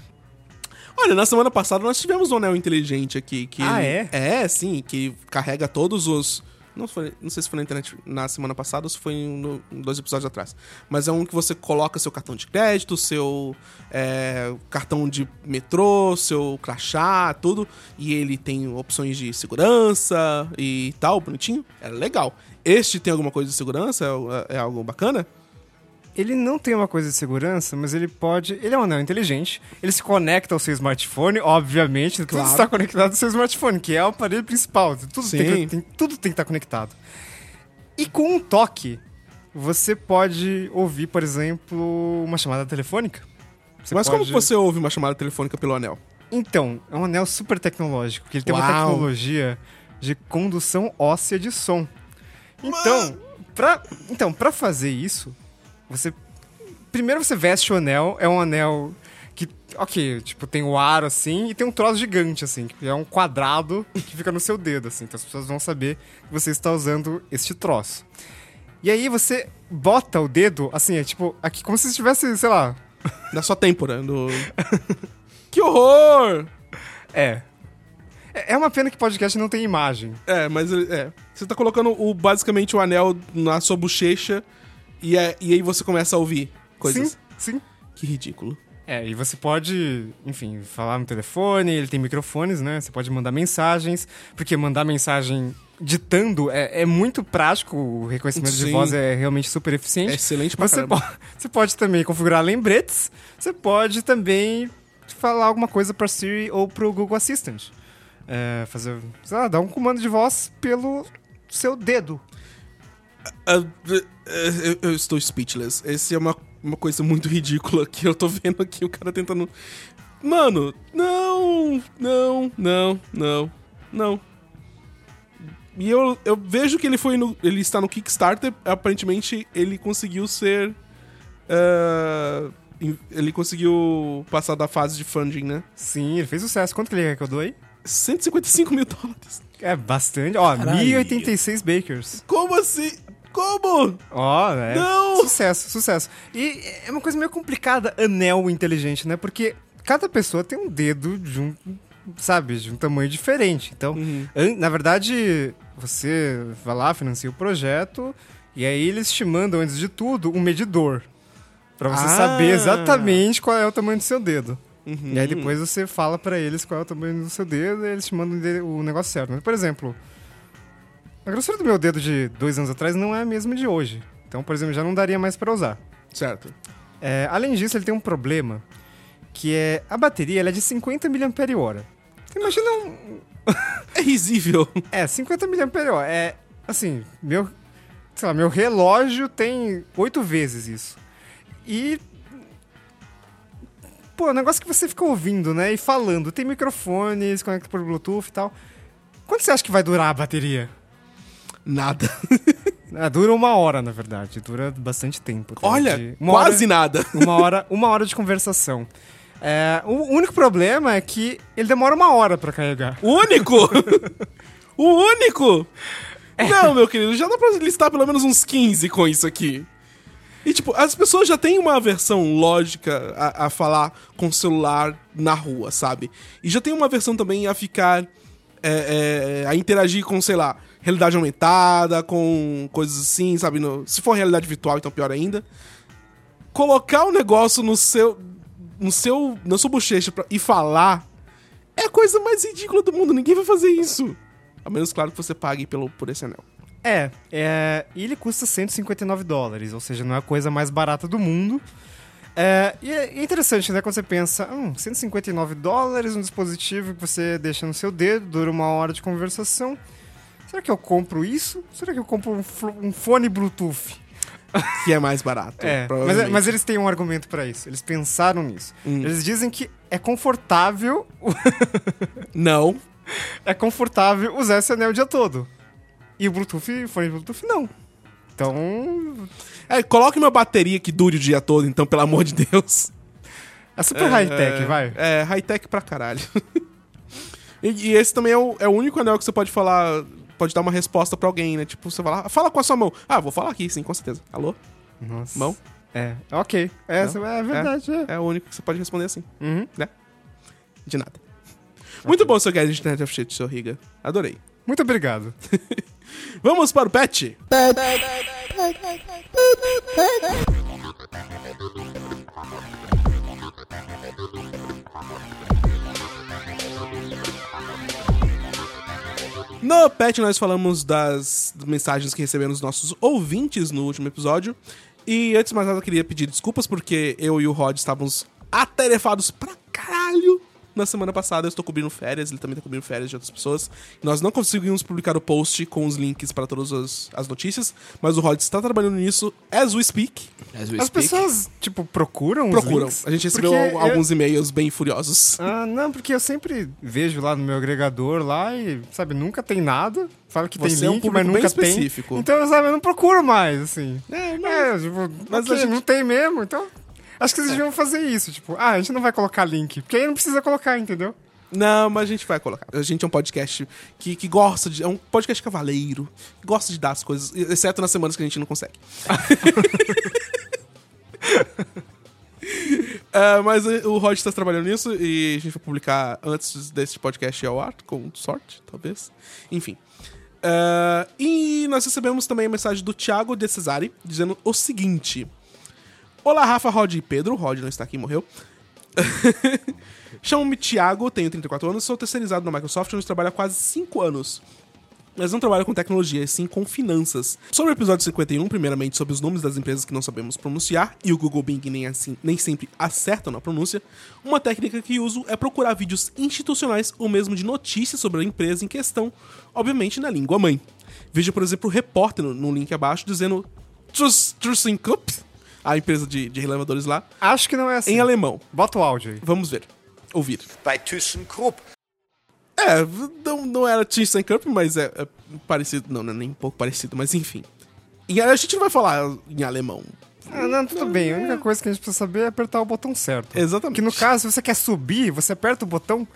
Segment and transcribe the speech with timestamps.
[0.97, 3.47] Olha, na semana passada nós tivemos um anel inteligente aqui.
[3.47, 4.43] Que Ah, ele- é?
[4.43, 6.43] É, sim, que carrega todos os.
[6.77, 9.63] Não, foi, não sei se foi na internet na semana passada ou se foi no,
[9.71, 10.55] dois episódios atrás.
[10.91, 13.57] Mas é um que você coloca seu cartão de crédito, seu
[13.91, 17.67] é, cartão de metrô, seu crachá, tudo.
[17.97, 21.65] E ele tem opções de segurança e tal, bonitinho.
[21.81, 22.37] É legal.
[22.63, 24.05] Este tem alguma coisa de segurança?
[24.51, 25.27] É, é algo bacana?
[26.17, 28.55] Ele não tem uma coisa de segurança, mas ele pode.
[28.63, 29.61] Ele é um anel inteligente.
[29.83, 32.19] Ele se conecta ao seu smartphone, obviamente.
[32.25, 32.49] Tudo Claro.
[32.51, 34.97] está conectado ao seu smartphone, que é o aparelho principal.
[34.97, 36.95] Tudo, tem, tem- tudo tem que estar conectado.
[37.99, 38.99] E com um toque,
[39.55, 43.21] você pode ouvir, por exemplo, uma chamada telefônica.
[43.85, 45.99] Você Mas como pode- que você ouve uma chamada telefônica pelo anel?
[46.33, 48.91] Então, é um anel super tecnológico, que ele tem uma Uau.
[48.91, 49.59] tecnologia
[50.01, 51.87] de condução óssea de som.
[52.63, 53.17] Então,
[53.55, 55.35] pra, então, pra fazer isso,
[55.89, 56.13] você.
[56.91, 58.95] Primeiro você veste o anel, é um anel
[59.35, 62.95] que, ok, tipo, tem o aro assim e tem um troço gigante, assim, que é
[62.95, 65.05] um quadrado que fica no seu dedo, assim.
[65.05, 68.07] Então as pessoas vão saber que você está usando este troço.
[68.83, 72.75] E aí você bota o dedo, assim, é tipo, aqui, como se estivesse, sei lá,
[73.33, 74.03] Na sua têmpora.
[74.03, 74.29] No...
[75.51, 76.47] que horror!
[77.13, 77.43] É.
[78.35, 80.13] É é uma pena que podcast não tem imagem.
[80.27, 81.13] É, mas é.
[81.35, 84.43] Você tá colocando o, basicamente o anel na sua bochecha
[85.03, 87.19] e, é- e aí você começa a ouvir coisas.
[87.39, 87.61] Sim, sim.
[87.95, 88.57] Que ridículo.
[88.87, 92.81] É, e você pode, enfim, falar no telefone, ele tem microfones, né?
[92.81, 98.65] Você pode mandar mensagens, porque mandar mensagem ditando é, é muito prático, o reconhecimento de
[98.67, 98.71] Sim.
[98.73, 100.13] voz é realmente super eficiente.
[100.13, 101.03] É excelente pra você, po-
[101.37, 104.71] você pode também configurar lembretes, você pode também
[105.19, 107.65] falar alguma coisa para Siri ou pro Google Assistant.
[108.29, 111.05] É, fazer, sei lá, dar um comando de voz pelo
[111.49, 112.21] seu dedo.
[113.47, 113.71] Eu,
[114.83, 115.83] eu estou speechless.
[115.85, 119.49] Esse é uma, uma coisa muito ridícula que eu tô vendo aqui, o cara tentando.
[120.23, 123.53] Mano, não, não, não, não,
[123.93, 124.21] não.
[125.79, 127.37] E eu, eu vejo que ele foi no.
[127.43, 128.53] Ele está no Kickstarter.
[128.65, 130.75] Aparentemente, ele conseguiu ser.
[132.81, 135.63] em- ele conseguiu passar da fase de funding, né?
[135.75, 136.75] Sim, ele fez sucesso.
[136.75, 137.55] Quanto que ele arrecadou aí?
[137.85, 139.43] 155 mil dólares.
[139.61, 140.37] É bastante.
[140.37, 140.79] Ó, Caralho.
[140.79, 142.25] 1086 bakers.
[142.27, 142.91] Como assim?
[143.37, 143.99] Como?
[144.11, 144.75] Ó, é.
[144.75, 145.17] Não!
[145.21, 146.09] Sucesso, sucesso.
[146.35, 149.15] E é uma coisa meio complicada, anel inteligente, né?
[149.17, 151.55] Porque cada pessoa tem um dedo de um,
[152.17, 153.73] sabe, de um tamanho diferente.
[153.77, 154.27] Então, Uhum.
[154.57, 158.15] na verdade, você vai lá, financia o projeto,
[158.55, 161.03] e aí eles te mandam, antes de tudo, um medidor.
[161.77, 162.09] Pra você Ah.
[162.09, 164.57] saber exatamente qual é o tamanho do seu dedo.
[164.87, 165.13] Uhum.
[165.13, 167.91] E aí depois você fala pra eles qual é o tamanho do seu dedo e
[167.91, 169.43] eles te mandam o negócio certo.
[169.43, 169.95] Por exemplo,
[171.27, 174.01] a grossura do meu dedo de dois anos atrás não é a mesma de hoje.
[174.29, 175.77] Então, por exemplo, já não daria mais pra usar.
[176.15, 176.55] Certo.
[177.01, 178.63] É, além disso, ele tem um problema,
[179.33, 181.17] que é a bateria ela é de 50 mAh.
[182.27, 183.21] Você imagina um...
[183.97, 184.69] É risível.
[184.93, 186.07] É, 50 mAh.
[186.07, 187.49] É, assim, meu...
[188.15, 190.97] Sei lá, meu relógio tem oito vezes isso.
[191.67, 192.01] E...
[194.17, 195.73] Pô, é um negócio que você fica ouvindo, né?
[195.73, 196.31] E falando.
[196.31, 198.55] Tem microfone, se conecta por Bluetooth e tal.
[199.27, 200.71] Quanto você acha que vai durar a bateria?
[201.67, 202.09] Nada.
[202.95, 204.41] Ah, dura uma hora, na verdade.
[204.41, 205.55] Dura bastante tempo.
[205.61, 205.67] tá?
[205.67, 207.07] Olha, De- quase hora- nada.
[207.13, 208.87] Uma hora, uma hora de conversação.
[209.43, 212.99] É, o único problema é que ele demora uma hora pra carregar.
[213.03, 213.55] O único!
[214.79, 215.67] o único!
[216.39, 219.65] Não, meu querido, já dá pra listar pelo menos uns 15 com isso aqui.
[220.45, 224.97] E, tipo, as pessoas já têm uma versão lógica a, a falar com o celular
[225.15, 226.11] na rua, sabe?
[226.43, 228.05] E já tem uma versão também a ficar.
[228.63, 230.57] é, é, a interagir com, sei lá,
[230.87, 233.59] realidade aumentada, com coisas assim, sabe?
[233.59, 235.45] No- se for realidade virtual, então pior ainda.
[236.53, 238.17] Colocar o negócio no seu.
[238.79, 239.37] no seu.
[239.45, 241.05] na sua bochecha pra- e falar
[241.77, 243.13] é a coisa mais ridícula do mundo.
[243.13, 244.17] Ninguém vai fazer isso.
[244.65, 246.43] A menos, claro, que você pague pelo, por esse anel.
[246.85, 251.19] É, é, ele custa 159 dólares, ou seja, não é a coisa mais barata do
[251.19, 251.61] mundo.
[252.37, 257.39] É, e é interessante, né, quando você pensa, hum, 159 dólares, um dispositivo que você
[257.39, 259.77] deixa no seu dedo, dura uma hora de conversação.
[260.49, 261.63] Será que eu compro isso?
[261.73, 264.01] Será que eu compro um, um fone Bluetooth?
[264.85, 265.67] Que é mais barato.
[265.67, 266.31] É, mas, provavelmente.
[266.31, 267.69] mas eles têm um argumento pra isso.
[267.69, 268.73] Eles pensaram nisso.
[268.87, 269.01] Hum.
[269.01, 271.07] Eles dizem que é confortável,
[272.35, 272.77] Não.
[273.45, 275.47] é confortável usar esse anel o dia todo.
[276.19, 277.69] E o Bluetooth, fone Bluetooth não.
[278.35, 278.55] Então,
[279.69, 282.91] É, coloque uma bateria que dure o dia todo, então, pelo amor de Deus.
[283.77, 284.93] é super high-tech, vai.
[284.95, 286.21] É, high-tech pra caralho.
[287.63, 290.05] e, e esse também é o, é o único anel que você pode falar.
[290.39, 291.65] Pode dar uma resposta pra alguém, né?
[291.65, 292.93] Tipo, você fala, fala com a sua mão.
[293.09, 294.21] Ah, vou falar aqui, sim, com certeza.
[294.33, 294.55] Alô?
[295.01, 295.39] Nossa.
[295.39, 295.57] Mão?
[295.95, 296.71] É, ok.
[296.87, 297.27] É, Não?
[297.27, 298.05] é verdade, é.
[298.15, 299.25] É o único que você pode responder assim.
[299.41, 299.67] Uhum.
[300.87, 301.13] De nada.
[302.05, 303.79] Muito bom seu guide de Internet of Shit, seu Riga.
[304.05, 304.37] Adorei.
[304.67, 305.33] Muito obrigado.
[306.43, 307.37] Vamos para o pet?
[319.67, 324.55] No pet nós falamos das mensagens que recebemos nossos ouvintes no último episódio.
[325.05, 328.29] E antes de mais nada eu queria pedir desculpas porque eu e o Rod estávamos
[328.53, 330.41] atarefados pra caralho
[330.77, 331.47] na semana passada.
[331.47, 333.71] Eu estou cobrindo férias, ele também está cobrindo férias de outras pessoas.
[334.03, 338.17] Nós não conseguimos publicar o post com os links para todas as, as notícias, mas
[338.17, 340.29] o Rod está trabalhando nisso as we speak.
[340.55, 340.91] As we As speak.
[341.09, 342.87] pessoas, tipo, procuram os Procuram.
[342.87, 343.05] links?
[343.07, 345.41] A gente recebeu Porque eu- alguns e-mails bem furiosos.
[345.41, 349.61] Ah, não, porque eu sempre vejo lá no meu agregador lá e, sabe, nunca tem
[349.61, 350.09] nada.
[350.29, 351.69] Fala que Você tem é um link, mas bem nunca tem.
[351.69, 352.19] específico.
[352.19, 354.01] Então, sabe, eu não procuro mais, assim.
[354.11, 356.67] É, mas- É, tipo, mas ok, a gente- não tem mesmo, então...
[357.19, 359.97] Acho que vocês deviam fazer isso, tipo, ah, a gente não vai colocar link, porque
[359.97, 361.15] aí não precisa colocar, entendeu?
[361.51, 362.67] Não, mas a gente vai colocar.
[362.73, 363.67] A gente é um podcast
[363.99, 364.83] que, que gosta de.
[364.83, 366.09] É um podcast cavaleiro.
[366.41, 368.75] Que gosta de dar as coisas, exceto nas semanas que a gente não consegue.
[373.13, 376.99] É, mas eh, o Rod está trabalhando nisso e a gente vai publicar antes desse
[376.99, 379.11] podcast ao ar, com sorte, talvez.
[379.51, 379.77] Enfim.
[380.43, 385.27] É, e nós recebemos também a mensagem do Thiago de Cesare dizendo o seguinte:
[386.27, 387.37] Olá, Rafa, Rod e Pedro.
[387.37, 388.25] Rod não está aqui, morreu.
[390.21, 394.43] Chamo-me Thiago, tenho 34 anos, sou terceirizado na Microsoft, onde trabalho há quase 5 anos.
[395.17, 397.39] Mas não trabalho com tecnologia, e sim com finanças.
[397.53, 401.13] Sobre o episódio 51, primeiramente sobre os nomes das empresas que não sabemos pronunciar, e
[401.13, 403.81] o Google Bing nem, assim, nem sempre acerta na pronúncia,
[404.25, 408.65] uma técnica que uso é procurar vídeos institucionais ou mesmo de notícias sobre a empresa
[408.65, 409.13] em questão,
[409.55, 410.61] obviamente na língua mãe.
[411.13, 413.47] Veja, por exemplo, o repórter no, link abaixo dizendo
[414.41, 415.25] ThyssenKrupp,
[415.67, 417.95] a empresa de, de relevadores lá, Acho que não é assim.
[417.95, 418.41] em alemão.
[418.53, 419.21] Bota o áudio aí.
[419.23, 419.65] Vamos ver.
[420.15, 420.39] Ouvir.
[420.65, 421.61] bei ThyssenKrupp.
[422.59, 422.87] É,
[423.25, 425.07] não, não era ThyssenKrupp, mas é, é
[425.47, 425.93] parecido.
[425.93, 427.43] Não, não é nem um pouco parecido, mas enfim.
[428.09, 429.83] E a gente não vai falar em alemão.
[430.31, 431.13] Ah, não, tudo bem.
[431.13, 433.37] A única coisa que a gente precisa saber é apertar o botão certo.
[433.37, 433.75] Exatamente.
[433.75, 436.07] Que no caso, se você quer subir, você aperta o botão